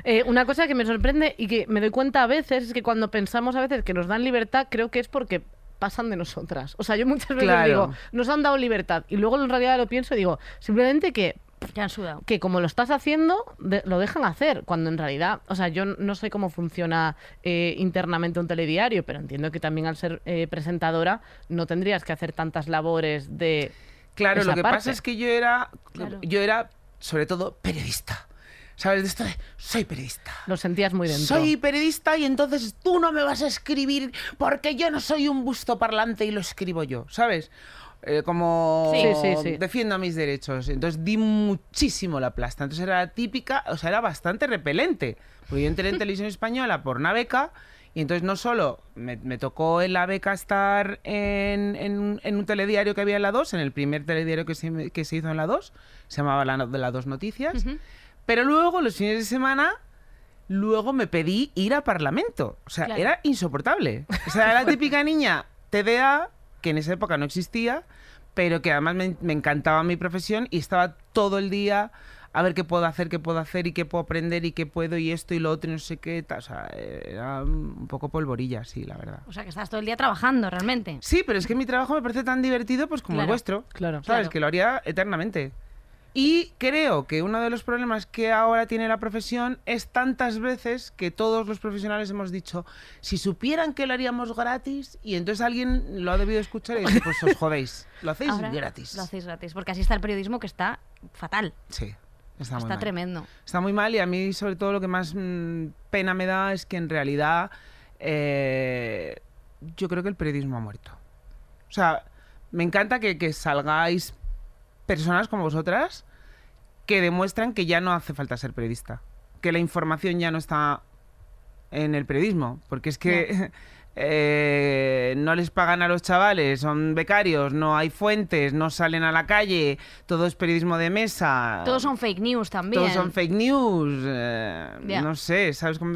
eh, 0.05 0.23
una 0.27 0.45
cosa 0.45 0.67
que 0.67 0.75
me 0.75 0.85
sorprende 0.85 1.35
y 1.39 1.47
que 1.47 1.67
me 1.69 1.81
doy 1.81 1.91
cuenta 1.91 2.23
a 2.23 2.27
veces 2.27 2.65
es 2.65 2.73
que 2.75 2.83
cuando 2.83 3.11
pensamos 3.11 3.57
a 3.57 3.61
veces 3.61 3.85
que 3.85 3.95
nos 3.95 4.07
dan 4.07 4.23
libertad, 4.25 4.67
creo 4.71 4.91
que 4.91 4.99
es 5.01 5.09
porque 5.09 5.43
pasan 5.79 6.11
de 6.11 6.17
nosotras. 6.17 6.75
O 6.79 6.85
sea, 6.85 6.97
yo 6.97 7.07
muchas 7.07 7.29
veces 7.29 7.45
Claro. 7.45 7.69
digo, 7.69 7.95
nos 8.13 8.29
han 8.29 8.43
dado 8.43 8.57
libertad 8.57 9.05
y 9.09 9.17
luego 9.17 9.43
en 9.43 9.49
realidad 9.49 9.77
lo 9.79 9.87
pienso 9.87 10.15
y 10.15 10.19
digo, 10.19 10.39
simplemente 10.59 11.13
que 11.13 11.37
Ya 11.75 11.85
han 11.85 11.89
sudado. 11.91 12.23
que 12.27 12.39
como 12.39 12.61
lo 12.61 12.67
estás 12.67 12.91
haciendo, 12.91 13.45
de- 13.59 13.83
lo 13.87 13.99
dejan 13.99 14.25
hacer, 14.25 14.63
cuando 14.65 14.89
en 14.91 14.99
realidad, 14.99 15.41
o 15.49 15.55
sea, 15.55 15.69
yo 15.69 15.85
no 15.87 16.15
sé 16.15 16.29
cómo 16.31 16.49
funciona 16.51 17.17
eh, 17.43 17.75
internamente 17.79 18.39
un 18.41 18.47
telediario, 18.47 19.03
pero 19.05 19.19
entiendo 19.19 19.51
que 19.51 19.59
también 19.61 19.87
al 19.87 19.97
ser 19.97 20.21
eh, 20.27 20.47
presentadora 20.49 21.23
no 21.49 21.67
tendrías 21.67 22.05
que 22.05 22.13
hacer 22.13 22.33
tantas 22.33 22.69
labores 22.69 23.37
de... 23.39 23.73
Claro, 24.14 24.40
esa 24.42 24.50
lo 24.50 24.55
que 24.57 24.62
parte. 24.62 24.77
pasa 24.79 24.90
es 24.90 25.03
que 25.03 25.16
yo 25.16 25.27
era, 25.29 25.70
Claro. 25.92 26.18
yo 26.22 26.40
era, 26.40 26.70
sobre 26.98 27.27
todo, 27.27 27.57
periodista. 27.57 28.29
¿Sabes? 28.77 29.03
De 29.03 29.09
esto 29.09 29.22
de, 29.22 29.37
soy 29.57 29.85
periodista. 29.85 30.33
Lo 30.46 30.57
sentías 30.57 30.92
muy 30.94 31.07
dentro. 31.07 31.27
Soy 31.37 31.57
periodista 31.57 32.16
y 32.16 32.24
entonces 32.24 32.74
tú 32.83 32.98
no 32.98 33.12
me 33.12 33.22
vas 33.22 33.40
a 33.42 33.46
escribir 33.46 34.12
porque 34.37 34.74
yo 34.74 34.90
no 34.90 34.98
soy 35.00 35.29
un 35.29 35.44
busto 35.44 35.79
parlante 35.79 36.24
y 36.24 36.33
lo 36.33 36.40
escribo 36.40 36.83
yo, 36.83 37.07
¿sabes? 37.09 37.53
Eh, 38.03 38.22
como 38.24 38.90
Sí, 38.92 39.07
sí, 39.22 39.35
sí. 39.42 39.57
defiendo 39.59 39.96
mis 40.00 40.16
derechos. 40.16 40.68
Entonces 40.68 41.05
di 41.05 41.16
muchísimo 41.16 42.18
la 42.18 42.35
plasta. 42.35 42.64
Entonces 42.64 42.83
era 42.83 43.07
típica, 43.14 43.64
o 43.68 43.77
sea, 43.77 43.90
era 43.90 44.00
bastante 44.00 44.46
repelente. 44.48 45.18
Porque 45.48 45.62
yo 45.62 45.68
entré 45.68 45.88
en 45.88 45.98
televisión 45.98 46.27
española 46.27 46.83
por 46.83 46.96
una 46.96 47.12
beca 47.12 47.53
y 47.95 48.01
entonces 48.01 48.23
no 48.25 48.35
solo 48.37 48.81
me, 48.97 49.17
me 49.19 49.39
tocó 49.39 49.81
en 49.83 49.93
la 49.93 50.05
beca 50.07 50.33
estar 50.33 50.99
en, 51.05 51.77
en 51.77 51.99
un- 51.99 52.21
en 52.25 52.37
un 52.37 52.45
telediario 52.47 52.95
que 52.95 53.01
había 53.01 53.17
en 53.17 53.23
la 53.23 53.31
2, 53.33 53.55
en 53.55 53.61
el 53.61 53.73
primer 53.73 54.05
telediario 54.05 54.45
que 54.45 54.55
se, 54.55 54.91
que 54.91 55.05
se 55.05 55.17
hizo 55.17 55.29
en 55.31 55.37
la 55.37 55.47
2, 55.47 55.73
se 56.09 56.17
llamaba 56.19 56.45
la, 56.45 56.67
de 56.67 56.79
la 56.79 56.91
2 56.91 57.07
Noticias, 57.07 57.65
pero 58.27 58.45
luego 58.45 58.81
los 58.81 58.97
fines 58.97 59.19
de 59.19 59.25
semana 59.25 59.73
luego 60.49 60.93
me 60.93 61.07
pedí 61.07 61.53
ir 61.55 61.73
a 61.75 61.85
Parlamento. 61.85 62.59
O 62.67 62.71
sea, 62.71 62.87
Claro. 62.87 63.01
era 63.01 63.21
insoportable. 63.23 64.05
O 64.27 64.31
sea, 64.31 64.51
era 64.51 64.63
la 64.63 64.67
típica 64.71 65.03
niña 65.05 65.47
TDA, 65.71 66.31
que 66.61 66.71
en 66.71 66.79
esa 66.79 66.93
época 66.95 67.17
no 67.17 67.25
existía, 67.25 67.83
pero 68.35 68.61
que 68.63 68.73
además 68.73 68.95
me, 68.95 69.17
me 69.21 69.33
encantaba 69.33 69.83
mi 69.85 69.97
profesión 69.97 70.49
y 70.51 70.59
estaba 70.59 70.97
todo 71.13 71.39
el 71.39 71.49
día 71.51 71.93
a 72.35 72.42
ver 72.42 72.53
qué 72.53 72.64
puedo 72.64 72.85
hacer, 72.85 73.09
qué 73.09 73.18
puedo 73.18 73.38
hacer 73.38 73.66
y 73.68 73.73
qué 73.73 73.85
puedo 73.85 74.03
aprender 74.03 74.44
y 74.44 74.51
qué 74.53 74.66
puedo 74.66 74.99
y 74.99 75.12
esto 75.12 75.33
y 75.35 75.38
lo 75.38 75.51
otro 75.53 75.70
y 75.70 75.75
no 75.75 75.79
sé 75.79 75.97
qué. 75.99 76.27
O 76.37 76.40
sea, 76.40 76.66
era 76.75 77.42
un 77.44 77.87
poco 77.87 78.09
polvorilla, 78.09 78.64
sí, 78.64 78.85
la 78.85 78.97
verdad. 78.97 79.20
O 79.29 79.33
sea, 79.33 79.44
que 79.44 79.49
estás 79.51 79.70
todo 79.70 79.79
el 79.79 79.87
día 79.87 79.97
trabajando 79.97 80.51
realmente. 80.51 80.99
Sí, 81.01 81.23
pero 81.25 81.38
es 81.38 81.47
que 81.47 81.55
mi 81.55 81.64
trabajo 81.64 81.94
me 81.94 82.03
parece 82.03 82.25
tan 82.25 82.42
divertido 82.42 82.88
pues 82.88 83.03
como 83.03 83.14
el 83.20 83.27
Claro, 83.27 83.29
vuestro. 83.33 83.64
claro. 83.73 83.97
¿Sabes? 84.03 84.07
Claro. 84.07 84.31
Que 84.31 84.40
lo 84.40 84.47
haría 84.49 84.83
eternamente. 84.85 85.53
Y 86.16 86.53
creo 86.59 87.09
que 87.09 87.23
uno 87.23 87.40
de 87.40 87.51
los 87.51 87.64
problemas 87.64 88.07
que 88.07 88.31
ahora 88.31 88.66
tiene 88.66 88.87
la 88.87 88.99
profesión 88.99 89.59
es 89.66 89.88
tantas 89.88 90.38
veces 90.38 90.92
que 90.97 91.11
todos 91.11 91.47
los 91.49 91.59
profesionales 91.59 92.09
hemos 92.11 92.31
dicho, 92.31 92.64
si 93.01 93.18
supieran 93.18 93.75
que 93.75 93.87
lo 93.88 93.94
haríamos 93.94 94.35
gratis, 94.37 94.97
y 95.03 95.16
entonces 95.16 95.40
alguien 95.44 96.05
lo 96.05 96.12
ha 96.12 96.18
debido 96.18 96.38
escuchar 96.38 96.79
y 96.79 96.85
decir, 96.85 97.03
pues 97.03 97.20
os 97.25 97.37
jodéis, 97.37 97.88
lo 98.03 98.12
hacéis 98.12 98.31
Ahora 98.31 98.51
gratis. 98.51 98.94
Lo 98.94 99.03
hacéis 99.03 99.25
gratis. 99.25 99.55
Porque 99.55 99.73
así 99.73 99.81
está 99.81 99.94
el 99.94 100.01
periodismo 100.01 100.38
que 100.38 100.47
está 100.47 100.79
fatal. 101.14 101.53
Sí, 101.68 101.92
está, 102.38 102.55
muy 102.55 102.62
está 102.62 102.75
mal. 102.75 102.79
tremendo. 102.79 103.27
Está 103.44 103.61
muy 103.61 103.73
mal 103.73 103.94
y 103.94 103.99
a 103.99 104.07
mí 104.07 104.33
sobre 104.33 104.57
todo 104.57 104.73
lo 104.73 104.81
que 104.81 104.88
más 104.88 105.14
mm, 105.14 105.66
pena 105.90 106.14
me 106.14 106.27
da 106.27 106.53
es 106.53 106.66
que 106.66 106.77
en 106.77 106.88
realidad 106.88 107.51
eh, 107.99 109.16
yo 109.77 109.88
creo 109.88 110.03
que 110.03 110.09
el 110.09 110.16
periodismo 110.16 110.57
ha 110.57 110.61
muerto. 110.61 110.92
O 111.68 111.73
sea, 111.73 112.05
me 112.51 112.62
encanta 112.62 113.01
que, 113.01 113.18
que 113.18 113.33
salgáis 113.33 114.14
personas 114.87 115.29
como 115.29 115.42
vosotras 115.42 116.05
que 116.87 117.01
demuestran 117.01 117.55
que 117.55 117.66
ya 117.66 117.81
no 117.81 117.92
hace 117.92 118.14
falta 118.14 118.37
ser 118.37 118.53
periodista, 118.53 119.01
que 119.40 119.53
la 119.53 119.59
información 119.59 120.20
ya 120.20 120.31
no 120.31 120.38
está 120.38 120.83
en 121.70 121.94
el 121.94 122.07
periodismo, 122.07 122.61
porque 122.68 122.90
es 122.90 122.99
que 122.99 123.51
eh, 123.97 125.15
no 125.17 125.35
les 125.35 125.51
pagan 125.51 125.83
a 125.83 125.89
los 125.89 126.03
chavales, 126.03 126.61
son 126.61 126.95
becarios, 126.95 127.53
no 127.53 127.77
hay 127.77 127.91
fuentes, 127.91 128.53
no 128.53 128.71
salen 128.71 129.03
a 129.05 129.13
la 129.13 129.27
calle, 129.27 129.79
todo 130.07 130.27
es 130.27 130.35
periodismo 130.35 130.79
de 130.79 130.91
mesa. 130.91 131.63
Todos 131.65 131.83
son 131.83 131.97
fake 131.97 132.21
news 132.21 132.51
también. 132.51 132.83
Todos 132.83 132.95
son 132.95 133.13
fake 133.13 133.33
news. 133.33 134.03
eh. 134.07 135.01
No 135.03 135.15
sé, 135.15 135.53
¿sabes? 135.53 135.79
cómo? 135.79 135.95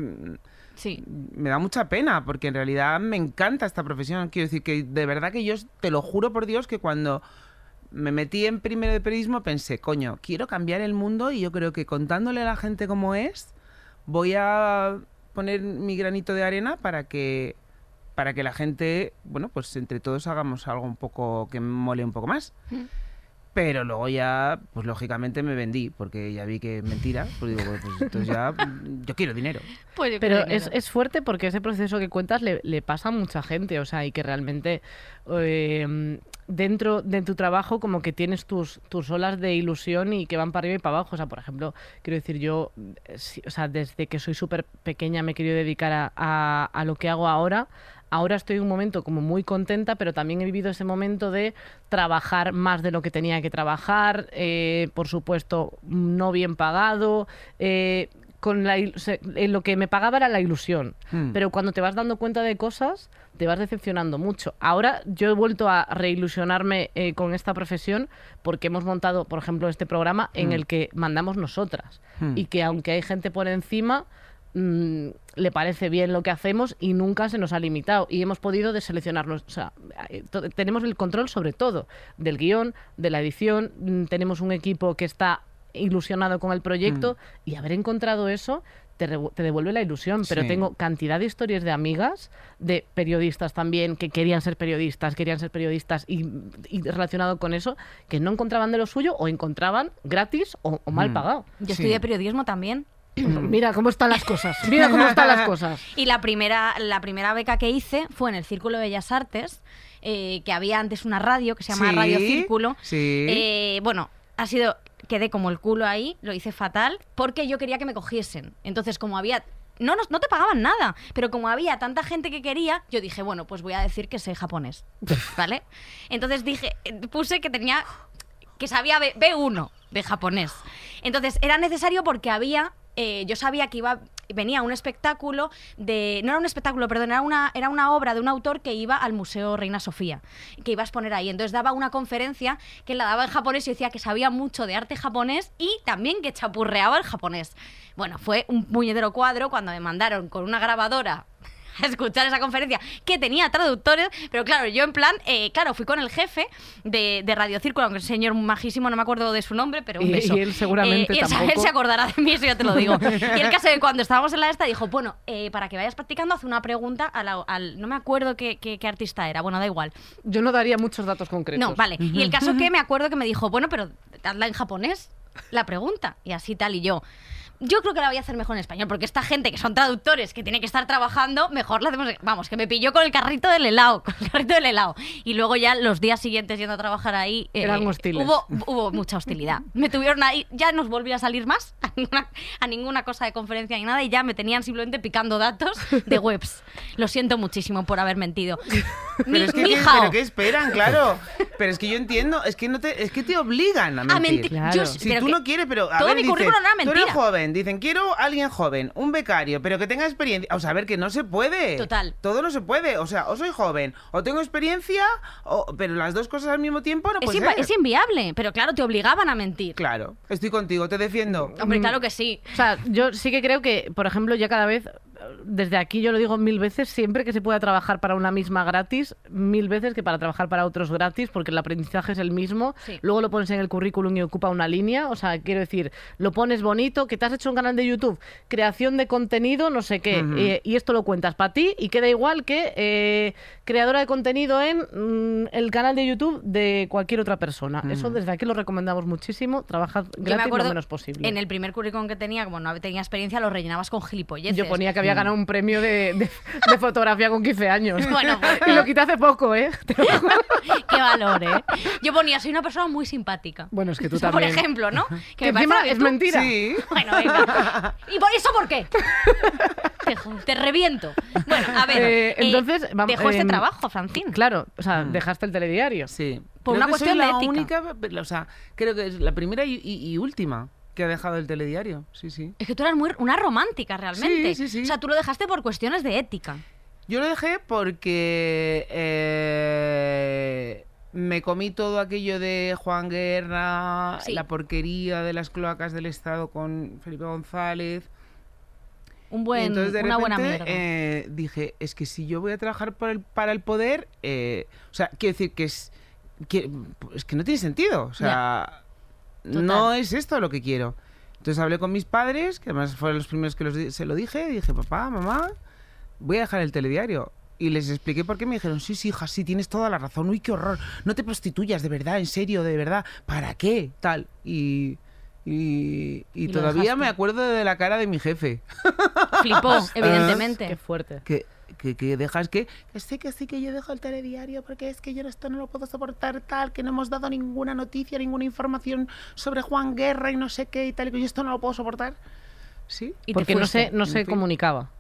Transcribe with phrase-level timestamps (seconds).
[0.74, 1.02] Sí.
[1.34, 4.28] Me da mucha pena porque en realidad me encanta esta profesión.
[4.28, 7.20] Quiero decir que de verdad que yo te lo juro por Dios que cuando
[7.90, 11.72] me metí en primero de periodismo pensé, coño, quiero cambiar el mundo y yo creo
[11.72, 13.54] que contándole a la gente cómo es,
[14.06, 14.98] voy a
[15.32, 17.56] poner mi granito de arena para que
[18.18, 22.12] para que la gente, bueno, pues entre todos hagamos algo un poco que mole un
[22.12, 22.52] poco más.
[23.54, 27.26] Pero luego ya, pues lógicamente me vendí, porque ya vi que mentira.
[27.38, 29.60] Pues digo, pues entonces ya mm, yo quiero dinero.
[29.94, 33.12] Pues yo Pero es, es fuerte porque ese proceso que cuentas le, le pasa a
[33.12, 34.82] mucha gente, o sea, y que realmente
[35.30, 40.36] eh, dentro de tu trabajo como que tienes tus, tus olas de ilusión y que
[40.36, 41.14] van para arriba y para abajo.
[41.14, 42.72] O sea, por ejemplo, quiero decir, yo,
[43.46, 46.94] o sea, desde que soy súper pequeña me he querido dedicar a, a- a lo
[46.96, 47.66] que hago ahora.
[48.10, 51.54] Ahora estoy en un momento como muy contenta, pero también he vivido ese momento de
[51.88, 58.08] trabajar más de lo que tenía que trabajar, eh, por supuesto, no bien pagado, eh,
[58.40, 60.94] con la, il- o sea, lo que me pagaba era la ilusión.
[61.10, 61.32] Hmm.
[61.32, 64.54] Pero cuando te vas dando cuenta de cosas, te vas decepcionando mucho.
[64.60, 68.08] Ahora yo he vuelto a reilusionarme eh, con esta profesión
[68.42, 70.52] porque hemos montado, por ejemplo, este programa en Hmm.
[70.52, 72.00] el que mandamos nosotras.
[72.20, 72.34] Hmm.
[72.36, 74.04] Y que aunque hay gente por encima,
[74.58, 78.38] mm, le parece bien lo que hacemos y nunca se nos ha limitado y hemos
[78.40, 79.44] podido deseleccionarnos.
[79.46, 79.72] O sea,
[80.08, 84.94] eh, tenemos el control sobre todo del guion, de la edición, mm, tenemos un equipo
[84.94, 85.42] que está
[85.74, 88.62] ilusionado con el proyecto y haber encontrado eso
[88.96, 90.48] te, devuelve la ilusión, pero Sí.
[90.48, 95.52] tengo cantidad de historias de amigas, de periodistas también, que querían ser periodistas, querían ser
[95.52, 96.26] periodistas y,
[96.68, 97.76] y relacionado con eso,
[98.08, 101.14] que no encontraban de lo suyo o encontraban gratis o, o mal Mm.
[101.14, 101.44] pagado.
[101.60, 101.72] Yo Sí.
[101.74, 102.86] estudié periodismo también.
[103.42, 105.80] Mira cómo están las cosas, mira cómo están las cosas.
[105.96, 109.62] Y la primera, la primera beca que hice fue en el Círculo de Bellas Artes,
[110.02, 112.76] eh, que había antes una radio que se llama Sí, Radio Círculo.
[112.82, 113.26] sí.
[113.28, 114.76] Eh, bueno, ha sido,
[115.08, 118.54] quedé como el culo ahí, lo hice fatal, porque yo quería que me cogiesen.
[118.64, 119.44] Entonces, como había...
[119.80, 123.22] No, nos- no te pagaban nada, pero como había tanta gente que quería, yo dije,
[123.22, 124.84] bueno, pues voy a decir que sé japonés,
[125.36, 125.62] ¿vale?
[126.08, 126.72] Entonces dije,
[127.12, 127.84] puse que tenía,
[128.58, 130.52] que sabía B, 1 de japonés.
[131.02, 136.30] Entonces era necesario porque había, eh, yo sabía que iba, venía un espectáculo de, no
[136.30, 139.12] era un espectáculo, perdón, era una, era una obra de un autor que iba al
[139.12, 140.20] Museo Reina Sofía,
[140.64, 141.28] que iba a exponer ahí.
[141.28, 144.74] Entonces daba una conferencia que la daba en japonés y decía que sabía mucho de
[144.74, 147.54] arte japonés y también que chapurreaba el japonés.
[147.94, 151.26] Bueno, fue un puñetero cuadro cuando me mandaron con una grabadora
[151.82, 155.84] a escuchar esa conferencia que tenía traductores, pero claro, yo en plan, eh, claro, fui
[155.86, 156.46] con el jefe
[156.84, 160.08] de, de Radio Círculo, un señor majísimo, no me acuerdo de su nombre, pero un
[160.08, 160.36] Y- beso.
[160.36, 161.52] y él seguramente Eh, y él, tampoco.
[161.52, 162.96] él se acordará de mí, eso ya te lo digo.
[163.38, 165.76] Y el caso es que cuando estábamos en la esta dijo, bueno, eh, para que
[165.76, 167.80] vayas practicando, hace una pregunta a la- al...
[167.80, 169.92] No me acuerdo qué, qué- qué artista era, bueno, da igual.
[170.24, 171.68] Yo no daría muchos datos concretos.
[171.68, 171.96] No, vale.
[172.00, 173.90] Y el caso que me acuerdo que me dijo, bueno, pero
[174.22, 175.10] hazla en japonés,
[175.50, 176.16] la pregunta.
[176.24, 177.02] Y así tal, y yo.
[177.60, 179.74] Yo creo que la voy a hacer mejor en español, porque esta gente que son
[179.74, 182.08] traductores, que tiene que estar trabajando, mejor la hacemos.
[182.22, 184.94] Vamos, que me pilló con el carrito del helado, con el carrito del helado.
[185.24, 187.50] Y luego ya los días siguientes yendo a trabajar ahí.
[187.54, 188.24] eh, Eran hostiles.
[188.26, 189.60] Hubo, hubo mucha hostilidad.
[189.74, 192.28] Me tuvieron ahí, ya no os volví a salir más a ninguna,
[192.60, 196.18] a ninguna cosa de conferencia ni nada, y ya me tenían simplemente picando datos de
[196.20, 196.62] webs.
[196.96, 198.58] Lo siento muchísimo por haber mentido.
[199.26, 200.70] Mi, Pero es que, ¿qué- pero ¿qué esperan?
[200.70, 201.18] Claro.
[201.58, 204.16] Pero es que yo entiendo, es que no te, es que te obligan a mentir.
[204.16, 204.48] A mentir.
[204.50, 204.76] Claro.
[204.76, 206.86] Yo- Si tú que- no quieres, pero a todo ver, mi currículum era tú eres
[206.86, 207.12] mentira.
[207.48, 210.54] Joven, dicen, quiero alguien joven, un becario, pero que tenga experiencia.
[210.54, 211.76] O sea, a ver, que no se puede.
[211.76, 212.14] Total.
[212.20, 212.98] Todo no se puede.
[212.98, 215.04] O sea, o soy joven, o tengo experiencia,
[215.44, 217.60] o, pero las dos cosas al mismo tiempo no Es, puede inva- ser.
[217.60, 219.74] es inviable, pero claro, te obligaban a mentir.
[219.74, 221.52] Claro, estoy contigo, te defiendo.
[221.60, 222.40] Hombre, claro que sí.
[222.52, 224.84] O sea, yo sí que creo que, por ejemplo, ya cada vez,
[225.44, 228.64] desde aquí yo lo digo mil veces, siempre que se pueda trabajar para una misma
[228.64, 232.74] gratis, mil veces que para trabajar para otros gratis, porque el aprendizaje es el mismo.
[232.84, 232.98] Sí.
[233.02, 235.08] Luego lo pones en el currículum y ocupa una línea.
[235.08, 238.18] O sea, quiero decir, lo pones bonito, que te has hecho un canal de YouTube,
[238.48, 242.08] creación de contenido, no sé qué, eh, y esto lo cuentas para ti y queda
[242.08, 247.38] igual que eh, creadora de contenido en mm, el canal de YouTube de cualquier otra
[247.38, 247.82] persona.
[247.90, 249.62] Eso desde aquí lo recomendamos muchísimo.
[249.62, 251.28] Trabajad me gratis acuerdo lo menos posible.
[251.28, 254.56] en el primer currículum que tenía, como no tenía experiencia, lo rellenabas con gilipolleces.
[254.56, 256.30] Yo ponía que había ganado un premio de, de-
[256.70, 258.06] de fotografía con 15 años.
[258.10, 259.70] Bueno, pues- y lo quité hace poco, ¿eh?
[259.86, 261.64] Qué valor, ¿eh?
[262.02, 263.68] Yo ponía, soy una persona muy simpática.
[263.70, 264.50] Bueno, es que tú O sea, también.
[264.52, 265.06] Por ejemplo, ¿no?
[265.36, 266.40] Que me encima es tú- mentira.
[266.42, 266.76] Sí.
[266.90, 267.94] Bueno, venga.
[268.14, 268.86] ¿Y por eso por qué?
[270.44, 271.12] te, reviento.
[271.46, 272.02] Bueno, a ver.
[272.02, 274.32] Eh, eh, entonces, vamos, dejó este em, trabajo, Francine.
[274.32, 276.08] Claro, o sea, dejaste el telediario.
[276.08, 276.40] Sí.
[276.62, 277.50] Por Creo una que cuestión soy de la ética.
[277.50, 280.68] única, o sea, creo que es la primera y, y- y última
[280.98, 282.04] que ha dejado el telediario.
[282.12, 282.52] Sí, sí.
[282.58, 284.54] Es que tú eras muy una romántica realmente.
[284.54, 284.82] Sí, sí, sí.
[284.82, 286.56] O sea, tú lo dejaste por cuestiones de ética.
[287.06, 294.32] Yo lo dejé porque eh, me comí todo aquello de Juan Guerra, Sí.
[294.32, 298.10] la porquería de las cloacas del Estado con Felipe González.
[299.30, 300.80] Un Y buen, entonces de una buena repente, mierda.
[300.80, 304.66] eh, dije, es que si yo voy a trabajar para el, para el poder, eh,
[304.90, 305.92] o sea, quiero decir que es
[306.48, 306.70] que,
[307.14, 308.04] es que no tiene sentido.
[308.06, 308.82] O sea,
[309.42, 309.66] Total.
[309.66, 310.94] no es esto lo que quiero.
[311.38, 314.14] Entonces hablé con mis padres, que además fueron los primeros que los di- se lo
[314.14, 315.50] dije, y dije, papá, mamá,
[316.18, 317.32] voy a dejar el telediario.
[317.60, 320.28] Y les expliqué por qué me dijeron, sí, sí, hija, sí, tienes toda la razón,
[320.28, 323.90] uy, qué horror, no te prostituyas, de verdad, en serio, de verdad, ¿para qué?
[324.00, 324.26] Tal.
[324.44, 324.98] Y,
[325.44, 328.60] y, y Y lo todavía me acuerdo de la cara de mi jefe.
[329.42, 330.76] Flipó, Qué evidentemente.
[330.76, 331.20] fuerte.
[331.24, 334.88] que, que, que dejas que, que sí, que sí, que yo dejo el telediario porque
[334.88, 338.18] es que yo esto no lo puedo soportar tal, que no hemos dado ninguna noticia,
[338.18, 341.42] ninguna información sobre Juan Guerra y no sé qué y tal, y que yo esto
[341.44, 342.14] no lo puedo soportar.
[342.86, 343.14] ¿Sí?
[343.26, 344.90] Y te Porque no se, no se comunicaba.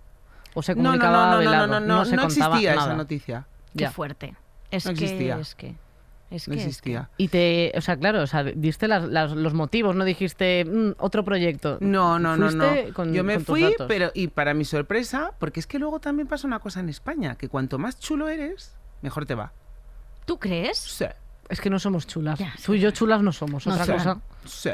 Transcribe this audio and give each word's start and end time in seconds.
O 0.54 0.62
se 0.62 0.74
No, 0.74 0.82
no, 0.82 0.88
comunicaba 0.90 1.16
no, 1.16 1.24
no, 1.24 1.32
no, 1.32 1.38
velado, 1.38 1.66
no, 1.66 1.80
no, 1.80 2.04
se 2.04 2.16
no 2.16 2.24
existía 2.24 2.74
nada. 2.74 2.86
esa 2.88 2.94
noticia. 2.96 3.46
Qué 3.72 3.80
Ya. 3.84 3.90
fuerte. 3.90 4.34
Es 4.70 4.84
No 4.84 4.92
que, 4.94 5.04
existía. 5.04 5.38
es 5.38 5.54
que, 5.54 5.74
es 6.30 6.46
No 6.48 6.52
que, 6.54 6.58
es 6.60 6.64
que- 6.64 6.68
existía. 6.70 7.10
Y 7.16 7.28
te, 7.28 7.72
o 7.76 7.80
sea, 7.80 7.96
claro, 7.96 8.22
o 8.22 8.26
sea, 8.26 8.44
diste 8.44 8.86
las- 8.88 9.04
las- 9.08 9.32
los 9.32 9.54
motivos, 9.54 9.96
no 9.96 10.04
dijiste 10.04 10.64
"Mm, 10.64 10.92
otro 10.98 11.24
proyecto. 11.24 11.78
No, 11.80 12.18
no, 12.18 12.36
no, 12.36 12.50
no. 12.50 12.66
Con- 12.92 13.12
Yo 13.14 13.24
me 13.24 13.34
con 13.36 13.44
fui, 13.44 13.74
pero 13.88 14.10
y 14.14 14.28
para 14.28 14.54
mi 14.54 14.64
sorpresa, 14.64 15.32
porque 15.38 15.60
es 15.60 15.66
que 15.66 15.78
luego 15.78 16.00
también 16.00 16.28
pasa 16.28 16.46
una 16.46 16.58
cosa 16.58 16.80
en 16.80 16.88
España, 16.88 17.36
que 17.36 17.48
cuanto 17.48 17.78
más 17.78 17.98
chulo 17.98 18.28
eres, 18.28 18.76
mejor 19.02 19.24
te 19.26 19.34
va. 19.34 19.52
¿Tú 20.26 20.38
crees? 20.38 20.76
Sí. 20.78 21.06
Es 21.48 21.60
que 21.60 21.70
no 21.70 21.78
somos 21.78 22.06
chulas. 22.06 22.38
Ya, 22.38 22.52
Tú 22.62 22.74
y 22.74 22.80
yo 22.80 22.90
chulas 22.90 23.22
no 23.22 23.32
somos, 23.32 23.66
No 23.66 23.72
otra 23.72 23.86
cosa. 23.94 24.20
Sí. 24.44 24.70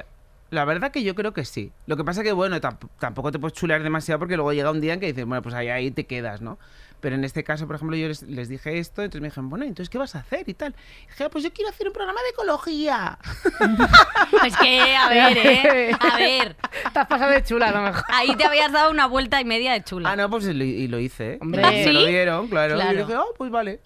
La 0.54 0.64
verdad 0.64 0.90
que 0.90 1.02
yo 1.02 1.14
creo 1.14 1.32
que 1.34 1.44
sí. 1.44 1.72
Lo 1.86 1.96
que 1.96 2.04
pasa 2.04 2.22
que, 2.22 2.32
bueno, 2.32 2.56
tamp- 2.60 2.88
tampoco 2.98 3.30
te 3.32 3.38
puedes 3.38 3.56
chulear 3.58 3.82
demasiado 3.82 4.18
porque 4.18 4.36
luego 4.36 4.52
llega 4.52 4.70
un 4.70 4.80
día 4.80 4.94
en 4.94 5.00
que 5.00 5.06
dices, 5.06 5.24
bueno, 5.26 5.42
pues 5.42 5.54
ahí, 5.54 5.68
ahí 5.68 5.90
te 5.90 6.06
quedas, 6.06 6.40
¿no? 6.40 6.58
Pero 7.00 7.16
en 7.16 7.24
este 7.24 7.44
caso, 7.44 7.66
por 7.66 7.76
ejemplo, 7.76 7.96
yo 7.98 8.08
les, 8.08 8.22
les 8.22 8.48
dije 8.48 8.78
esto, 8.78 9.02
entonces 9.02 9.20
me 9.20 9.28
dijeron, 9.28 9.50
bueno, 9.50 9.66
entonces, 9.66 9.90
¿qué 9.90 9.98
vas 9.98 10.14
a 10.14 10.20
hacer? 10.20 10.48
Y 10.48 10.54
tal. 10.54 10.74
Y 11.04 11.08
dije, 11.08 11.24
"Ah, 11.24 11.28
pues 11.28 11.44
yo 11.44 11.52
quiero 11.52 11.68
hacer 11.68 11.86
un 11.86 11.92
programa 11.92 12.18
de 12.22 12.28
ecología. 12.30 13.18
Es 14.46 14.56
que, 14.56 14.96
a 14.96 15.08
ver, 15.10 15.36
¿eh? 15.38 15.96
A 16.00 16.16
ver. 16.16 16.56
Te 16.92 16.98
has 16.98 17.06
pasado 17.06 17.30
de 17.30 17.42
chula 17.42 17.68
a 17.68 17.72
lo 17.72 17.82
mejor. 17.82 18.04
Ahí 18.08 18.34
te 18.36 18.44
habías 18.44 18.72
dado 18.72 18.90
una 18.90 19.06
vuelta 19.06 19.38
y 19.40 19.44
media 19.44 19.72
de 19.72 19.84
chula. 19.84 20.10
Ah, 20.12 20.16
no, 20.16 20.30
pues 20.30 20.44
lo- 20.46 20.64
y 20.64 20.88
lo 20.88 20.98
hice, 20.98 21.34
¿eh? 21.34 21.38
Hombre. 21.42 21.60
Me 21.62 21.92
lo 21.92 22.00
¿Sí? 22.00 22.06
dieron, 22.06 22.48
claro. 22.48 22.74
Claro. 22.76 22.92
Y 22.94 22.96
dije, 23.02 23.16
oh, 23.16 23.34
pues 23.36 23.50
vale. 23.50 23.80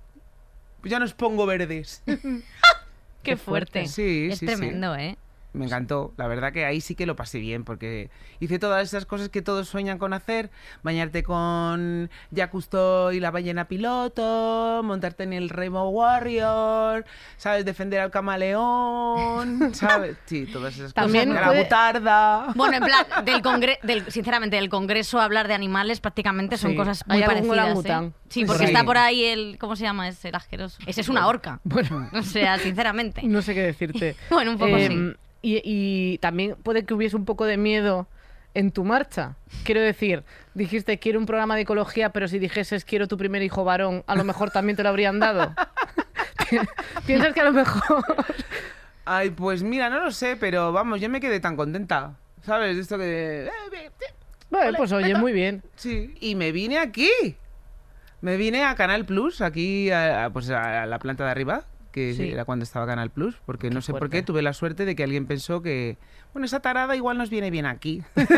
Pues 0.81 0.91
ya 0.93 1.01
nos 1.01 1.13
pongo 1.15 1.45
verdes. 1.47 2.03
Qué 3.25 3.37
fuerte. 3.37 3.87
Sí, 3.89 4.29
es 4.31 4.39
sí, 4.39 4.47
sí. 4.47 4.55
tremendo, 4.55 4.95
¿eh? 4.95 5.19
Me 5.55 5.65
encantó. 5.65 6.13
La 6.19 6.27
verdad 6.29 6.53
que 6.53 6.65
ahí 6.67 6.81
sí 6.81 6.95
que 6.95 7.07
lo 7.07 7.17
pasé 7.17 7.39
bien 7.39 7.65
porque 7.65 8.11
hice 8.39 8.59
todas 8.59 8.83
esas 8.87 9.07
cosas 9.07 9.29
que 9.31 9.41
todos 9.43 9.67
sueñan 9.69 9.99
con 9.99 10.13
hacer. 10.13 10.51
Bañarte 10.83 11.23
con 11.23 12.11
Jacques 12.31 12.53
Cousteau 12.53 13.13
y 13.13 13.19
la 13.21 13.31
ballena 13.31 13.67
piloto, 13.67 14.83
montarte 14.85 15.23
en 15.25 15.33
el 15.33 15.49
Rainbow 15.49 15.89
Warrior, 15.91 17.05
¿sabes? 17.39 17.65
Defender 17.65 18.01
al 18.01 18.11
camaleón, 18.11 19.71
¿sabes? 19.75 20.17
Sí, 20.27 20.47
todas 20.47 20.75
esas 20.77 20.93
También 20.95 21.29
cosas. 21.31 21.41
De 21.43 21.47
puede- 21.47 21.57
La 21.59 21.63
butarda. 21.65 22.53
Bueno, 22.55 22.77
en 22.77 22.83
plan, 22.85 23.07
del 23.25 23.43
congre 23.43 23.79
del, 23.83 24.11
sinceramente, 24.11 24.57
del 24.57 24.69
Congreso 24.69 25.21
hablar 25.21 25.49
de 25.49 25.55
animales 25.55 26.01
prácticamente 26.01 26.57
son 26.59 26.73
Sí. 26.73 26.77
cosas 26.77 27.03
Hay 27.09 27.21
muy 27.21 27.23
algún 27.23 27.49
parecidas. 27.57 28.03
¿eh? 28.05 28.13
Sí, 28.29 28.41
Sí, 28.41 28.45
porque 28.45 28.65
sí. 28.67 28.73
está 28.73 28.85
por 28.85 28.99
ahí 28.99 29.25
el. 29.25 29.57
¿Cómo 29.59 29.75
se 29.77 29.85
llama 29.85 30.07
ese? 30.09 30.29
El 30.29 30.35
asqueroso. 30.35 30.79
Ese 30.87 31.01
es 31.01 31.09
una 31.09 31.27
horca. 31.27 31.61
Bueno, 31.65 32.09
O 32.13 32.23
sea, 32.23 32.59
sinceramente. 32.59 33.23
no 33.25 33.41
sé 33.43 33.55
qué 33.55 33.63
decirte. 33.63 34.15
Bueno, 34.31 34.51
un 34.53 34.59
poco 34.59 34.77
Em, 34.77 35.15
y, 35.43 35.61
y 35.65 36.19
también 36.19 36.57
puede 36.63 36.85
que 36.85 36.95
hubiese 36.95 37.17
un 37.17 37.25
poco 37.25 37.45
de 37.45 37.57
miedo 37.57 38.09
en 38.55 38.73
tu 38.73 38.85
marcha. 38.85 39.37
Quiero 39.65 39.81
decir, 39.81 40.25
dijiste 40.55 40.99
quiero 40.99 41.19
un 41.19 41.27
programa 41.27 41.55
de 41.55 41.63
ecología, 41.63 42.11
pero 42.11 42.29
si 42.29 42.39
dijeses 42.39 42.85
quiero 42.85 43.07
tu 43.09 43.17
primer 43.17 43.43
hijo 43.43 43.65
varón, 43.65 44.03
a 44.07 44.15
lo 44.17 44.25
mejor 44.25 44.51
también 44.51 44.77
te 44.77 44.83
lo 44.83 44.89
habrían 44.89 45.19
dado. 45.21 45.55
¿Piensas 47.07 47.35
que 47.35 47.41
a 47.41 47.45
lo 47.45 47.53
mejor... 47.53 48.05
Ay, 49.05 49.31
pues 49.31 49.63
mira, 49.63 49.89
no 49.91 50.01
lo 50.01 50.11
sé, 50.11 50.37
pero 50.37 50.73
vamos, 50.73 51.01
yo 51.01 51.09
me 51.09 51.21
quedé 51.21 51.41
tan 51.41 51.57
contenta. 51.57 52.17
¿Sabes? 52.43 52.77
Esto 52.77 52.99
que... 52.99 53.47
eh, 53.47 53.91
Bueno, 54.51 54.77
pues 54.77 54.93
oye, 54.93 55.15
muy 55.15 55.33
bien. 55.33 55.63
Sí, 55.77 56.15
y 56.21 56.35
me 56.35 56.53
vine 56.53 56.79
aquí. 56.79 57.11
Me 58.21 58.37
vine 58.37 58.65
a 58.65 58.75
Canal 58.75 59.05
Plus, 59.05 59.41
aquí 59.41 59.91
a, 59.91 60.25
a, 60.27 60.31
pues 60.31 60.51
a 60.51 60.85
la 60.87 60.99
planta 60.99 61.25
de 61.25 61.31
arriba, 61.31 61.65
que 61.93 62.15
Sí. 62.15 62.31
era 62.31 62.45
cuando 62.45 62.63
estaba 62.65 62.87
Canal 62.87 63.11
Plus, 63.11 63.37
porque 63.47 63.71
no 63.71 63.81
sé 63.81 63.93
por 63.93 64.01
fuerte. 64.01 64.19
qué 64.19 64.23
tuve 64.23 64.43
la 64.43 64.53
suerte 64.53 64.85
de 64.85 64.95
que 64.95 65.05
alguien 65.05 65.27
pensó 65.27 65.63
que, 65.63 65.97
bueno, 66.33 66.47
esa 66.47 66.61
tarada 66.61 66.95
igual 66.97 67.19
nos 67.19 67.31
viene 67.31 67.51
bien 67.51 67.67
aquí. 67.67 68.03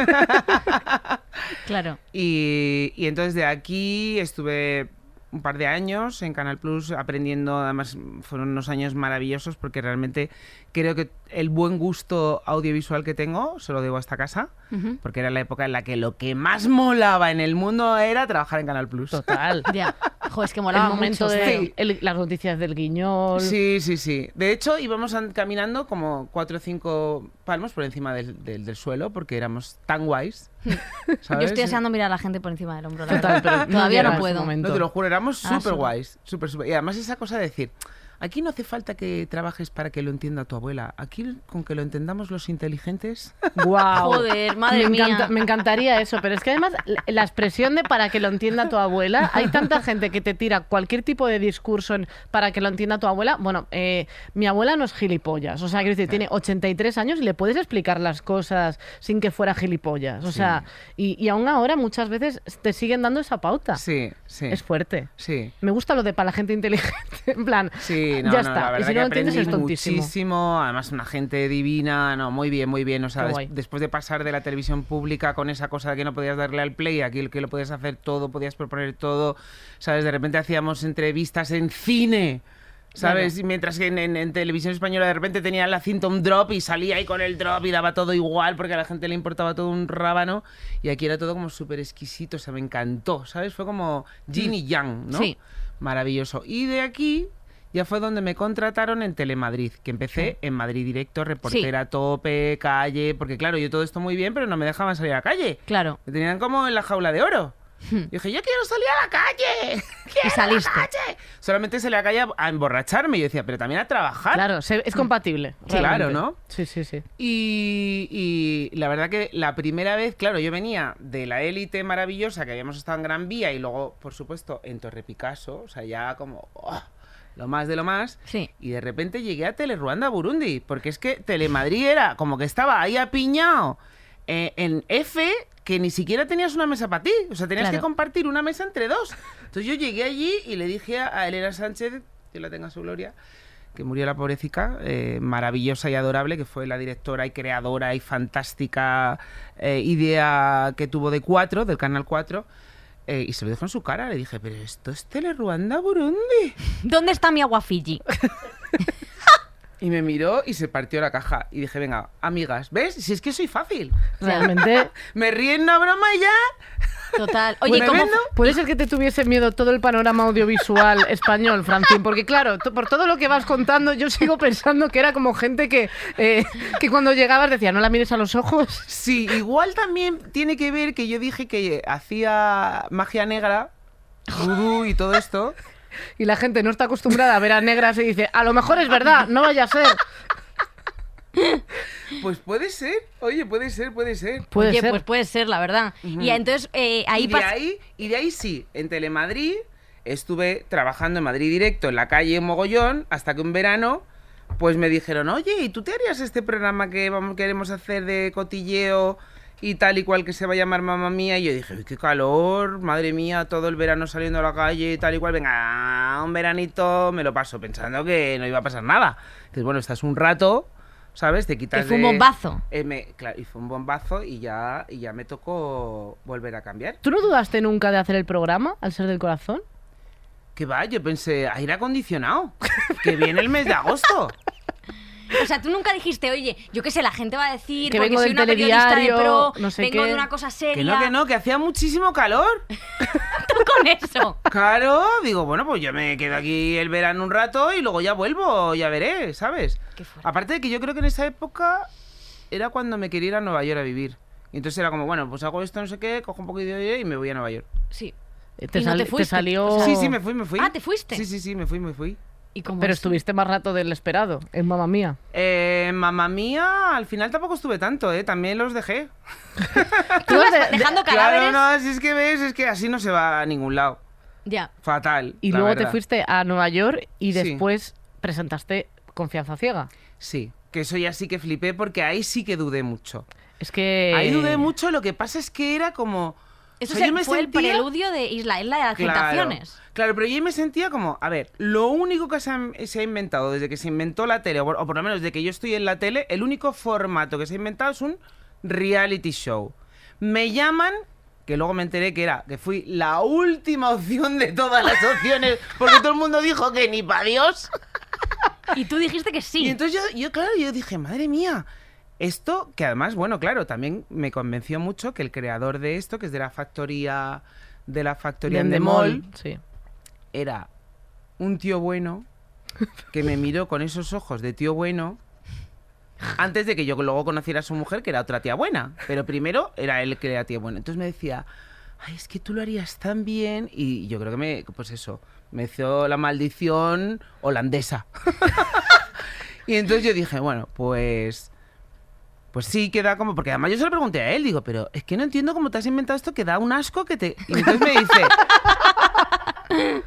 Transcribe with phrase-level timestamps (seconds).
[1.67, 1.99] Claro.
[2.13, 4.89] y, y entonces de aquí estuve
[5.33, 10.29] un par de años en Canal Plus aprendiendo, además fueron unos años maravillosos porque realmente
[10.73, 14.99] creo que el buen gusto audiovisual que tengo se lo debo a esta casa, Ujú.
[15.03, 18.27] porque era la época en la que lo que más molaba en el mundo era
[18.27, 19.11] trabajar en Canal Plus.
[19.13, 19.63] Total.
[19.73, 19.95] Ya.
[20.31, 21.37] Jo, es que El molaba momento mucho.
[21.37, 21.75] de sí.
[21.77, 23.41] el- las noticias del guiñol.
[23.41, 24.31] Sí, sí, sí.
[24.35, 28.77] De hecho, íbamos an- caminando como cuatro o cinco palmos por encima del, del- del
[28.77, 30.51] suelo porque éramos tan guays.
[30.65, 30.75] Yo
[31.23, 31.47] ¿sabes?
[31.47, 33.07] estoy deseando mirar a la gente por encima del hombro.
[33.07, 34.45] la Total, pero Todavía no puedo.
[34.45, 36.19] No te lo juro, éramos Ah, súper guays.
[36.25, 36.69] Súper, súper.
[36.69, 37.71] Y además esa cosa de decir,
[38.21, 40.95] aquí no hace falta que trabajes para que lo entienda tu abuela.
[40.97, 43.35] Aquí con que lo entendamos los inteligentes.
[43.65, 44.13] Guau.
[44.13, 45.27] Joder, madre me mía.
[45.29, 46.73] me encantaría eso, pero es que además
[47.07, 50.61] la, expresión de para que lo entienda tu abuela, hay tanta gente que te tira
[50.61, 53.37] cualquier tipo de discurso en para que lo entienda tu abuela.
[53.39, 57.25] Bueno, eh, mi abuela no es gilipollas, o sea, quiero decir, tiene 83 años y
[57.25, 60.65] le puedes explicar las cosas sin que fuera gilipollas, o sea,
[60.97, 63.77] y, y aún ahora muchas veces te siguen dando esa pauta.
[63.77, 64.47] Sí, sí.
[64.47, 65.09] Es fuerte.
[65.17, 65.53] Sí.
[65.61, 68.71] Me gusta lo de para la gente inteligente, en plan, Sí, no, ya no, está.
[68.73, 72.69] la y verdad si no es aprendí muchísimo, además una gente divina, no, muy bien,
[72.69, 75.91] muy bien, o sea, des- después de pasar de la televisión pública con esa cosa
[75.91, 78.55] de que no podías darle al play, aquí el que lo podías hacer todo, podías
[78.55, 79.37] proponer todo,
[79.79, 82.41] sabes, de repente hacíamos entrevistas en cine.
[82.93, 83.41] ¿Sabes?
[83.45, 86.61] Mientras que en, en- en televisión española de repente tenía la cinta un drop y
[86.61, 89.55] salía ahí con el drop y daba todo igual porque a la gente le importaba
[89.55, 90.43] todo un rábano
[90.83, 93.55] y aquí era todo como súper exquisito, o sea, me encantó, ¿sabes?
[93.55, 95.19] Fue como Yin y Yang, ¿no?
[95.19, 95.39] Sí.
[95.79, 96.43] Maravilloso.
[96.45, 97.29] Y de aquí
[97.73, 102.59] ya fue donde me contrataron en Telemadrid, que empecé en Madrid Directo, reportera a tope,
[102.61, 105.23] calle, porque claro, yo todo esto muy bien, pero no me dejaban salir a la
[105.23, 105.59] calle.
[105.67, 106.01] Claro.
[106.07, 107.55] Me tenían como en la jaula de oro.
[107.91, 109.83] Y dije, yo quiero salir a la calle.
[110.05, 110.69] ¡Quiero Y saliste.
[110.69, 111.17] a la calle!
[111.41, 113.17] Solamente salí a la calle a, emborracharme.
[113.17, 114.35] Y yo decía, pero también a trabajar.
[114.35, 115.55] Claro, es compatible.
[115.67, 116.11] Sí, claro.
[116.11, 116.37] ¿no?
[116.49, 117.03] Sí, sí, sí.
[117.17, 122.45] Y, y la verdad que la primera vez, claro, yo venía de la élite maravillosa
[122.45, 125.85] que habíamos estado en Gran Vía y luego, por supuesto, en Torre Picasso, o sea,
[125.85, 126.83] ya como ¡oh!
[127.37, 128.19] Lo más de lo más.
[128.25, 128.51] Sí.
[128.61, 132.81] Y de repente llegué a Teleruanda, Burundi, porque es que Telemadrid era como que estaba
[132.81, 133.79] ahí apiñado
[134.27, 135.23] eh, en F
[135.65, 137.79] que ni siquiera tenías una mesa para ti, o sea, tenías Claro.
[137.79, 139.15] que compartir una mesa entre dos.
[139.45, 142.03] Entonces yo llegué allí y le dije a Elena Sánchez,
[142.33, 143.13] que la tenga su gloria,
[143.75, 148.01] que murió la pobrecita, eh, maravillosa y adorable, que fue la directora y creadora y
[148.01, 149.19] fantástica
[149.59, 152.45] eh, idea que tuvo de 4, del Canal 4,
[153.11, 156.55] eh, y se lo dijo en su cara, le dije, pero esto es Teleruanda Burundi.
[156.85, 158.01] ¿Dónde está mi agua Fiji?
[159.81, 161.49] Y me miró y se partió la caja.
[161.51, 162.95] Y dije, venga, amigas, ¿ves?
[162.95, 163.93] Si es que soy fácil.
[164.21, 166.31] Realmente Me ríe en una broma y ya.
[167.17, 167.57] Total.
[167.61, 168.05] Oye, ¿Me ¿cómo
[168.35, 172.89] Puede ser que te tuviese miedo todo el panorama audiovisual español, Francín, porque claro, por
[172.89, 176.45] todo lo que vas contando, yo sigo pensando que era como gente que, eh,
[176.79, 178.83] que cuando llegabas decía, no la mires a los ojos.
[178.87, 183.71] Sí, igual también tiene que ver que yo dije que hacía magia negra,
[184.45, 185.55] vudú y todo esto.
[186.19, 188.79] Y la gente no está acostumbrada a ver a negras y dice, a lo mejor
[188.79, 189.87] es verdad, no vaya a ser.
[192.23, 194.43] Pues puede ser, oye, puede ser, puede ser.
[194.49, 194.91] Puede Oye, ser.
[194.91, 195.95] pues puede ser, la verdad.
[196.03, 199.55] Y entonces eh, ahí y, de ahí, y de ahí sí, en Telemadrid
[200.05, 204.03] estuve trabajando en Madrid Directo, en la calle Mogollón, hasta que un verano
[204.59, 208.33] pues me dijeron, oye, ¿y tú te harías este programa que vamos, queremos hacer de
[208.35, 209.17] cotilleo
[209.61, 211.39] y tal y cual que se va a llamar Mamá Mía?
[211.39, 214.93] Y yo dije, "Uy, qué calor, madre mía, todo el verano saliendo a la calle
[214.95, 218.63] y tal y cual, venga, un veranito, me lo paso pensando que no iba a
[218.63, 219.17] pasar nada.
[219.43, 220.67] Entonces, bueno, estás un rato,
[221.13, 221.47] ¿sabes?
[221.47, 222.63] Te quitas Que fue un de- bombazo.
[222.71, 226.63] Eh, me- claro, y fue un bombazo y ya, y ya me tocó volver a
[226.63, 226.97] cambiar.
[227.01, 229.61] ¿Tú no dudaste nunca de hacer el programa al ser del corazón?
[230.55, 232.53] Que va, yo pensé, aire acondicionado,
[233.03, 234.29] que viene el mes de agosto.
[235.43, 237.99] O sea, tú nunca dijiste, oye, yo qué sé, la gente va a decir Que
[237.99, 240.09] porque vengo soy una periodista de pro, no sé vengo qué.
[240.09, 240.75] de una cosa seria.
[240.75, 242.47] Que no, que no, que hacía muchísimo calor.
[242.69, 244.39] Tú con eso.
[244.51, 248.13] Claro, digo, bueno, pues yo me quedo aquí el verano un rato y luego ya
[248.13, 249.81] vuelvo, ya veré, ¿sabes?
[249.97, 250.05] Qué.
[250.23, 251.87] Aparte de que yo creo que en esa época
[252.51, 254.17] era cuando me quería ir a Nueva York a vivir.
[254.53, 256.99] Y entonces era como, bueno, pues hago esto, no sé qué, cojo un poquito de
[256.99, 257.67] y me voy a Nueva York.
[257.91, 258.13] Sí.
[258.59, 259.79] Eh, Te, Y no sal- te te fuiste, salió...
[259.85, 260.59] Sí, sí, me fui, me fui.
[260.61, 261.15] Ah, ¿te fuiste?
[261.17, 262.17] Sí, sí, sí, me fui, me fui.
[262.53, 262.99] ¿Y cómo Pero es?
[262.99, 265.17] estuviste más rato del esperado, en Mamá Mía.
[265.33, 268.25] Eh, mamá mía, al final tampoco estuve tanto, ¿eh?
[268.25, 269.09] También los dejé.
[270.27, 271.51] Tú ibas dejando cadáveres.
[271.51, 274.01] Claro, no, si es que ves, es que así no se va a ningún lado.
[274.45, 274.71] Ya.
[274.83, 275.37] Fatal.
[275.41, 277.43] Y la luego te fuiste a Nueva York y Sí.
[277.43, 279.89] después presentaste Confianza Ciega.
[280.19, 283.27] Sí, que eso ya sí que flipé porque ahí sí que dudé mucho.
[283.61, 284.15] Es que...
[284.17, 286.35] Ahí dudé mucho, lo que pasa es que era como...
[286.81, 288.97] Eso o sea, se- yo me fue sentía- el preludio de Isla, Isla de las
[289.93, 293.03] Claro, pero yo me sentía como, a ver, lo único que se ha, se ha
[293.03, 295.43] inventado desde que se inventó la tele, o por, o por lo menos desde que
[295.43, 298.19] yo estoy en la tele, el único formato que se ha inventado es un
[298.63, 299.73] reality show.
[300.21, 300.95] Me llaman,
[301.45, 305.59] que luego me enteré que era, que fui la última opción de todas las opciones,
[305.79, 307.69] porque todo el mundo dijo que ni para Dios.
[308.77, 309.65] Y tú dijiste que sí.
[309.65, 311.67] Y entonces yo, yo, claro, yo dije, madre mía,
[312.21, 316.27] esto, que además, bueno, claro, también me convenció mucho que el creador de esto, que
[316.27, 317.43] es de la factoría,
[317.87, 319.59] de la factoría Endemol, Sí.
[320.33, 320.69] era
[321.39, 322.25] un tío bueno
[323.13, 325.19] que me miró con esos ojos de tío bueno
[326.37, 328.93] antes de que yo luego conociera a su mujer, que era otra tía buena.
[329.07, 330.77] Pero primero era él que era tío bueno.
[330.77, 331.47] Entonces me decía,
[331.99, 333.71] ay, es que tú lo harías tan bien.
[333.73, 338.05] Y yo creo que me, pues eso, me hizo la maldición holandesa.
[339.67, 341.50] y entonces yo dije, bueno, pues...
[342.53, 343.35] Pues sí, queda como...
[343.35, 345.71] Porque además yo se lo pregunté a él, digo, pero es que no entiendo cómo
[345.71, 347.37] te has inventado esto que da un asco que te...
[347.49, 348.25] Y entonces me dice...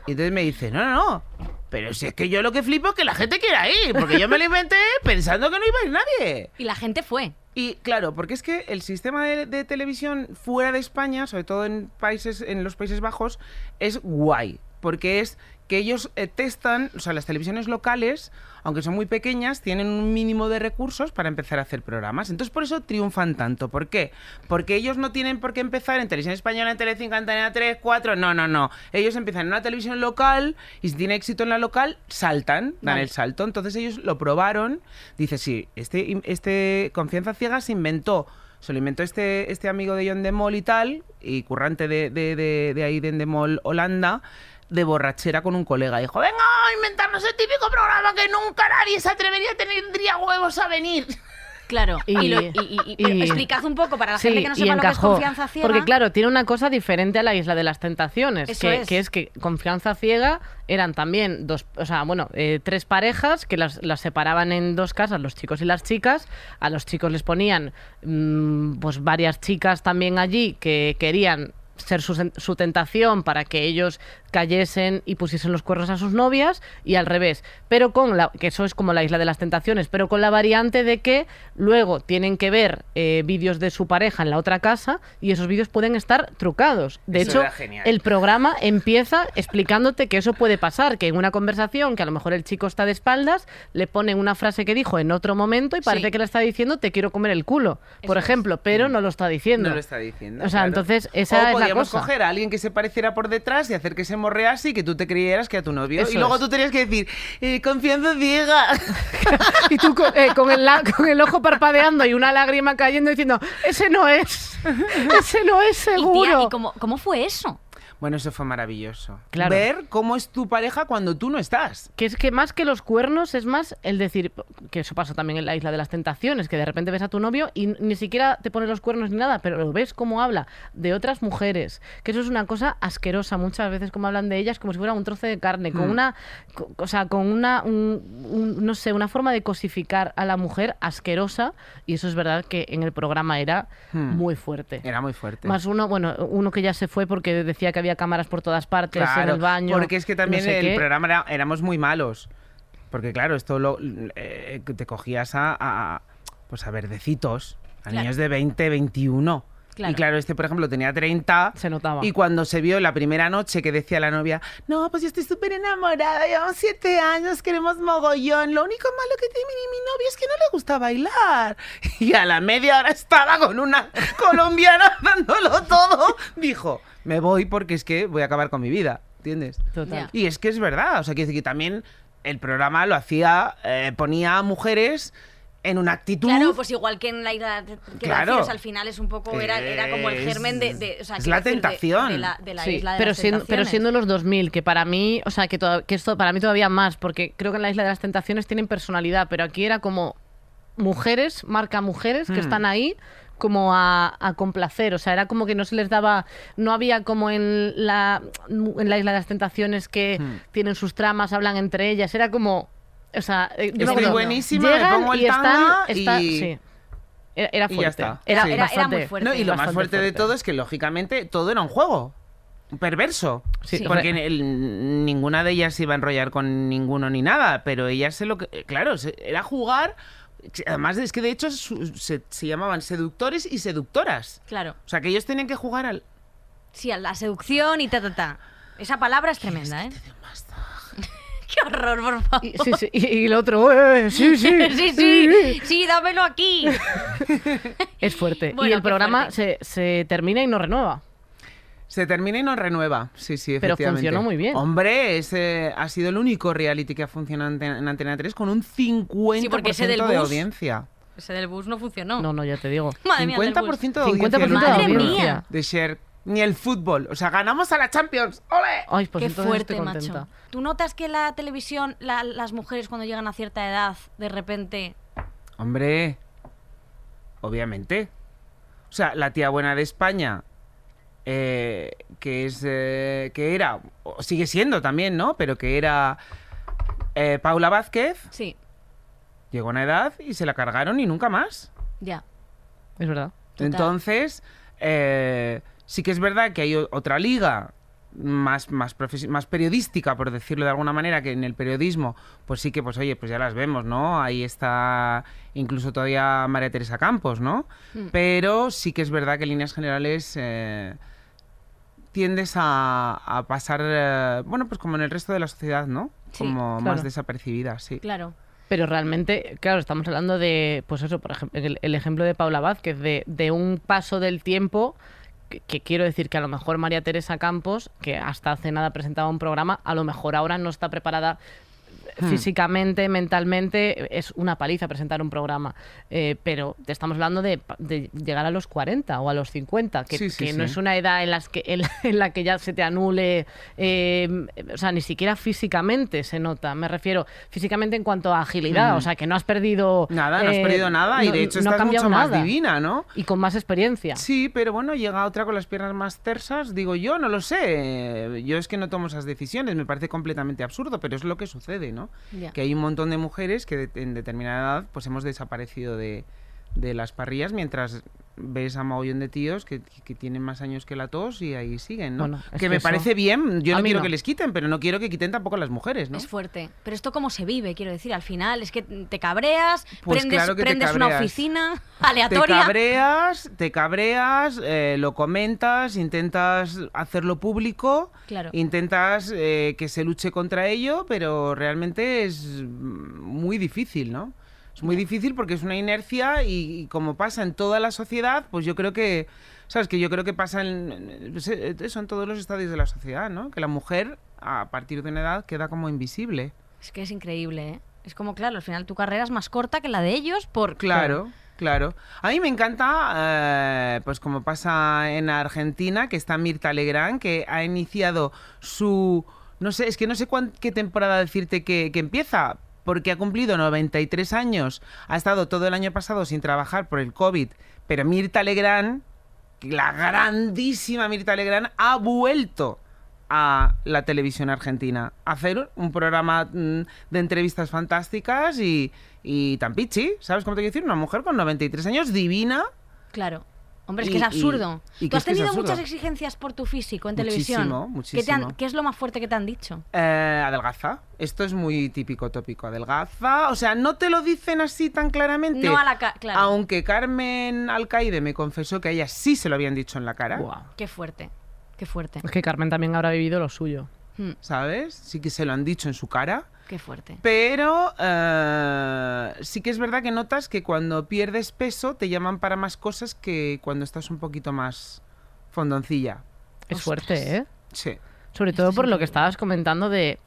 [0.06, 1.24] Y entonces me dice, no, no, no.
[1.70, 4.20] Pero si es que yo lo que flipo es que la gente quiera ir, porque
[4.20, 6.50] yo me lo inventé pensando que no iba a ir nadie.
[6.58, 7.34] Y la gente fue.
[7.56, 11.66] Y claro, porque es que el sistema de, de televisión fuera de España, sobre todo
[11.66, 13.40] en países, en los Países Bajos,
[13.80, 14.60] es guay.
[14.84, 15.38] Porque es
[15.70, 20.14] que ellos eh, testan, o sea, las televisiones locales, aunque son muy pequeñas, tienen un
[20.14, 22.30] mínimo de recursos para empezar a hacer programas.
[22.30, 23.70] Entonces por eso triunfan tanto.
[23.70, 24.12] ¿Por qué?
[24.50, 27.78] Porque ellos no tienen por qué empezar en televisión española, en Telecinco, en Antena 3,
[27.82, 28.72] 4, no, no, no.
[28.92, 32.96] Ellos empiezan en una televisión local y si tiene éxito en la local, saltan, dan
[32.96, 33.04] Vale.
[33.04, 33.46] el salto.
[33.46, 34.82] Entonces ellos lo probaron.
[35.18, 38.28] Dice, sí, este, este Confianza Ciega se inventó.
[38.60, 42.38] Se lo inventó este, este amigo de John Demol y tal, y currante de, de,
[42.38, 44.22] de, de ahí de Endemol, Holanda,
[44.74, 46.00] de borrachera con un colega.
[46.00, 50.68] Dijo, venga a inventarnos el típico programa que nunca nadie se atrevería, tendría huevos a
[50.68, 51.06] venir.
[51.68, 51.98] Claro.
[52.06, 54.76] Y, Y- lo- y- pero explicad un poco para la Sí, gente que no sepa
[54.76, 55.68] lo que es confianza ciega.
[55.68, 58.88] Porque claro, tiene una cosa diferente a la Isla de las Tentaciones, Eso que es.
[58.88, 63.58] que es que Confianza Ciega eran también dos, o sea, bueno, eh, tres parejas que
[63.58, 66.28] las, las separaban en dos casas, los chicos y las chicas.
[66.60, 72.56] A los chicos les ponían mm, pues varias chicas también allí que querían ser su,
[72.56, 74.00] tentación para que ellos
[74.32, 77.44] cayesen y pusiesen los cuernos a sus novias y al revés.
[77.68, 80.30] Pero con la, que eso es como la isla de las tentaciones, pero con la
[80.30, 84.60] variante de que luego tienen que ver eh, vídeos de su pareja en la otra
[84.60, 87.00] casa y esos vídeos pueden estar trucados.
[87.06, 87.52] De Eso hecho,
[87.86, 92.12] el programa empieza explicándote que eso puede pasar, que en una conversación que a lo
[92.12, 95.78] mejor el chico está de espaldas, le ponen una frase que dijo en otro momento
[95.78, 96.12] y parece Sí.
[96.12, 98.26] que le está diciendo te quiero comer el culo, por Eso es.
[98.26, 99.70] ejemplo, pero no lo está diciendo.
[99.70, 100.44] No lo está diciendo.
[100.44, 100.68] O sea, claro.
[100.68, 102.02] entonces esa o es la podíamos cosa.
[102.02, 104.84] coger a alguien que se pareciera por detrás y hacer que se morrease y que
[104.84, 106.02] tú te creyeras que era tu novio.
[106.02, 106.42] Eso y luego es.
[106.42, 107.08] tú tenías que decir,
[107.42, 108.66] eh, confianza ciega.
[109.70, 113.40] Y tú con, eh, con el, con el ojo parpadeando y una lágrima cayendo diciendo,
[113.66, 114.58] ese no es,
[115.20, 116.42] ese no es Y, tía, seguro.
[116.44, 117.60] ¿y cómo, cómo fue eso?
[118.04, 119.18] Bueno, eso fue maravilloso.
[119.30, 119.52] Claro.
[119.52, 121.90] Ver cómo es tu pareja cuando tú no estás.
[121.96, 124.34] Que es que más que los cuernos es más el decir,
[124.72, 127.08] que eso pasa también en la isla de las tentaciones, que de repente ves a
[127.08, 130.22] tu novio y ni siquiera te pone los cuernos ni nada, pero lo ves cómo
[130.22, 134.36] habla de otras mujeres, que eso es una cosa asquerosa muchas veces como hablan de
[134.38, 135.92] ellas como si fuera un trozo de carne, con Hmm.
[135.92, 136.16] una,
[136.76, 140.76] o sea, con una, un- un- no sé, una forma de cosificar a la mujer
[140.82, 141.54] asquerosa
[141.86, 144.18] y eso es verdad que en el programa era Hmm.
[144.18, 144.82] muy fuerte.
[144.84, 145.48] Era muy fuerte.
[145.48, 148.68] Más uno, bueno, uno que ya se fue porque decía que había cámaras por todas
[148.68, 149.76] partes, en el baño.
[149.78, 150.76] Porque es que también no sé el qué.
[150.76, 152.30] programa era- éramos muy malos.
[152.90, 153.78] Porque claro, esto lo,
[154.16, 156.02] eh, te cogías a, a,
[156.48, 158.00] pues a verdecitos, a Claro.
[158.02, 159.46] niños de 20, 21.
[159.76, 159.92] Claro.
[159.92, 161.54] Y claro, este, por ejemplo, tenía 30.
[161.56, 162.06] Se notaba.
[162.06, 165.24] Y cuando se vio la primera noche que decía la novia, no, pues yo estoy
[165.24, 170.08] súper enamorada, llevamos siete años, queremos mogollón, lo único malo que tiene mi, mi novio
[170.10, 171.58] es que no le gusta bailar.
[172.00, 176.16] Y a la media hora estaba con una colombiana dándolo todo.
[176.36, 179.60] Dijo, me voy porque es que voy a acabar con mi vida, ¿entiendes?
[179.74, 180.10] Total.
[180.12, 181.84] Y es que es verdad, o sea, quiere decir que también
[182.24, 185.14] el programa lo hacía, eh, ponía a mujeres
[185.64, 186.28] en una actitud...
[186.28, 188.34] Claro, pues igual que en la isla que Claro.
[188.34, 191.16] decías, al final es un poco, era, era como el germen de, de- o sea,
[191.18, 192.10] es la decir, tentación.
[192.10, 194.62] de, la, de la Sí, isla de pero, las siendo, pero siendo los 2000, que
[194.62, 197.56] para mí, o sea, que, toda- que esto para mí todavía más, porque creo que
[197.58, 200.16] en la Isla de las Tentaciones tienen personalidad, pero aquí era como
[200.76, 202.40] mujeres, marca mujeres, que Hmm.
[202.40, 202.96] están ahí
[203.38, 207.04] como a, a complacer, o sea, era como que no se les daba, no había
[207.04, 210.38] como en la, en la Isla de las Tentaciones que Hmm.
[210.52, 212.70] tienen sus tramas, hablan entre ellas, era como,
[213.16, 216.40] o sea, eh, yo Estoy buenísima, me llegan pongo el y están, tanga está- y-
[216.40, 216.60] sí.
[217.36, 217.90] Era, era y ya fuerte.
[217.90, 218.22] está.
[218.26, 218.48] Era, Sí.
[218.48, 219.30] Era- era bastante- muy fuerte.
[219.30, 220.18] No, y lo más bastante fuerte, de fuerte.
[220.18, 222.14] todo es que, lógicamente, todo era un juego.
[222.80, 223.44] Perverso.
[223.64, 223.84] Sí.
[223.88, 228.16] Porque el- ninguna de ellas se iba a enrollar con ninguno ni nada, pero ellas
[228.16, 228.64] se lo que.
[228.66, 229.96] Claro, se- era jugar.
[230.68, 234.42] Además, es que de hecho su- se, se llamaban seductores y seductoras.
[234.48, 236.04] Claro, O sea, que ellos tenían que jugar al.
[236.72, 238.40] sí, a la seducción y ta, ta, ta.
[238.80, 239.90] Esa palabra es tremenda, ¿eh?
[241.68, 242.46] Horror, por favor.
[242.46, 246.66] Y, sí, sí, y, y el otro, "Eh, sí, sí, sí, sí, sí, dámelo aquí.
[248.00, 248.54] Es fuerte.
[248.56, 251.02] Bueno, y el programa se, se termina y no renueva.
[251.88, 253.12] Se termina y no renueva.
[253.16, 254.00] Sí, sí, Pero efectivamente.
[254.08, 254.56] funcionó muy bien.
[254.56, 258.50] Hombre, ese ha sido el único reality que ha funcionado en, en Antena 3 con
[258.50, 260.88] un 50% Sí, porque ese del de bus- audiencia.
[261.16, 262.20] Ese del bus no funcionó.
[262.22, 262.90] No, no, ya te digo.
[263.06, 263.94] Madre mía, del 50% bus.
[263.94, 264.40] de audiencia.
[264.40, 264.98] 50% de Madre audiencia.
[265.24, 265.44] mía.
[265.48, 265.98] de Cher.
[266.26, 267.08] Ni el fútbol.
[267.12, 268.42] O sea, ganamos a la Champions.
[268.50, 268.86] ¡Ole!
[268.88, 270.28] Ay, pues Qué fuerte, macho.
[270.50, 274.96] ¿Tú notas que la televisión, la- las mujeres cuando llegan a cierta edad, de repente...
[275.58, 276.18] Hombre,
[277.42, 278.10] obviamente.
[278.90, 280.44] O sea, la tía buena de España,
[281.26, 285.36] eh, que es eh, que era, o sigue siendo también, ¿no?
[285.36, 286.18] Pero que era
[287.16, 288.56] eh, Paula Vázquez, Sí,
[289.52, 291.72] llegó a una edad y se la cargaron y nunca más.
[292.00, 292.24] ya.
[293.00, 293.32] Es verdad.
[293.56, 293.66] Total.
[293.66, 294.44] Entonces,
[294.80, 297.74] eh, sí que es verdad que hay otra liga
[298.16, 298.96] más, más,
[299.28, 302.16] más periodística, por decirlo de alguna manera, que en el periodismo,
[302.46, 304.22] pues sí que, pues oye, pues ya las vemos, ¿no?
[304.22, 305.24] Ahí está
[305.54, 307.68] incluso todavía María Teresa Campos, ¿no?
[307.94, 308.08] Mm.
[308.12, 310.96] Pero sí que es verdad que en líneas generales eh,
[312.12, 316.12] tiendes a, a pasar, eh, bueno, pues como en el resto de la sociedad, ¿no?
[316.32, 316.96] Sí, como claro.
[316.96, 318.00] más desapercibida, sí.
[318.00, 318.34] Claro.
[318.70, 322.60] Pero realmente, claro, estamos hablando de, pues eso, por ejemplo, el, el ejemplo de Paula
[322.60, 324.96] Vázquez, de, de un paso del tiempo,
[325.62, 329.30] que, quiero decir que a lo mejor María Teresa Campos, que hasta hace nada presentaba
[329.30, 331.40] un programa, a lo mejor ahora no está preparada
[332.20, 332.30] Hmm.
[332.30, 335.76] físicamente, mentalmente, es una paliza presentar un programa.
[336.10, 340.04] Eh, pero te estamos hablando de, de llegar a los 40 o a los 50,
[340.06, 342.30] que, Sí, sí, que no es una edad en, las que, en, la, en la
[342.32, 343.46] que ya se te anule,
[343.78, 346.76] eh, o sea, ni siquiera físicamente se nota.
[346.76, 348.98] Me refiero físicamente en cuanto a agilidad, Mm.
[348.98, 350.08] o sea, que no has perdido.
[350.10, 352.80] Nada, no has eh, perdido nada y no- de hecho no estás mucho más divina,
[352.80, 353.06] ¿no?
[353.16, 354.16] Y con más experiencia.
[354.16, 358.44] Sí, pero bueno, llega otra con las piernas más tersas, digo yo, no lo sé.
[358.46, 361.48] Yo es que no tomo esas decisiones, me parece completamente absurdo, pero es lo que
[361.48, 362.03] sucede, ¿no?
[362.54, 366.24] Que hay un montón de mujeres que de- en determinada edad pues hemos desaparecido de,
[366.76, 368.04] de las parrillas mientras
[368.36, 371.78] ves a mogollón de tíos que, que tienen más años que la tos y ahí
[371.78, 372.24] siguen, ¿no?
[372.24, 374.04] Bueno, es que que me eso- parece bien, yo A no quiero no.
[374.04, 376.18] que les quiten, pero no quiero que quiten tampoco a las mujeres, ¿no?
[376.18, 376.70] Es fuerte.
[376.84, 380.38] Pero esto cómo se vive, quiero decir, al final es que te cabreas, Pues prendes,
[380.40, 382.62] claro que te prendes una oficina te aleatoria.
[382.62, 388.50] cabreas, te cabreas, eh, lo comentas, intentas hacerlo público, Claro.
[388.54, 394.34] intentas eh, que se luche contra ello, pero realmente es mm, muy difícil, ¿no?
[394.76, 398.46] Es muy difícil porque es una inercia y, y como pasa en toda la sociedad,
[398.50, 399.28] pues yo creo que,
[399.68, 399.88] ¿sabes?
[399.88, 403.52] Que yo creo que pasa en, eso en todos los estadios de la sociedad, ¿no?
[403.52, 406.54] Que la mujer a partir de una edad queda como invisible.
[406.82, 407.80] Es que es increíble, ¿eh?
[408.04, 410.76] Es como, claro, al final tu carrera es más corta que la de ellos por...
[410.76, 411.94] Claro, claro.
[412.22, 417.46] A mí me encanta, eh, pues como pasa en Argentina, que está Mirta Legrand, que
[417.48, 419.24] ha iniciado su...
[419.62, 423.18] No sé, es que no sé cuán- qué temporada decirte que, que empieza, porque ha
[423.18, 427.50] cumplido 93 años, ha estado todo el año pasado sin trabajar por el COVID,
[427.88, 429.02] pero Mirta Legrand,
[429.62, 432.80] la grandísima Mirta Legrand, ha vuelto
[433.30, 438.92] a la televisión argentina a hacer un programa mm, de entrevistas fantásticas y,
[439.24, 440.84] y tan pichi, ¿sabes cómo te quiero decir?
[440.84, 442.66] Una mujer con 93 años, divina,
[443.14, 443.46] Claro.
[443.86, 444.82] Hombre, es Y- que es absurdo.
[445.02, 447.68] y ¿Tú has tenido muchas exigencias por tu físico en televisión?
[447.92, 448.58] Muchísimo, ¿Qué, te han- muchísimo.
[448.58, 449.84] qué es lo más fuerte que te han dicho?
[449.92, 451.00] Eh, adelgaza.
[451.20, 452.68] Esto es muy típico tópico.
[452.68, 453.50] Adelgaza.
[453.50, 455.68] O sea, no te lo dicen así tan claramente.
[455.68, 456.40] No a la cara, claro.
[456.40, 460.14] Aunque Carmen Alcaide me confesó que a ella sí se lo habían dicho en la
[460.14, 460.38] cara.
[460.38, 460.62] Buah.
[460.78, 461.30] Qué fuerte,
[461.78, 462.22] qué fuerte.
[462.24, 463.90] Es que Carmen también habrá vivido lo suyo.
[464.18, 464.94] Hmm, ¿Sabes?
[464.94, 466.46] Sí que se lo han dicho en su cara.
[466.74, 467.18] Qué fuerte.
[467.22, 472.56] Pero eh, sí que es verdad que notas que cuando pierdes peso te llaman para
[472.56, 475.04] más cosas que cuando estás un poquito más
[475.52, 476.24] fondoncilla.
[476.70, 477.06] Es Ostras.
[477.06, 477.46] fuerte, ¿eh?
[477.74, 477.98] Sí.
[478.32, 480.18] Sobre Esto todo por lo que estabas comentando de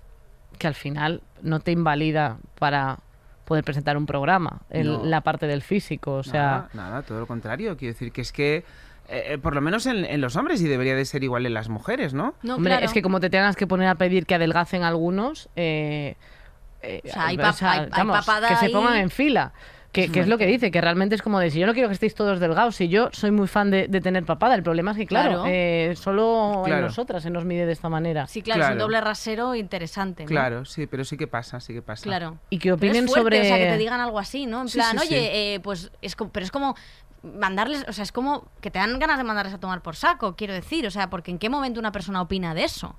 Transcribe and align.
que 0.58 0.68
al 0.68 0.74
final 0.76 1.20
no 1.42 1.58
te 1.58 1.72
invalida 1.72 2.38
para 2.60 3.00
poder 3.44 3.64
presentar 3.64 3.96
un 3.96 4.06
programa, 4.06 4.60
en 4.70 4.86
No. 4.86 5.04
la 5.04 5.22
parte 5.22 5.46
del 5.48 5.62
físico. 5.62 6.14
O 6.14 6.22
sea, 6.22 6.42
nada, 6.42 6.70
nada, 6.74 7.02
todo 7.02 7.18
lo 7.20 7.26
contrario. 7.26 7.76
Quiero 7.76 7.92
decir 7.94 8.12
que 8.12 8.20
es 8.20 8.32
que, 8.32 8.56
eh, 8.56 8.64
eh, 9.08 9.38
por 9.38 9.54
lo 9.54 9.60
menos 9.60 9.86
en, 9.86 10.04
en 10.04 10.20
los 10.20 10.34
hombres, 10.36 10.60
y 10.62 10.68
debería 10.68 10.94
de 10.96 11.04
ser 11.04 11.22
igual 11.24 11.46
en 11.46 11.54
las 11.54 11.68
mujeres, 11.68 12.14
¿no? 12.14 12.34
No, 12.42 12.56
hombre, 12.56 12.72
claro. 12.72 12.86
es 12.86 12.92
que 12.92 13.02
como 13.02 13.18
te 13.20 13.30
tengas 13.30 13.54
que 13.56 13.66
poner 13.66 13.88
a 13.88 13.94
pedir 13.96 14.26
que 14.26 14.34
adelgacen 14.36 14.82
algunos, 14.82 15.48
eh, 15.56 16.16
eh, 16.86 17.02
O 17.04 17.08
sea, 17.08 17.26
hay 17.26 17.36
vamos, 17.36 18.16
papada 18.18 18.48
que 18.48 18.56
se 18.56 18.70
pongan 18.70 18.96
en 18.96 19.10
fila. 19.10 19.52
Que, 19.92 20.12
que 20.12 20.20
es 20.20 20.28
lo 20.28 20.36
que 20.36 20.44
dice, 20.46 20.70
que 20.70 20.78
realmente 20.82 21.14
es 21.14 21.22
como 21.22 21.38
de 21.40 21.50
si 21.50 21.58
yo 21.58 21.66
no 21.66 21.72
quiero 21.72 21.88
que 21.88 21.94
estéis 21.94 22.14
todos 22.14 22.38
delgados, 22.38 22.76
si 22.76 22.88
yo 22.88 23.08
soy 23.12 23.30
muy 23.30 23.46
fan 23.48 23.70
de, 23.70 23.88
de 23.88 24.02
tener 24.02 24.26
papada, 24.26 24.54
el 24.54 24.62
problema 24.62 24.90
es 24.90 24.98
que, 24.98 25.06
claro, 25.06 25.30
Claro. 25.30 25.44
eh, 25.46 25.94
solo 25.96 26.64
en 26.66 26.82
nosotras 26.82 27.22
se 27.22 27.30
nos 27.30 27.46
mide 27.46 27.64
de 27.64 27.72
esta 27.72 27.88
manera. 27.88 28.26
Sí, 28.26 28.42
claro, 28.42 28.62
es 28.64 28.70
un 28.72 28.78
doble 28.78 29.00
rasero 29.00 29.54
interesante. 29.54 30.24
¿no? 30.24 30.28
Claro, 30.28 30.66
sí, 30.66 30.86
pero 30.86 31.02
sí 31.04 31.16
que 31.16 31.26
pasa, 31.26 31.60
sí 31.60 31.72
que 31.72 31.80
pasa. 31.80 32.02
Claro. 32.02 32.36
Y 32.50 32.58
que 32.58 32.72
opinen 32.72 33.08
sobre... 33.08 33.40
O 33.40 33.44
sea, 33.44 33.56
que 33.56 33.68
te 33.68 33.78
digan 33.78 34.00
algo 34.00 34.18
así, 34.18 34.44
¿no? 34.44 34.60
En 34.62 34.68
Sí, 34.68 34.76
plan, 34.76 34.98
sí, 34.98 35.06
oye, 35.06 35.18
sí. 35.18 35.28
eh, 35.32 35.60
pues 35.62 35.90
es 36.02 36.14
como, 36.14 36.30
pero 36.30 36.44
es 36.44 36.50
como 36.52 36.76
mandarles, 37.22 37.86
o 37.88 37.92
sea, 37.94 38.02
es 38.04 38.12
como 38.12 38.46
que 38.60 38.70
te 38.70 38.78
dan 38.78 38.98
ganas 38.98 39.16
de 39.16 39.24
mandarles 39.24 39.54
a 39.54 39.58
tomar 39.58 39.80
por 39.80 39.96
saco, 39.96 40.36
quiero 40.36 40.52
decir, 40.52 40.86
o 40.86 40.90
sea, 40.90 41.08
porque 41.08 41.30
en 41.30 41.38
qué 41.38 41.48
momento 41.48 41.80
una 41.80 41.92
persona 41.92 42.20
opina 42.20 42.52
de 42.54 42.64
eso. 42.64 42.96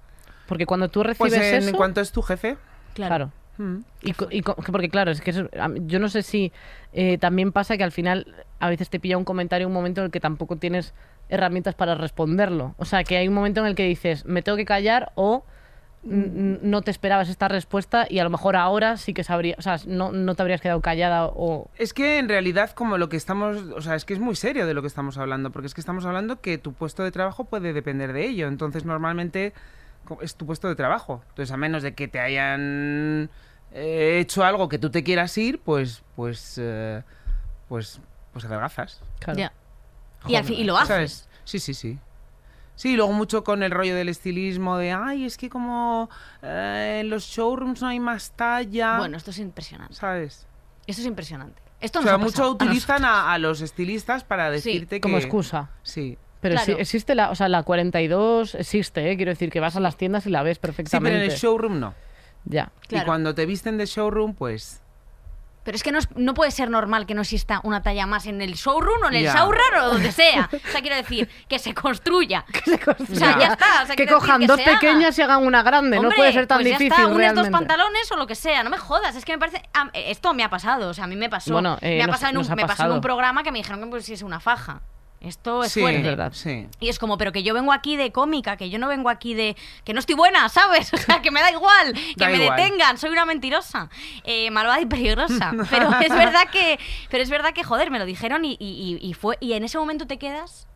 Porque 0.47 0.65
cuando 0.65 0.89
tú 0.89 1.03
Pues 1.03 1.19
recibes 1.31 1.53
en 1.63 1.69
eso... 1.69 1.77
cuanto 1.77 2.01
es 2.01 2.11
tu 2.11 2.23
jefe, 2.23 2.57
Claro. 2.95 3.31
Mm, 3.57 3.77
Y, 4.01 4.13
co- 4.13 4.27
y 4.31 4.41
porque 4.41 4.89
claro, 4.89 5.11
es 5.11 5.21
que 5.21 5.31
eso- 5.31 5.49
yo 5.85 5.99
no 5.99 6.09
sé 6.09 6.21
si 6.23 6.51
eh, 6.93 7.17
también 7.17 7.51
pasa 7.51 7.77
que 7.77 7.83
al 7.83 7.91
final 7.91 8.25
a 8.59 8.69
veces 8.69 8.89
te 8.89 8.99
pilla 8.99 9.17
un 9.17 9.23
comentario 9.25 9.67
un 9.67 9.73
momento 9.73 10.01
en 10.01 10.05
el 10.05 10.11
que 10.11 10.19
tampoco 10.19 10.55
tienes 10.57 10.93
herramientas 11.29 11.75
para 11.75 11.95
responderlo. 11.95 12.73
O 12.77 12.85
sea, 12.85 13.03
que 13.03 13.17
hay 13.17 13.27
un 13.27 13.33
momento 13.33 13.59
en 13.61 13.67
el 13.67 13.75
que 13.75 13.83
dices, 13.85 14.25
me 14.25 14.41
tengo 14.41 14.55
que 14.57 14.65
callar 14.65 15.11
o 15.15 15.43
n- 16.05 16.59
no 16.61 16.81
te 16.83 16.91
esperabas 16.91 17.27
esta 17.27 17.47
respuesta 17.49 18.05
y 18.09 18.19
a 18.19 18.23
lo 18.23 18.29
mejor 18.29 18.55
ahora 18.55 18.95
sí 18.97 19.13
que 19.13 19.23
sabría, 19.25 19.55
o 19.57 19.61
sea, 19.61 19.77
no, 19.87 20.11
no 20.13 20.35
te 20.35 20.41
habrías 20.41 20.61
quedado 20.61 20.79
callada 20.81 21.25
o... 21.25 21.69
Es 21.77 21.93
que 21.93 22.19
en 22.19 22.29
realidad 22.29 22.71
como 22.71 22.97
lo 22.97 23.09
que 23.09 23.17
estamos, 23.17 23.57
o 23.75 23.81
sea, 23.81 23.95
es 23.95 24.05
que 24.05 24.13
es 24.13 24.19
muy 24.19 24.35
serio 24.35 24.65
de 24.67 24.73
lo 24.73 24.81
que 24.81 24.87
estamos 24.87 25.17
hablando, 25.17 25.51
porque 25.51 25.67
es 25.67 25.73
que 25.73 25.81
estamos 25.81 26.05
hablando 26.05 26.39
que 26.39 26.57
tu 26.57 26.71
puesto 26.73 27.03
de 27.03 27.11
trabajo 27.11 27.43
puede 27.45 27.73
depender 27.73 28.13
de 28.13 28.25
ello, 28.25 28.47
entonces 28.47 28.85
normalmente 28.85 29.53
es 30.21 30.35
tu 30.35 30.45
puesto 30.45 30.69
de 30.69 30.75
trabajo, 30.75 31.21
entonces 31.29 31.51
a 31.51 31.57
menos 31.57 31.83
de 31.83 31.93
que 31.93 32.07
te 32.07 32.19
hayan 32.21 33.29
eh, 33.77 34.19
hecho 34.19 34.43
algo 34.43 34.67
que 34.69 34.79
tú 34.79 34.89
te 34.89 35.03
quieras 35.03 35.37
ir, 35.37 35.59
pues, 35.59 36.03
pues, 36.15 36.55
eh, 36.57 37.03
pues, 37.69 37.99
pues 38.33 38.45
adelgazas. 38.45 39.01
Claro. 39.19 39.39
Ya. 39.39 39.53
Y, 40.27 40.35
al 40.35 40.43
fin- 40.43 40.59
y 40.59 40.63
lo 40.63 40.75
haces. 40.77 40.87
¿sabes? 40.87 41.29
Sí, 41.45 41.59
sí, 41.59 41.73
sí. 41.73 41.97
Sí, 42.75 42.95
luego 42.95 43.11
mucho 43.13 43.43
con 43.43 43.63
el 43.63 43.71
rollo 43.71 43.95
del 43.95 44.07
estilismo 44.09 44.77
de, 44.77 44.91
ay, 44.91 45.25
es 45.25 45.37
que 45.37 45.49
como 45.49 46.09
eh, 46.43 46.99
en 47.01 47.09
los 47.09 47.23
showrooms 47.25 47.81
no 47.81 47.87
hay 47.87 47.99
más 47.99 48.31
talla, 48.31 48.97
Bueno, 48.99 49.17
esto 49.17 49.31
es 49.31 49.39
impresionante. 49.39 49.95
¿sabes? 49.95 50.45
Esto 50.85 51.01
es 51.01 51.07
impresionante. 51.07 51.59
Esto 51.79 51.99
O 51.99 52.01
sea, 52.03 52.17
mucho 52.17 52.43
a 52.43 52.49
utilizan 52.49 53.03
a, 53.05 53.31
a 53.33 53.37
los 53.39 53.61
estilistas 53.61 54.23
para 54.23 54.47
Sí, 54.59 54.71
decirte 54.71 55.01
Como 55.01 55.17
que... 55.17 55.23
excusa. 55.23 55.69
Sí. 55.83 56.17
Pero 56.41 56.53
Claro. 56.55 56.65
sí- 56.65 56.79
existe 56.81 57.15
la, 57.15 57.31
o 57.31 57.35
sea, 57.35 57.49
la 57.49 57.63
42 57.63 58.53
existe, 58.55 59.11
¿eh? 59.11 59.15
quiero 59.17 59.31
decir 59.31 59.49
que 59.51 59.59
vas 59.59 59.75
a 59.75 59.79
las 59.79 59.97
tiendas 59.97 60.25
y 60.27 60.29
la 60.29 60.43
ves 60.43 60.57
Sí, 60.57 60.59
pero 60.61 60.73
perfectamente. 60.73 61.25
en 61.25 61.31
el 61.31 61.37
showroom 61.37 61.79
no. 61.79 61.95
Ya. 62.49 62.71
Claro. 62.87 63.03
Y 63.03 63.05
cuando 63.05 63.35
te 63.35 63.45
visten 63.45 63.77
de 63.77 63.85
showroom, 63.85 64.33
pues... 64.33 64.81
Pero 65.63 65.75
es 65.75 65.83
que 65.83 65.91
no, 65.91 65.99
es- 65.99 66.07
no 66.15 66.33
puede 66.33 66.49
ser 66.51 66.69
normal 66.69 67.05
que 67.05 67.13
no 67.13 67.23
exista 67.23 67.59
una 67.65 67.83
talla 67.83 68.05
más 68.05 68.25
en 68.25 68.41
el 68.41 68.53
showroom 68.53 69.03
o 69.03 69.07
en 69.09 69.15
el 69.15 69.23
Ya. 69.25 69.33
showroom 69.35 69.81
o 69.83 69.87
donde 69.89 70.13
sea. 70.13 70.49
O 70.53 70.71
sea, 70.71 70.79
quiero 70.79 70.95
decir, 70.95 71.29
que 71.49 71.59
se 71.59 71.73
construya. 71.73 72.45
O 72.87 73.05
sea, 73.15 73.37
Ya. 73.37 73.47
está. 73.47 73.83
O 73.83 73.85
sea, 73.85 73.95
que 73.97 74.05
quiero 74.05 74.15
decir, 74.15 74.27
cojan 74.29 74.39
que 74.39 74.47
dos 74.47 74.55
se 74.55 74.63
haga. 74.63 74.79
pequeñas 74.79 75.19
y 75.19 75.21
hagan 75.23 75.45
una 75.45 75.63
grande, 75.63 75.97
no 75.97 76.03
Hombre, 76.03 76.15
puede 76.15 76.31
ser 76.31 76.47
tan 76.47 76.59
pues 76.59 76.69
ya 76.71 76.77
difícil 76.77 76.93
está, 76.93 77.05
unes 77.07 77.17
realmente. 77.17 77.49
dos 77.49 77.59
pantalones 77.59 78.09
o 78.13 78.15
lo 78.15 78.25
que 78.27 78.35
sea, 78.35 78.63
no 78.63 78.69
me 78.69 78.77
jodas, 78.77 79.13
es 79.17 79.25
que 79.25 79.33
me 79.33 79.39
parece... 79.39 79.61
ah, 79.73 79.89
esto 79.93 80.33
me 80.33 80.45
ha 80.45 80.49
pasado, 80.49 80.87
o 80.89 80.93
sea, 80.93 81.03
a 81.03 81.07
mí 81.07 81.17
me 81.17 81.29
pasó. 81.29 81.51
Bueno, 81.51 81.77
eh, 81.81 81.97
me 81.97 82.03
ha 82.03 82.07
nos- 82.07 82.15
pasado, 82.15 82.29
en 82.31 82.37
un, 82.37 82.43
nos 82.43 82.49
ha 82.51 82.55
me 82.55 82.61
pasó 82.61 82.71
en 82.71 82.77
pasado. 82.77 82.95
un 82.95 83.01
programa 83.01 83.43
que 83.43 83.51
me 83.51 83.57
dijeron 83.57 83.81
que 83.81 83.87
pusiese 83.87 84.23
una 84.23 84.39
faja. 84.39 84.79
Esto 85.19 85.63
es 85.63 85.71
sí, 85.71 85.81
fuerte. 85.81 85.99
Es 85.99 86.05
verdad. 86.05 86.31
Sí. 86.33 86.67
Y 86.79 86.89
es 86.89 86.99
como, 86.99 87.17
pero 87.17 87.31
que 87.31 87.41
yo 87.43 87.53
vengo 87.53 87.73
aquí 87.73 87.97
de 87.97 88.11
cómica, 88.11 88.55
que 88.55 88.69
yo 88.69 88.77
no 88.77 88.87
vengo 88.87 89.09
aquí 89.09 89.33
de... 89.33 89.55
que 89.83 89.93
no 89.93 89.99
estoy 89.99 90.15
buena, 90.15 90.47
¿sabes? 90.49 90.93
O 90.93 90.97
sea, 90.97 91.21
que 91.21 91.31
me 91.31 91.41
da 91.41 91.51
igual, 91.51 91.93
que 91.93 92.13
Da 92.17 92.29
me 92.29 92.43
igual. 92.43 92.55
detengan, 92.57 92.97
soy 92.97 93.09
una 93.09 93.25
mentirosa, 93.25 93.89
eh, 94.23 94.51
malvada 94.51 94.79
y 94.79 94.85
peligrosa. 94.85 95.53
Pero 95.71 95.89
es 96.01 96.09
verdad 96.09 96.47
que, 96.51 96.79
pero 97.09 97.23
es 97.23 97.29
verdad 97.29 97.53
que, 97.53 97.63
joder, 97.63 97.89
me 97.91 97.97
lo 97.99 98.05
dijeron 98.05 98.45
y, 98.45 98.57
y- 98.59 98.99
y- 99.01 99.09
y 99.09 99.13
fue... 99.13 99.37
Y 99.39 99.53
en 99.53 99.63
ese 99.63 99.77
momento 99.77 100.05
te 100.07 100.17
quedas... 100.19 100.67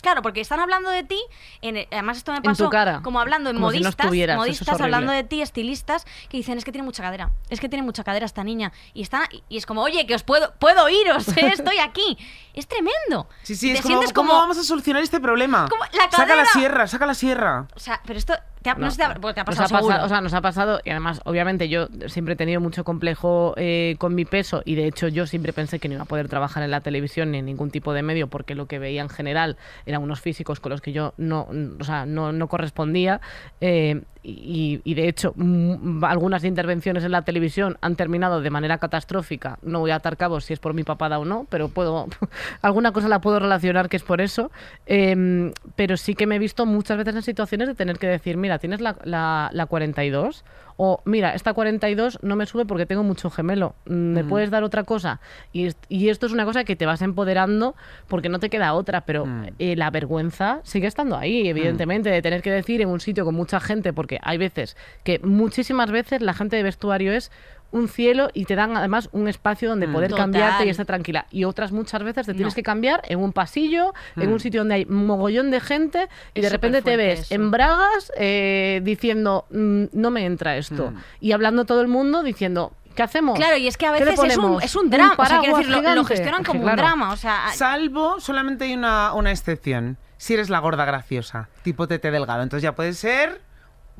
Claro, 0.00 0.22
porque 0.22 0.40
están 0.40 0.60
hablando 0.60 0.90
de 0.90 1.02
ti, 1.02 1.20
en 1.60 1.76
el- 1.76 1.88
además 1.90 2.18
esto 2.18 2.30
me 2.32 2.36
En 2.38 2.42
tu 2.44 2.48
pasó 2.50 2.70
cara. 2.70 3.00
como 3.02 3.20
hablando 3.20 3.50
en 3.50 3.56
Como 3.56 3.70
si 3.72 3.78
no 3.78 3.82
modistas, 3.84 4.04
estuvieras, 4.06 4.34
eso 4.36 4.42
es 4.42 4.46
modistas 4.48 4.80
hablando 4.80 5.12
de 5.12 5.24
ti, 5.24 5.42
estilistas, 5.42 6.06
que 6.28 6.36
dicen, 6.36 6.56
es 6.58 6.64
que 6.64 6.70
tiene 6.72 6.84
mucha 6.84 7.02
cadera, 7.02 7.30
es 7.50 7.58
que 7.60 7.68
tiene 7.68 7.82
mucha 7.84 8.04
cadera 8.04 8.24
esta 8.26 8.44
niña. 8.44 8.72
Y 8.94 9.02
está 9.02 9.28
y 9.48 9.56
es 9.56 9.66
como, 9.66 9.82
oye, 9.82 10.06
que 10.06 10.14
os 10.14 10.22
puedo, 10.22 10.54
puedo 10.58 10.88
iros, 10.88 11.28
¿eh? 11.36 11.50
estoy 11.52 11.78
aquí. 11.78 12.16
Es 12.54 12.66
tremendo. 12.66 13.28
Sí, 13.42 13.54
sí, 13.56 13.70
es 13.72 13.82
como, 13.82 13.96
¿cómo 14.00 14.12
como, 14.12 14.32
vamos 14.34 14.58
a 14.58 14.64
solucionar 14.64 15.02
este 15.02 15.20
problema? 15.20 15.68
Como 15.68 15.84
la 15.84 16.10
saca 16.10 16.34
la 16.36 16.44
sierra, 16.46 16.86
saca 16.86 17.06
la 17.06 17.14
sierra. 17.14 17.66
O 17.76 17.78
sea, 17.80 18.00
pero 18.04 18.18
esto 18.18 18.34
te 18.62 18.70
ha, 18.70 18.74
no, 18.74 18.80
No, 18.80 18.86
sé 18.86 18.92
si 18.92 18.98
te 18.98 19.04
ha, 19.04 19.14
porque 19.14 19.34
te 19.34 19.40
ha 19.40 19.44
nos 19.44 19.56
pasado 19.56 19.64
ha 19.64 19.68
seguro. 19.68 19.86
pasado, 19.88 20.06
o 20.06 20.08
sea, 20.08 20.20
nos 20.20 20.34
ha 20.34 20.40
pasado 20.40 20.80
y 20.84 20.90
además, 20.90 21.20
obviamente, 21.24 21.68
yo 21.68 21.86
siempre 22.08 22.34
he 22.34 22.36
tenido 22.36 22.60
mucho 22.60 22.82
complejo 22.82 23.54
eh, 23.56 23.94
con 23.98 24.16
mi 24.16 24.24
peso 24.24 24.62
y 24.64 24.74
de 24.74 24.86
hecho 24.88 25.06
yo 25.06 25.28
siempre 25.28 25.52
pensé 25.52 25.78
que 25.78 25.86
no 25.88 25.94
iba 25.94 26.02
a 26.02 26.06
poder 26.06 26.28
trabajar 26.28 26.64
en 26.64 26.72
la 26.72 26.80
televisión 26.80 27.30
ni 27.30 27.38
en 27.38 27.46
ningún 27.46 27.70
tipo 27.70 27.92
de 27.92 28.02
medio 28.02 28.26
porque 28.26 28.56
lo 28.56 28.66
que 28.66 28.80
veía 28.80 29.02
en 29.02 29.08
general 29.08 29.56
eran 29.88 30.02
unos 30.02 30.20
físicos 30.20 30.60
con 30.60 30.70
los 30.70 30.80
que 30.82 30.92
yo 30.92 31.14
no, 31.16 31.48
o 31.80 31.84
sea, 31.84 32.04
no, 32.04 32.30
no 32.30 32.46
correspondía 32.46 33.20
eh, 33.60 34.02
y, 34.28 34.80
y, 34.84 34.94
de 34.94 35.08
hecho 35.08 35.32
mm, 35.36 36.04
algunas 36.04 36.44
intervenciones 36.44 37.04
en 37.04 37.12
la 37.12 37.22
televisión 37.22 37.76
han 37.80 37.96
terminado 37.96 38.40
de 38.40 38.50
manera 38.50 38.78
catastrófica. 38.78 39.58
No 39.62 39.80
voy 39.80 39.90
a 39.90 39.96
atar 39.96 40.16
cabos 40.16 40.44
si 40.44 40.52
es 40.52 40.58
por 40.60 40.74
mi 40.74 40.84
papada 40.84 41.18
o 41.18 41.24
no, 41.24 41.46
pero 41.48 41.68
puedo 41.68 42.06
alguna 42.62 42.92
cosa 42.92 43.08
la 43.08 43.20
puedo 43.20 43.38
relacionar 43.38 43.88
que 43.88 43.96
es 43.96 44.02
por 44.02 44.20
eso. 44.20 44.50
Eh, 44.86 45.52
pero 45.76 45.96
sí 45.96 46.14
que 46.14 46.26
me 46.26 46.36
he 46.36 46.38
visto 46.38 46.66
muchas 46.66 46.98
veces 46.98 47.14
en 47.16 47.22
situaciones 47.22 47.68
de 47.68 47.74
tener 47.74 47.98
que 47.98 48.06
decir, 48.06 48.36
mira, 48.36 48.58
tienes 48.58 48.80
la, 48.80 48.96
la, 49.04 49.50
la 49.52 49.66
42 49.66 50.44
o 50.80 51.02
mira, 51.04 51.34
esta 51.34 51.54
42 51.54 52.20
no 52.22 52.36
me 52.36 52.46
sube 52.46 52.64
porque 52.64 52.86
tengo 52.86 53.02
mucho 53.02 53.30
gemelo, 53.30 53.74
¿me 53.84 54.22
Mm. 54.22 54.28
puedes 54.28 54.50
dar 54.50 54.62
otra 54.62 54.84
cosa? 54.84 55.20
Y, 55.52 55.70
y 55.88 56.08
esto 56.08 56.26
es 56.26 56.32
una 56.32 56.44
cosa 56.44 56.62
que 56.62 56.76
te 56.76 56.86
vas 56.86 57.02
empoderando 57.02 57.74
porque 58.06 58.28
no 58.28 58.38
te 58.38 58.48
queda 58.48 58.72
otra, 58.74 59.00
pero 59.00 59.26
Mm. 59.26 59.42
eh, 59.58 59.74
la 59.74 59.90
vergüenza 59.90 60.60
sigue 60.62 60.86
estando 60.86 61.16
ahí, 61.16 61.48
evidentemente, 61.48 62.10
de 62.10 62.22
tener 62.22 62.42
que 62.42 62.52
decir 62.52 62.80
en 62.80 62.88
un 62.90 63.00
sitio 63.00 63.24
con 63.24 63.34
mucha 63.34 63.58
gente, 63.58 63.92
porque 63.92 64.17
hay 64.22 64.38
veces 64.38 64.76
que 65.04 65.18
muchísimas 65.20 65.90
veces 65.90 66.20
la 66.22 66.34
gente 66.34 66.56
de 66.56 66.62
vestuario 66.62 67.12
es 67.12 67.30
un 67.70 67.86
cielo 67.88 68.30
y 68.32 68.46
te 68.46 68.54
dan 68.54 68.78
además 68.78 69.10
un 69.12 69.28
espacio 69.28 69.68
donde 69.68 69.86
Mm. 69.86 69.92
poder 69.92 70.08
Total. 70.10 70.22
cambiarte 70.24 70.64
y 70.64 70.70
estar 70.70 70.86
tranquila. 70.86 71.26
Y 71.30 71.44
otras 71.44 71.70
muchas 71.70 72.02
veces 72.02 72.24
te 72.24 72.32
tienes 72.32 72.54
No. 72.54 72.56
que 72.56 72.62
cambiar 72.62 73.02
en 73.08 73.18
un 73.18 73.34
pasillo, 73.34 73.92
en 74.16 74.30
Mm. 74.30 74.32
un 74.32 74.40
sitio 74.40 74.60
donde 74.62 74.76
hay 74.76 74.86
mogollón 74.86 75.50
de 75.50 75.60
gente 75.60 76.08
y 76.32 76.38
Es 76.40 76.44
de 76.44 76.48
repente 76.48 76.80
te 76.80 76.96
ves 76.96 77.20
eso. 77.20 77.34
en 77.34 77.50
bragas 77.50 78.10
eh, 78.16 78.80
diciendo, 78.84 79.44
"Mm, 79.50 79.84
no 79.92 80.10
me 80.10 80.24
entra 80.24 80.56
esto. 80.56 80.92
Mm. 80.92 80.96
Y 81.20 81.32
hablando 81.32 81.66
todo 81.66 81.82
el 81.82 81.88
mundo 81.88 82.22
diciendo, 82.22 82.72
¿qué 82.94 83.02
hacemos? 83.02 83.36
Claro, 83.38 83.58
y 83.58 83.68
es 83.68 83.76
que 83.76 83.84
a 83.86 83.92
¿Qué 83.92 83.98
le 84.04 84.12
veces 84.12 84.30
es 84.32 84.36
un, 84.38 84.62
es 84.62 84.74
un 84.74 84.88
drama. 84.88 85.14
o 85.18 85.26
sea, 85.26 85.40
quiero 85.40 85.58
decir, 85.58 85.70
lo, 85.70 85.94
lo 85.94 86.04
gestionan 86.04 86.44
como 86.44 86.62
claro. 86.62 86.82
un 86.82 86.86
drama. 86.88 87.12
O 87.12 87.16
sea, 87.16 87.48
Salvo, 87.52 88.18
solamente 88.18 88.64
hay 88.64 88.72
una, 88.72 89.12
una 89.12 89.30
excepción. 89.30 89.98
Si 90.16 90.32
eres 90.32 90.48
la 90.48 90.58
gorda 90.60 90.86
graciosa, 90.86 91.50
tipo 91.62 91.86
tete 91.86 92.10
delgado. 92.10 92.42
Entonces 92.42 92.62
ya 92.62 92.74
puede 92.74 92.94
ser... 92.94 93.42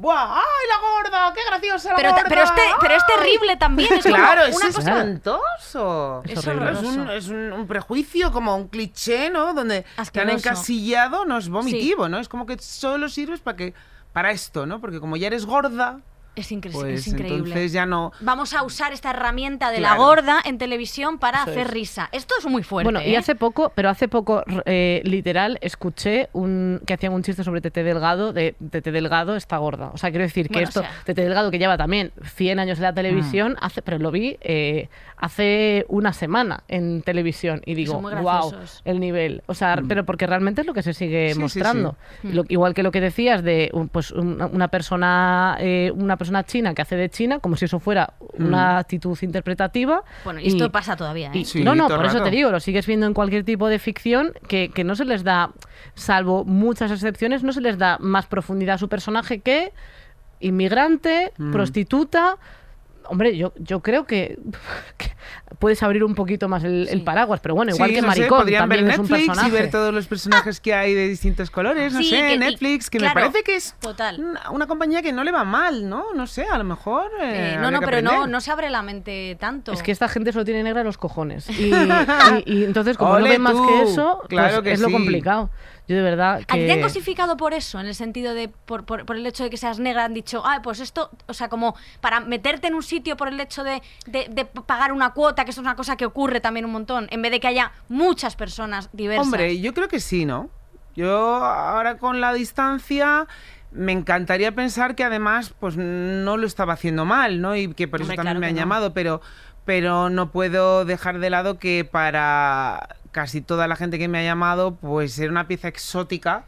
¡Buah! 0.00 0.36
¡Ay, 0.38 0.42
la 0.68 0.88
gorda! 1.10 1.32
¡Qué 1.34 1.40
graciosa 1.44 1.90
la 1.90 1.96
pero, 1.96 2.10
gorda! 2.12 2.24
pero, 2.28 2.94
es 2.94 3.04
terrible 3.06 3.56
también. 3.56 3.92
Es 3.94 4.04
Claro, 4.06 4.42
como 4.42 4.58
es 4.58 4.64
una 4.64 4.72
cosa... 4.72 4.90
espantoso. 4.92 6.22
Es 6.24 6.38
Es 6.38 6.46
horrible. 6.46 6.70
Es, 6.72 6.78
un, 6.82 7.10
es 7.10 7.28
un- 7.28 7.52
un 7.52 7.66
prejuicio, 7.66 8.30
como 8.32 8.54
un 8.56 8.68
cliché, 8.68 9.28
¿no? 9.30 9.54
Donde 9.54 9.82
te 9.82 9.88
han 9.96 10.00
Asqueroso. 10.02 10.36
encasillado, 10.36 11.24
no 11.24 11.38
es 11.38 11.48
vomitivo, 11.48 12.08
¿no? 12.08 12.18
Es 12.20 12.28
como 12.28 12.46
que 12.46 12.58
solo 12.60 13.08
sirves 13.08 13.40
para 13.40 13.56
que 13.56 13.74
para 14.12 14.30
esto, 14.30 14.66
¿no? 14.66 14.80
Porque 14.80 15.00
como 15.00 15.16
ya 15.16 15.26
eres 15.26 15.44
gorda, 15.46 16.00
Es, 16.38 16.52
incre- 16.52 16.72
pues 16.72 17.00
es 17.00 17.06
increíble. 17.08 17.36
entonces 17.38 17.72
ya 17.72 17.86
no... 17.86 18.12
Vamos 18.20 18.52
a 18.54 18.62
usar 18.62 18.92
esta 18.92 19.10
herramienta 19.10 19.70
de 19.70 19.80
la 19.80 19.88
Claro. 19.90 20.02
gorda 20.04 20.40
en 20.44 20.58
televisión 20.58 21.18
para 21.18 21.42
Eso 21.42 21.50
hacer 21.50 21.66
es. 21.66 21.70
risa. 21.72 22.08
Esto 22.12 22.34
es 22.38 22.46
muy 22.46 22.62
fuerte. 22.62 22.90
Bueno, 22.92 23.06
y 23.06 23.14
¿eh? 23.14 23.16
hace 23.18 23.34
poco, 23.34 23.72
pero 23.74 23.88
hace 23.90 24.08
poco, 24.08 24.44
eh, 24.66 25.00
literal, 25.04 25.58
escuché 25.60 26.28
un, 26.32 26.80
que 26.86 26.94
hacían 26.94 27.12
un 27.12 27.22
chiste 27.22 27.44
sobre 27.44 27.60
Tete 27.60 27.82
Delgado, 27.82 28.32
de 28.32 28.54
Tete 28.70 28.92
Delgado 28.92 29.36
está 29.36 29.56
gorda. 29.58 29.90
O 29.94 29.98
sea, 29.98 30.10
quiero 30.10 30.24
decir 30.24 30.48
que 30.48 30.54
Bueno, 30.54 30.68
esto, 30.68 30.80
o 30.80 30.82
sea- 30.82 30.92
Tete 31.04 31.22
Delgado, 31.22 31.50
que 31.50 31.58
lleva 31.58 31.76
también 31.76 32.12
100 32.36 32.58
años 32.58 32.78
en 32.78 32.84
la 32.84 32.92
televisión, 32.92 33.52
Mm. 33.52 33.56
hace, 33.64 33.82
pero 33.82 33.98
lo 33.98 34.10
vi 34.10 34.36
eh, 34.40 34.88
hace 35.16 35.84
una 35.88 36.12
semana 36.12 36.62
en 36.68 37.02
televisión 37.02 37.62
y 37.64 37.74
digo, 37.74 38.00
wow, 38.00 38.52
el 38.84 39.00
nivel. 39.00 39.42
O 39.46 39.54
sea, 39.54 39.80
pero 39.88 40.04
porque 40.04 40.26
realmente 40.26 40.60
es 40.60 40.66
lo 40.66 40.74
que 40.74 40.82
se 40.82 40.94
sigue 40.94 41.26
Mm. 41.28 41.28
Sí, 41.28 41.34
sí, 41.34 41.40
mostrando. 41.40 41.96
sí. 42.22 42.32
Lo- 42.32 42.44
igual 42.48 42.74
que 42.74 42.82
lo 42.82 42.92
que 42.92 43.00
decías 43.00 43.42
de 43.42 43.70
un- 43.72 43.88
pues, 43.88 44.10
una, 44.12 44.46
una 44.46 44.68
persona 44.68 45.56
eh, 45.60 45.90
una 45.94 46.16
persona 46.16 46.27
china 46.44 46.74
que 46.74 46.82
hace 46.82 46.96
de 46.96 47.08
China, 47.10 47.38
como 47.40 47.56
si 47.56 47.64
eso 47.66 47.78
fuera 47.80 48.14
una 48.38 48.78
actitud 48.78 49.16
interpretativa. 49.22 50.02
Bueno, 50.24 50.40
y 50.40 50.48
esto 50.48 50.70
pasa 50.70 50.96
todavía, 50.96 51.28
¿eh? 51.28 51.38
y- 51.38 51.44
Sí, 51.44 51.62
no, 51.64 51.74
no, 51.74 51.88
por 51.88 52.04
eso 52.06 52.22
te 52.22 52.30
digo, 52.30 52.50
lo 52.50 52.60
sigues 52.60 52.86
viendo 52.86 53.06
en 53.06 53.14
cualquier 53.14 53.44
tipo 53.44 53.68
de 53.68 53.78
ficción 53.78 54.32
que, 54.48 54.70
que 54.70 54.84
no 54.84 54.94
se 54.94 55.04
les 55.04 55.24
da, 55.24 55.50
salvo 55.94 56.44
muchas 56.44 56.90
excepciones, 56.90 57.42
no 57.42 57.52
se 57.52 57.60
les 57.60 57.78
da 57.78 57.96
más 58.00 58.26
profundidad 58.26 58.74
a 58.74 58.78
su 58.78 58.88
personaje 58.88 59.40
que 59.40 59.72
inmigrante, 60.40 61.32
Mm. 61.38 61.52
prostituta. 61.52 62.36
Hombre, 63.08 63.36
yo, 63.36 63.52
yo 63.58 63.80
creo 63.80 64.04
que, 64.06 64.38
que 64.96 65.10
puedes 65.58 65.82
abrir 65.82 66.04
un 66.04 66.14
poquito 66.14 66.48
más 66.48 66.62
el, 66.64 67.02
paraguas, 67.04 67.40
pero 67.40 67.54
bueno, 67.54 67.72
igual 67.74 67.88
Sí, 67.90 67.94
que 67.96 68.02
no 68.02 68.12
sé, 68.12 68.20
Maricón 68.20 68.38
podrían 68.40 68.68
ver 68.68 68.78
también 68.80 68.92
es 68.94 68.98
un 68.98 69.08
personaje. 69.08 69.48
y 69.48 69.50
ver 69.50 69.70
todos 69.70 69.92
los 69.94 70.06
personajes 70.06 70.60
que 70.60 70.74
hay 70.74 70.94
de 70.94 71.08
distintos 71.08 71.50
colores, 71.50 71.92
no 71.92 72.00
Sí, 72.00 72.10
sé, 72.10 72.16
que- 72.28 72.38
Netflix, 72.38 72.90
que 72.90 72.98
claro, 72.98 73.14
me 73.14 73.20
parece 73.22 73.42
que 73.42 73.56
es 73.56 73.74
total. 73.80 74.22
una, 74.52 74.66
compañía 74.66 75.02
que 75.02 75.12
no 75.12 75.24
le 75.24 75.32
va 75.32 75.44
mal, 75.44 75.88
¿no? 75.88 76.12
No 76.14 76.26
sé, 76.26 76.44
a 76.50 76.58
lo 76.58 76.64
mejor 76.64 77.10
Eh, 77.20 77.54
eh, 77.54 77.56
no, 77.60 77.70
no, 77.70 77.80
pero 77.80 78.02
no, 78.02 78.26
no 78.26 78.40
se 78.40 78.50
abre 78.50 78.68
la 78.70 78.82
mente 78.82 79.36
tanto. 79.40 79.72
Es 79.72 79.82
que 79.82 79.90
esta 79.92 80.08
gente 80.08 80.32
solo 80.32 80.44
tiene 80.44 80.62
negra 80.62 80.84
los 80.84 80.98
cojones. 80.98 81.48
Y, 81.50 81.72
y- 82.46 82.58
y 82.58 82.64
entonces, 82.64 82.96
como 82.98 83.12
no 83.12 83.16
Ole 83.16 83.30
ven 83.30 83.40
más 83.42 83.54
tú, 83.54 83.66
que 83.66 83.82
eso, 83.82 84.16
pues 84.18 84.28
claro 84.28 84.62
que 84.62 84.72
es 84.72 84.80
lo 84.80 84.90
complicado. 84.90 85.50
Yo 85.88 85.96
de 85.96 86.02
verdad 86.02 86.34
¿A 86.34 86.38
ti 86.54 86.66
te 86.66 86.72
han 86.72 86.82
cosificado 86.82 87.36
por 87.38 87.54
eso? 87.54 87.80
En 87.80 87.86
el 87.86 87.94
sentido 87.94 88.34
de, 88.34 88.48
por, 88.48 88.84
por- 88.84 89.06
por 89.06 89.16
el 89.16 89.26
hecho 89.26 89.42
de 89.42 89.48
que 89.50 89.56
seas 89.56 89.78
negra, 89.78 90.04
han 90.04 90.12
dicho, 90.12 90.42
ah, 90.44 90.60
pues 90.62 90.80
esto, 90.80 91.10
o 91.26 91.32
sea, 91.32 91.48
como 91.48 91.74
para 92.02 92.20
meterte 92.20 92.66
en 92.66 92.74
un 92.74 92.82
sitio 92.82 93.16
por 93.16 93.28
el 93.28 93.40
hecho 93.40 93.64
de, 93.64 93.80
de- 94.06 94.28
de 94.30 94.44
pagar 94.44 94.92
una 94.92 95.14
cuota, 95.14 95.44
que 95.44 95.50
esto 95.50 95.62
es 95.62 95.66
una 95.66 95.76
cosa 95.76 95.96
que 95.96 96.04
ocurre 96.04 96.40
también 96.40 96.66
un 96.66 96.72
montón, 96.72 97.08
en 97.10 97.22
vez 97.22 97.32
de 97.32 97.40
que 97.40 97.48
haya 97.48 97.72
muchas 97.88 98.36
personas 98.36 98.90
diversas. 98.92 99.24
Hombre, 99.26 99.58
yo 99.60 99.72
creo 99.72 99.88
que 99.88 100.00
sí, 100.00 100.26
¿no? 100.26 100.50
Yo 100.94 101.36
ahora 101.44 101.96
con 101.96 102.20
la 102.20 102.32
distancia 102.34 103.26
me 103.70 103.92
encantaría 103.92 104.52
pensar 104.54 104.94
que 104.94 105.04
además 105.04 105.54
pues 105.58 105.76
no 105.76 106.36
lo 106.36 106.46
estaba 106.46 106.72
haciendo 106.74 107.04
mal, 107.04 107.40
¿no? 107.40 107.54
Y 107.56 107.72
que 107.74 107.86
por 107.88 108.00
eso 108.00 108.06
Hombre, 108.06 108.16
también 108.16 108.32
claro 108.34 108.40
me 108.40 108.46
han 108.48 108.54
no. 108.54 108.60
llamado, 108.60 108.92
pero 108.94 109.20
pero 109.64 110.08
no 110.08 110.30
puedo 110.32 110.86
dejar 110.86 111.18
de 111.18 111.28
lado 111.30 111.58
que 111.58 111.84
para 111.84 112.96
casi 113.12 113.40
toda 113.40 113.66
la 113.68 113.76
gente 113.76 113.98
que 113.98 114.08
me 114.08 114.18
ha 114.18 114.22
llamado 114.22 114.76
pues 114.76 115.12
ser 115.12 115.30
una 115.30 115.46
pieza 115.48 115.68
exótica, 115.68 116.44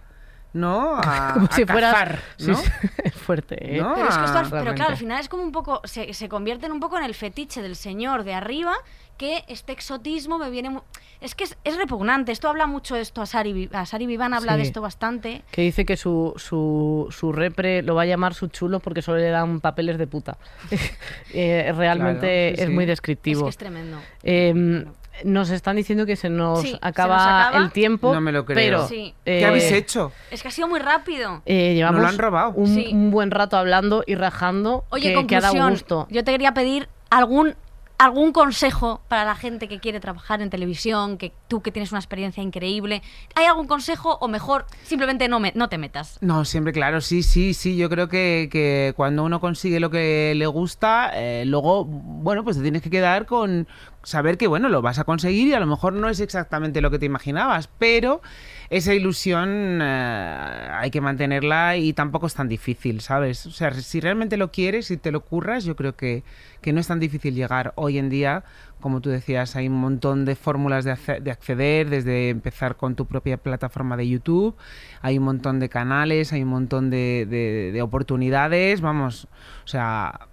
¿no? 0.53 0.97
A, 1.05 1.31
como 1.35 1.47
a 1.47 1.53
si 1.55 1.65
fueras... 1.65 1.93
cazar, 1.95 2.19
Sí, 2.37 2.47
¿no? 2.49 2.57
sí, 2.57 2.71
es 3.05 3.15
fuerte, 3.27 3.77
¿eh? 3.77 3.81
¿No? 3.81 3.95
Pero 3.95 4.09
es 4.09 4.17
que 4.19 4.25
esto, 4.25 4.39
al- 4.39 4.51
pero 4.51 4.75
claro, 4.75 4.91
al 4.91 4.97
final 4.97 5.21
es 5.21 5.29
como 5.29 5.43
un 5.43 5.53
poco, 5.53 5.81
se, 5.85 6.13
se 6.15 6.29
convierte 6.29 6.67
en 6.67 6.73
un 6.73 6.81
poco 6.81 6.99
en 6.99 7.05
el 7.05 7.15
fetiche 7.15 7.63
del 7.63 7.77
señor 7.77 8.25
de 8.25 8.35
arriba, 8.35 8.75
que 9.17 9.45
este 9.49 9.73
exotismo 9.73 10.39
me 10.39 10.49
viene... 10.51 10.81
Es 11.21 11.35
que 11.35 11.45
es, 11.45 11.57
es 11.65 11.77
repugnante, 11.77 12.33
esto 12.33 12.49
habla 12.49 12.67
mucho 12.67 12.95
de 12.95 13.03
esto, 13.03 13.21
a 13.21 13.27
Sari, 13.27 13.53
Vi- 13.53 13.69
a 13.73 13.85
Sari 13.85 14.07
Vivan 14.07 14.33
habla 14.33 14.57
de 14.57 14.63
Sí. 14.63 14.69
esto 14.69 14.81
bastante. 14.81 15.43
Que 15.53 15.61
dice 15.61 15.85
que 15.85 15.99
su, 15.99 16.33
su, 16.37 17.07
su 17.11 17.31
repre 17.31 17.83
lo 17.83 17.95
va 17.95 18.03
a 18.03 18.07
llamar 18.07 18.33
su 18.33 18.49
chulo 18.49 18.81
porque 18.81 19.03
solo 19.03 19.19
le 19.19 19.29
dan 19.29 19.61
papeles 19.61 19.99
de 19.99 20.07
puta. 20.07 20.39
Eh, 21.35 21.73
realmente 21.77 22.53
Claro, 22.55 22.57
sí, 22.57 22.63
es 22.63 22.67
sí. 22.69 22.75
muy 22.75 22.85
Es 22.85 22.89
descriptivo. 22.89 23.45
que 23.45 23.51
es 23.51 23.57
tremendo. 23.59 23.99
Eh, 24.23 24.85
nos 25.25 25.51
están 25.51 25.77
diciendo 25.77 26.07
que 26.07 26.17
se 26.17 26.29
nos, 26.31 26.61
Sí, 26.61 26.67
se 26.69 26.73
nos 26.75 26.81
acaba, 26.83 27.51
el 27.55 27.71
tiempo. 27.73 28.13
No 28.15 28.21
me 28.21 28.33
lo 28.33 28.45
creo. 28.45 28.57
Pero, 28.57 28.87
Sí. 28.89 29.15
¿Qué 29.25 29.41
eh, 29.41 29.45
habéis 29.47 29.71
hecho? 29.73 30.13
Es 30.31 30.43
que 30.43 30.49
ha 30.49 30.51
sido 30.51 30.69
muy 30.69 30.81
rápido. 30.81 31.43
eh, 31.47 31.75
llevamos 31.75 32.01
lo 32.03 32.09
han 32.09 32.19
robado. 32.19 32.53
Un, 32.53 32.75
Sí. 32.75 32.89
un 32.93 33.11
buen 33.11 33.31
rato 33.31 33.57
hablando 33.57 34.03
y 34.07 34.15
rajando 34.15 34.85
Oye, 34.91 35.15
que, 35.15 35.27
que 35.27 35.37
ha 35.37 35.41
dado 35.41 35.53
conclusión, 35.55 35.71
gusto. 35.71 36.07
yo 36.11 36.25
te 36.25 36.33
quería 36.33 36.55
pedir 36.55 36.89
algún 37.11 37.55
algún 38.01 38.33
consejo 38.33 39.03
para 39.09 39.27
la 39.27 39.35
gente 39.35 39.69
que 39.69 39.79
quiere 39.79 40.01
trabajar 40.01 40.41
en 40.41 40.49
televisión, 40.49 41.19
que 41.19 41.35
tú 41.49 41.61
que 41.61 41.71
tienes 41.71 41.93
una 41.93 41.99
experiencia 41.99 42.43
increíble. 42.43 43.03
¿Hay 43.35 43.45
algún 43.45 43.67
consejo 43.67 44.17
o 44.23 44.27
mejor 44.27 44.65
simplemente 44.85 45.29
no 45.29 45.39
me, 45.39 45.53
no 45.55 45.69
te 45.69 45.77
metas? 45.77 46.17
No, 46.23 46.47
siempre 46.47 46.73
claro, 46.73 47.03
sí, 47.03 47.23
sí, 47.23 47.53
sí. 47.53 47.77
Yo 47.77 47.91
creo 47.91 48.09
que, 48.09 48.49
que 48.51 48.95
cuando 48.97 49.23
uno 49.23 49.39
consigue 49.39 49.81
lo 49.81 49.91
que 49.91 50.33
le 50.35 50.47
gusta, 50.47 51.11
eh, 51.15 51.45
luego, 51.45 51.85
bueno, 51.85 52.43
pues 52.43 52.57
te 52.57 52.63
tienes 52.63 52.81
que 52.81 52.89
quedar 52.89 53.27
con 53.27 53.69
saber 54.03 54.39
que, 54.39 54.47
bueno, 54.47 54.71
lo 54.71 54.81
vas 54.81 54.99
a 54.99 55.05
conseguir 55.05 55.49
y 55.49 55.53
a 55.53 55.61
lo 55.61 55.67
mejor 55.67 55.93
no 55.93 56.09
es 56.09 56.21
exactamente 56.21 56.81
lo 56.81 56.91
que 56.91 56.99
te 56.99 57.05
imaginabas, 57.05 57.69
pero 57.79 58.23
esa 58.71 58.95
ilusión 58.95 59.81
eh, 59.83 60.69
hay 60.73 60.91
que 60.91 61.01
mantenerla 61.01 61.77
y 61.77 61.93
tampoco 61.93 62.27
es 62.29 62.35
tan 62.35 62.49
difícil, 62.49 63.01
¿sabes? 63.01 63.45
O 63.47 63.51
sea, 63.51 63.73
si 63.75 64.01
realmente 64.01 64.37
lo 64.37 64.51
quieres 64.53 64.91
y 64.93 64.97
te 64.97 65.11
lo 65.11 65.21
curras, 65.25 65.65
yo 65.65 65.75
creo 65.77 65.97
que, 65.97 66.23
que 66.61 66.73
no 66.73 66.79
es 66.81 66.87
tan 66.87 67.01
difícil 67.01 67.35
llegar. 67.35 67.73
Hoy 67.75 67.99
en 67.99 68.09
día, 68.09 68.45
como 68.81 69.01
tú 69.01 69.11
decías, 69.11 69.57
hay 69.57 69.67
un 69.69 69.75
montón 69.81 70.25
de 70.25 70.37
fórmulas 70.37 70.85
de, 70.85 70.97
de 71.21 71.31
acceder, 71.33 71.91
desde 71.91 72.29
empezar 72.31 72.77
con 72.77 72.95
tu 72.95 73.07
propia 73.07 73.37
plataforma 73.39 73.97
de 73.97 74.09
YouTube, 74.09 74.57
hay 75.03 75.19
un 75.19 75.25
montón 75.25 75.59
de 75.59 75.69
canales, 75.69 76.33
hay 76.33 76.45
un 76.45 76.51
montón 76.51 76.91
de, 76.91 77.27
de- 77.29 77.73
de 77.73 77.83
oportunidades, 77.83 78.81
vamos, 78.81 79.27
o 79.65 79.69
sea, 79.69 80.29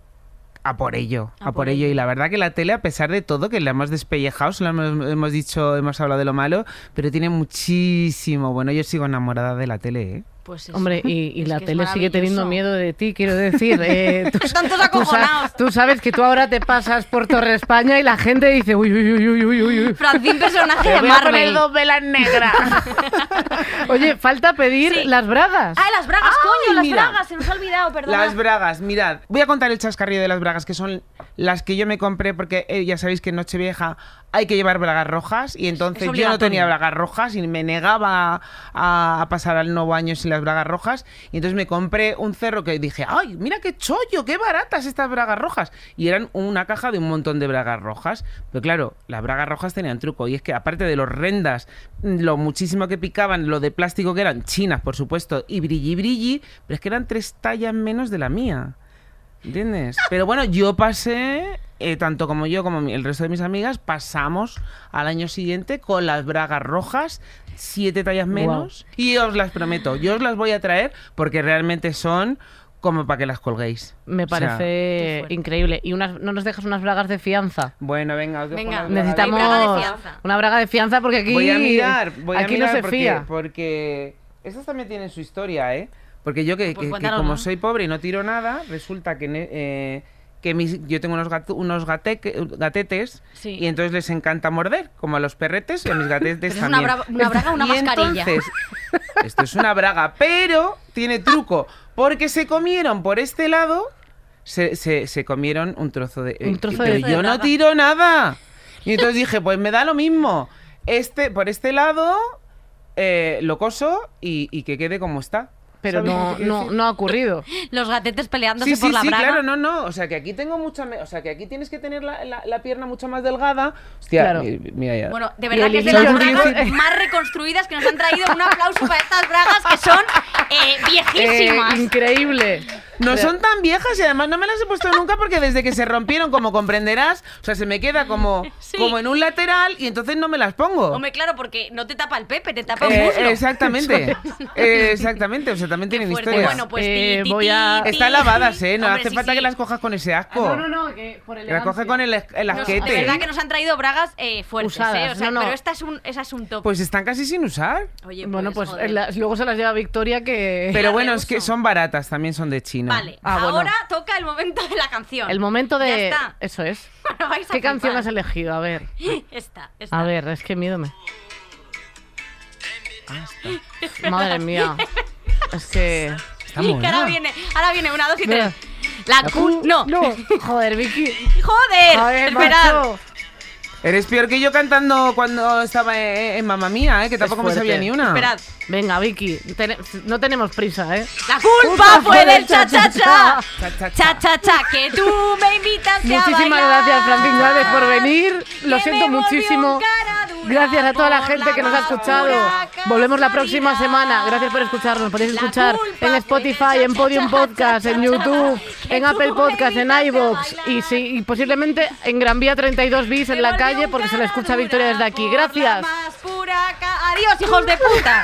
a 0.70 0.78
por 0.78 0.96
ello, 0.96 1.32
A 1.40 1.50
a, 1.50 1.52
por 1.52 1.70
ello. 1.70 1.86
ello. 1.86 1.92
Y 1.92 1.96
la 1.96 2.06
verdad 2.06 2.30
que 2.30 2.38
la 2.38 2.52
tele, 2.52 2.74
a 2.74 2.82
pesar 2.82 3.12
de 3.12 3.22
todo, 3.22 3.50
que 3.50 3.60
la 3.60 3.72
hemos 3.72 3.90
despellejado, 3.90 4.52
hemos, 4.66 5.08
hemos 5.10 5.32
dicho, 5.32 5.76
hemos 5.76 6.00
hablado 6.02 6.20
de 6.20 6.26
lo 6.26 6.34
malo, 6.34 6.66
pero 6.94 7.12
tiene 7.12 7.30
muchísimo. 7.30 8.54
Bueno, 8.54 8.72
yo 8.72 8.84
sigo 8.84 9.06
enamorada 9.06 9.56
de 9.56 9.68
la 9.68 9.78
tele, 9.78 10.02
¿eh? 10.18 10.24
Pues 10.48 10.70
eso. 10.70 10.78
Hombre, 10.78 11.02
y, 11.04 11.34
y 11.36 11.42
Es 11.48 11.48
la 11.50 11.60
tele 11.60 11.86
sigue 11.88 12.10
teniendo 12.10 12.46
miedo 12.46 12.72
de 12.72 12.94
ti, 12.94 13.14
quiero 13.14 13.36
decir. 13.36 13.80
eh, 13.84 14.30
tú, 14.32 14.40
Están 14.42 14.70
todos 14.70 14.80
tú 14.80 15.04
sa- 15.06 15.18
acojonados. 15.18 15.54
tú 15.58 15.72
sabes 15.74 16.00
que 16.00 16.14
tú 16.14 16.24
ahora 16.24 16.50
te 16.50 16.62
pasas 16.62 17.06
por 17.06 17.28
Torre 17.28 17.54
España 17.54 18.00
y 18.00 18.04
la 18.04 18.16
gente 18.16 18.48
dice, 18.48 18.74
uy, 18.76 18.92
uy, 18.94 19.14
uy, 19.14 19.28
uy, 19.44 19.46
uy, 19.62 19.80
uy. 19.88 19.94
Francín, 19.94 20.40
personaje 20.40 20.88
de 20.90 21.00
voy 21.02 21.10
a 21.10 21.16
poner 21.16 21.32
Marvel. 21.32 21.54
dos 21.54 21.74
velas 21.74 22.02
negras. 22.02 22.54
Oye, 23.90 24.16
falta 24.18 24.54
pedir 24.54 24.94
Sí. 24.94 25.04
las 25.06 25.28
bragas. 25.28 25.78
¡Ah, 25.78 25.88
las 25.98 26.08
bragas, 26.08 26.30
Ay, 26.32 26.50
coño! 26.66 26.76
Las 26.76 26.84
mira. 26.86 27.10
bragas, 27.10 27.28
se 27.28 27.36
nos 27.36 27.50
ha 27.50 27.54
olvidado, 27.54 27.92
perdona. 27.92 28.18
Las 28.26 28.36
bragas, 28.36 28.82
mirad, 28.82 29.18
voy 29.28 29.42
a 29.42 29.46
contar 29.48 29.72
el 29.72 29.78
chascarrillo 29.80 30.22
de 30.22 30.28
las 30.30 30.40
bragas, 30.40 30.66
que 30.66 30.74
son 30.74 31.04
las 31.36 31.62
que 31.64 31.76
yo 31.76 31.86
me 31.86 31.98
compré 31.98 32.34
porque 32.34 32.66
eh, 32.70 32.86
ya 32.86 32.98
sabéis 32.98 33.22
que 33.22 33.30
en 33.32 33.36
Nochevieja 33.36 33.98
hay 34.32 34.46
que 34.46 34.56
llevar 34.56 34.78
bragas 34.80 35.08
rojas 35.08 35.56
y 35.56 35.68
entonces 35.68 36.10
yo 36.14 36.30
no 36.30 36.38
tenía 36.38 36.66
bragas 36.66 36.94
rojas 36.94 37.36
y 37.36 37.46
me 37.48 37.64
negaba 37.64 38.42
a, 38.74 39.22
a 39.22 39.30
pasar 39.30 39.58
al 39.58 39.74
nuevo 39.74 39.94
año 39.94 40.16
sin 40.16 40.32
las 40.32 40.37
bragas 40.42 40.68
rojas 40.68 41.06
y 41.32 41.38
entonces 41.38 41.56
me 41.56 41.68
compré 41.68 42.16
un 42.18 42.34
cerro 42.34 42.64
que 42.64 42.80
dije, 42.80 43.06
¡ay, 43.08 43.36
mira 43.38 43.60
qué 43.62 43.76
chollo, 43.76 44.26
qué 44.26 44.38
baratas 44.38 44.86
estas 44.86 45.10
bragas 45.10 45.38
rojas! 45.38 45.72
Y 45.96 46.08
eran 46.08 46.30
una 46.34 46.66
caja 46.66 46.92
de 46.92 46.98
un 46.98 47.10
montón 47.10 47.40
de 47.40 47.48
bragas 47.48 47.82
rojas, 47.82 48.26
pero 48.52 48.62
claro, 48.62 48.94
las 49.08 49.22
bragas 49.22 49.48
rojas 49.48 49.74
tenían 49.74 50.00
truco 50.00 50.28
y 50.28 50.36
es 50.36 50.42
que 50.42 50.54
aparte 50.54 50.84
de 50.84 50.96
los 50.96 51.10
rendas, 51.10 51.68
lo 52.02 52.38
muchísimo 52.38 52.88
que 52.88 52.98
picaban, 52.98 53.48
lo 53.48 53.60
de 53.60 53.72
plástico 53.72 54.14
que 54.14 54.22
eran 54.22 54.44
chinas, 54.44 54.82
por 54.82 54.96
supuesto, 54.96 55.46
y 55.48 55.60
brilli 55.60 55.96
brilli, 55.96 56.42
pero 56.66 56.76
es 56.76 56.82
que 56.82 56.90
eran 56.90 57.08
tres 57.08 57.36
tallas 57.40 57.74
menos 57.74 58.10
de 58.10 58.18
la 58.18 58.30
mía. 58.30 58.76
¿Entiendes? 59.44 59.98
Pero 60.10 60.26
bueno, 60.26 60.44
yo 60.44 60.76
pasé, 60.76 61.60
eh, 61.80 61.96
tanto 61.96 62.28
como 62.28 62.48
yo 62.48 62.64
como 62.64 62.80
el 62.90 63.04
resto 63.04 63.24
de 63.24 63.30
mis 63.30 63.42
amigas, 63.42 63.78
pasamos 63.78 64.60
al 64.92 65.08
año 65.08 65.28
siguiente 65.28 65.80
con 65.80 66.06
las 66.06 66.26
bragas 66.26 66.62
rojas, 66.62 67.22
siete 67.58 68.04
tallas 68.04 68.28
menos. 68.28 68.86
Y 68.96 69.18
os 69.18 69.36
las 69.36 69.52
prometo, 69.52 69.96
yo 69.96 70.16
os 70.16 70.22
las 70.22 70.36
voy 70.36 70.52
a 70.52 70.60
traer 70.60 70.92
porque 71.16 71.42
realmente 71.42 71.94
son 71.94 72.40
como 72.80 73.06
para 73.08 73.18
que 73.18 73.26
las 73.26 73.40
colguéis. 73.40 73.96
Me 74.06 74.24
O 74.24 74.28
sea, 74.28 74.40
parece 74.58 75.26
increíble. 75.30 75.80
¿Y 75.84 75.94
unas, 75.94 76.20
no 76.22 76.32
nos 76.32 76.44
dejas 76.44 76.64
unas 76.64 76.82
bragas 76.82 77.08
de 77.08 77.18
fianza? 77.20 77.74
bueno, 77.80 78.16
venga, 78.16 78.44
os 78.44 78.50
dejo 78.52 78.58
Venga. 78.62 78.84
bragas. 78.84 78.92
Necesitamos 78.92 79.40
braga 79.40 79.60
de 79.76 79.82
fianza. 79.82 80.20
una 80.24 80.38
braga 80.38 80.58
de 80.60 80.68
fianza 80.68 81.02
porque 81.02 81.18
aquí, 81.18 81.34
Voy 81.34 81.50
a 81.50 81.58
mirar, 81.58 82.12
voy 82.24 82.38
a 82.38 82.42
aquí 82.42 82.54
mirar 82.54 82.70
no 82.70 82.76
se 82.76 82.82
porque, 82.82 82.98
fía. 82.98 83.26
porque 83.28 84.16
estas 84.44 84.66
también 84.66 84.88
tienen 84.88 85.10
su 85.10 85.20
historia, 85.20 85.76
¿eh? 85.76 85.90
Porque 86.24 86.46
yo 86.46 86.56
que, 86.58 86.74
Pues 86.76 86.88
que- 86.94 87.10
como 87.10 87.24
¿no? 87.32 87.38
soy 87.38 87.56
pobre 87.58 87.86
y 87.86 87.88
no 87.88 88.00
tiro 88.00 88.22
nada, 88.24 88.62
resulta 88.70 89.18
que, 89.18 89.28
eh, 89.52 90.04
que 90.48 90.54
mis- 90.54 90.80
yo 90.88 91.02
tengo 91.02 91.16
unos, 91.16 91.28
unos 91.50 91.86
gatetes 91.86 93.22
Sí. 93.34 93.58
y 93.60 93.68
entonces 93.68 93.92
les 93.92 94.10
encanta 94.10 94.50
morder, 94.50 94.90
como 94.98 95.18
a 95.18 95.20
los 95.20 95.36
perretes 95.36 95.86
y 95.86 95.90
a 95.92 95.96
mis 95.96 96.08
gatetes 96.08 96.40
Pero 96.40 96.54
es 96.54 96.60
también. 96.60 96.84
una, 96.84 96.98
bra- 96.98 97.06
una 97.10 97.30
braga 97.30 97.52
una 97.52 97.66
Y 97.66 97.70
mascarilla. 97.70 98.22
entonces, 98.26 98.44
esto 99.26 99.44
es 99.44 99.54
una 99.56 99.74
braga, 99.74 100.14
pero 100.18 100.78
tiene 100.94 101.20
truco, 101.20 101.68
porque 101.96 102.30
se 102.30 102.48
comieron 102.48 103.04
por 103.04 103.20
este 103.20 103.50
lado, 103.50 103.84
se, 104.44 104.76
se- 104.76 105.08
se 105.08 105.26
comieron 105.26 105.76
un 105.78 105.92
trozo 105.92 106.24
de... 106.24 106.38
Un 106.40 106.56
eh, 106.56 106.58
trozo 106.58 106.78
pero 106.78 106.94
de- 106.94 107.02
yo 107.02 107.18
de 107.18 107.24
no 107.24 107.40
tiro 107.40 107.76
nada. 107.76 108.38
Y 108.86 108.92
entonces 108.94 109.16
dije, 109.16 109.42
pues 109.42 109.58
me 109.58 109.72
da 109.72 109.84
lo 109.84 109.94
mismo. 109.94 110.48
Este, 110.86 111.30
por 111.30 111.50
este 111.50 111.74
lado, 111.74 112.16
eh, 112.96 113.40
lo 113.42 113.58
coso 113.58 114.10
y, 114.22 114.48
y 114.52 114.64
que 114.64 114.78
quede 114.78 115.00
como 115.00 115.20
está. 115.20 115.52
Pero 115.82 116.00
¿Sabes 116.06 116.40
lo 116.40 116.46
no, 116.46 116.66
no, 116.66 116.72
no 116.72 116.84
ha 116.86 116.90
ocurrido. 116.92 117.44
Los 117.72 117.88
gatetes 117.90 118.28
peleándose 118.28 118.70
Sí, 118.72 118.76
sí, 118.76 118.82
por 118.82 118.92
la 118.94 119.02
sí, 119.02 119.08
braga. 119.08 119.24
claro, 119.28 119.44
no, 119.44 119.56
no. 119.58 119.84
O 119.86 119.92
sea, 119.92 120.08
que 120.08 120.16
aquí 120.16 120.34
tengo 120.34 120.58
mucha. 120.58 120.86
me- 120.86 121.02
O 121.02 121.06
sea, 121.06 121.22
que 121.22 121.30
aquí 121.30 121.48
tienes 121.48 121.70
que 121.70 121.80
tener 121.80 122.04
la, 122.04 122.24
la- 122.26 122.44
la 122.46 122.62
pierna 122.62 122.86
mucho 122.86 123.08
más 123.08 123.24
delgada. 123.24 123.74
Hostia, 124.00 124.24
Claro. 124.24 124.44
mi- 124.44 124.60
mira 124.74 124.96
ya. 124.98 125.10
Bueno, 125.10 125.32
de 125.38 125.50
verdad 125.50 125.70
que 125.72 125.80
es 125.80 125.86
de 125.86 125.94
las 125.94 126.14
bragas 126.14 126.68
más 126.68 126.98
reconstruidas 126.98 127.68
que 127.68 127.76
nos 127.76 127.86
han 127.86 127.98
traído. 127.98 128.26
Un 128.34 128.42
aplauso 128.42 128.88
para 128.88 129.00
estas 129.00 129.28
bragas 129.28 129.64
que 129.70 129.78
son 129.78 130.00
eh, 130.50 130.56
Eh, 130.78 130.78
viejísimas. 130.90 131.76
increíble. 131.80 132.62
No 133.00 133.14
Pero- 133.14 133.18
son 133.30 133.40
tan 133.40 133.62
viejas 133.62 133.98
y 134.00 134.02
además 134.02 134.28
no 134.28 134.40
me 134.40 134.48
las 134.48 134.60
he 134.60 134.66
puesto 134.66 134.92
nunca 134.92 135.18
porque 135.18 135.40
desde 135.40 135.62
que 135.62 135.72
se 135.72 135.86
rompieron, 135.86 136.32
como 136.32 136.52
comprenderás, 136.52 137.24
o 137.42 137.44
sea, 137.46 137.54
se 137.54 137.68
me 137.68 137.80
queda 137.80 138.08
como, 138.08 138.42
Sí. 138.60 138.78
como 138.78 138.98
en 138.98 139.06
un 139.06 139.20
lateral 139.20 139.76
y 139.78 139.86
entonces 139.86 140.18
no 140.18 140.28
me 140.28 140.40
las 140.40 140.56
pongo. 140.56 140.88
Hombre, 140.88 141.12
claro, 141.12 141.34
porque 141.36 141.70
no 141.72 141.86
te 141.86 141.94
tapa 141.94 142.18
el 142.18 142.26
pepe, 142.26 142.54
te 142.54 142.64
tapa 142.64 142.88
el 142.88 142.94
Eh, 142.94 143.06
muslo. 143.06 143.30
exactamente. 143.30 144.18
Eh, 144.56 144.90
exactamente. 144.94 145.52
O 145.52 145.56
sea, 145.58 145.67
también 145.68 145.90
tienen 145.90 146.10
fuerte. 146.12 146.30
historias. 146.30 146.52
Bueno, 146.54 146.68
pues 146.70 146.86
Eh, 146.88 147.20
ti, 147.20 147.24
ti, 147.24 147.34
voy 147.34 147.50
a- 147.50 147.82
ti, 147.84 147.90
Están 147.92 148.12
lavadas, 148.14 148.62
¿eh? 148.62 148.78
No 148.78 148.88
Hombre, 148.88 149.02
hace 149.02 149.10
sí, 149.10 149.16
falta 149.16 149.32
sí. 149.32 149.38
que 149.38 149.42
las 149.42 149.56
cojas 149.56 149.80
con 149.80 149.94
ese 149.94 150.14
asco. 150.14 150.46
Ah, 150.48 150.56
no, 150.56 150.68
no, 150.68 150.88
no, 150.90 150.96
que 150.96 151.22
por 151.26 151.38
Que 151.38 151.44
las 151.46 151.64
coge 151.64 151.86
con 151.86 152.02
el, 152.02 152.14
el 152.14 152.48
Nos- 152.48 152.60
asquete. 152.60 152.92
de 152.92 153.02
verdad 153.02 153.20
que 153.20 153.28
nos 153.28 153.38
han 153.38 153.48
traído 153.48 153.76
bragas 153.78 154.14
eh, 154.18 154.44
fuertes, 154.44 154.74
Usadas, 154.74 154.96
¿eh? 154.96 155.12
O 155.12 155.16
sea, 155.16 155.28
no, 155.28 155.34
no. 155.34 155.40
Pero 155.42 155.54
esta 155.54 155.72
es 155.72 155.82
un, 155.82 156.00
esa 156.04 156.22
es 156.22 156.34
un 156.34 156.48
top. 156.48 156.64
Pues 156.64 156.80
están 156.80 157.06
casi 157.06 157.26
sin 157.26 157.44
usar. 157.44 157.88
Oye, 158.06 158.26
Bueno, 158.26 158.52
pues 158.52 158.70
joder. 158.70 158.86
en 158.86 158.96
las- 158.96 159.16
luego 159.18 159.36
se 159.36 159.46
las 159.46 159.58
lleva 159.58 159.72
Victoria 159.74 160.24
que... 160.24 160.70
Pero 160.74 160.92
bueno, 160.92 161.14
es 161.14 161.26
que 161.26 161.42
son 161.42 161.64
baratas, 161.64 162.10
también 162.10 162.34
son 162.34 162.50
de 162.50 162.62
China. 162.62 162.94
Vale, 162.96 163.20
Ah, 163.24 163.40
bueno. 163.42 163.58
ahora 163.58 163.74
toca 163.90 164.18
el 164.18 164.26
momento 164.26 164.68
de 164.68 164.76
la 164.76 164.90
canción. 164.90 165.30
El 165.30 165.40
momento 165.40 165.78
Ya 165.80 165.86
de... 165.86 166.10
está. 166.10 166.36
Eso 166.40 166.64
es. 166.64 166.90
Bueno, 167.08 167.30
vais 167.30 167.50
a 167.50 167.54
¿Qué 167.54 167.62
canción 167.62 167.96
has 167.96 168.06
elegido? 168.06 168.54
A 168.54 168.60
ver. 168.60 168.84
Esta, 169.32 169.72
esta. 169.80 169.98
A 170.00 170.04
ver, 170.04 170.28
es 170.28 170.44
que 170.44 170.56
miedo 170.58 170.78
me... 170.78 170.92
Madre 174.10 174.40
mía. 174.40 174.76
Es 175.52 175.66
que... 175.68 176.16
Está 176.46 176.62
Que 176.62 176.68
mona. 176.68 176.90
ahora 176.94 177.06
viene, 177.06 177.34
ahora 177.56 177.72
viene 177.74 177.92
una, 177.92 178.08
dos 178.10 178.20
y 178.20 178.24
tres. 178.28 178.54
La 179.06 179.24
cu... 179.32 179.62
No. 179.64 179.86
No. 179.86 180.02
Joder, 180.42 180.76
Vicky. 180.76 181.14
Joder, 181.42 181.98
Joder, 182.00 182.28
esperad. 182.30 182.76
macho. 182.76 183.00
Eres 183.84 184.06
peor 184.08 184.28
que 184.28 184.40
yo 184.40 184.52
cantando 184.52 185.14
cuando 185.16 185.62
estaba 185.62 185.98
en, 185.98 186.38
en 186.38 186.46
Mamma 186.46 186.68
Mía, 186.70 187.06
¿eh? 187.06 187.10
que 187.10 187.18
tampoco 187.18 187.44
me 187.44 187.54
sabía 187.54 187.78
ni 187.78 187.90
una. 187.92 188.08
Esperad. 188.08 188.40
Venga, 188.68 189.00
Vicky. 189.00 189.40
no 190.06 190.20
tenemos 190.20 190.52
prisa, 190.54 190.98
¿eh? 190.98 191.08
La 191.28 191.40
culpa 191.40 192.02
fue 192.04 192.26
del 192.26 192.46
cha 192.46 192.66
cha 192.66 192.92
cha. 192.92 193.40
Cha, 193.60 193.78
cha, 193.78 193.78
cha. 193.78 193.92
Cha 193.92 194.20
cha 194.20 194.38
cha, 194.42 194.62
que 194.70 194.92
tú 194.92 195.08
me 195.40 195.56
invitaste 195.56 196.16
a 196.16 196.20
Muchísimas 196.20 196.60
gracias, 196.60 197.04
Francín 197.06 197.40
Gálvez, 197.40 197.68
por 197.68 197.88
venir. 197.88 198.46
Lo 198.64 198.80
siento 198.80 199.08
muchísimo. 199.08 199.80
Gracias 200.44 200.84
a 200.84 200.94
toda 200.94 201.10
la 201.10 201.22
gente 201.24 201.52
que 201.54 201.64
nos 201.64 201.74
ha 201.74 201.80
escuchado. 201.80 202.34
Volvemos 202.86 203.20
la 203.20 203.30
próxima 203.30 203.78
semana. 203.78 204.26
Gracias 204.26 204.52
por 204.52 204.62
escucharnos. 204.62 205.12
Podéis 205.12 205.34
escuchar 205.34 205.78
en 206.00 206.16
Spotify, 206.16 206.84
en 206.84 206.94
Podium 206.94 207.30
Podcast, 207.30 207.86
en 207.86 208.02
YouTube, 208.02 208.60
en 208.90 209.06
Apple 209.06 209.34
Podcast, 209.34 209.76
en 209.76 209.92
iVoox 209.92 210.56
y, 210.68 210.82
sí, 210.82 211.18
y 211.18 211.22
posiblemente 211.22 211.90
en 212.04 212.20
Gran 212.20 212.40
Vía 212.40 212.56
32 212.56 213.10
bis 213.10 213.30
en 213.30 213.42
la 213.42 213.58
calle 213.58 213.88
porque 213.88 214.08
se 214.08 214.18
le 214.18 214.26
escucha 214.26 214.56
Victoria 214.56 214.88
desde 214.88 215.04
aquí. 215.04 215.30
Gracias. 215.30 215.86
Adiós, 216.24 217.42
hijos 217.42 217.66
de 217.66 217.78
puta. 217.78 218.24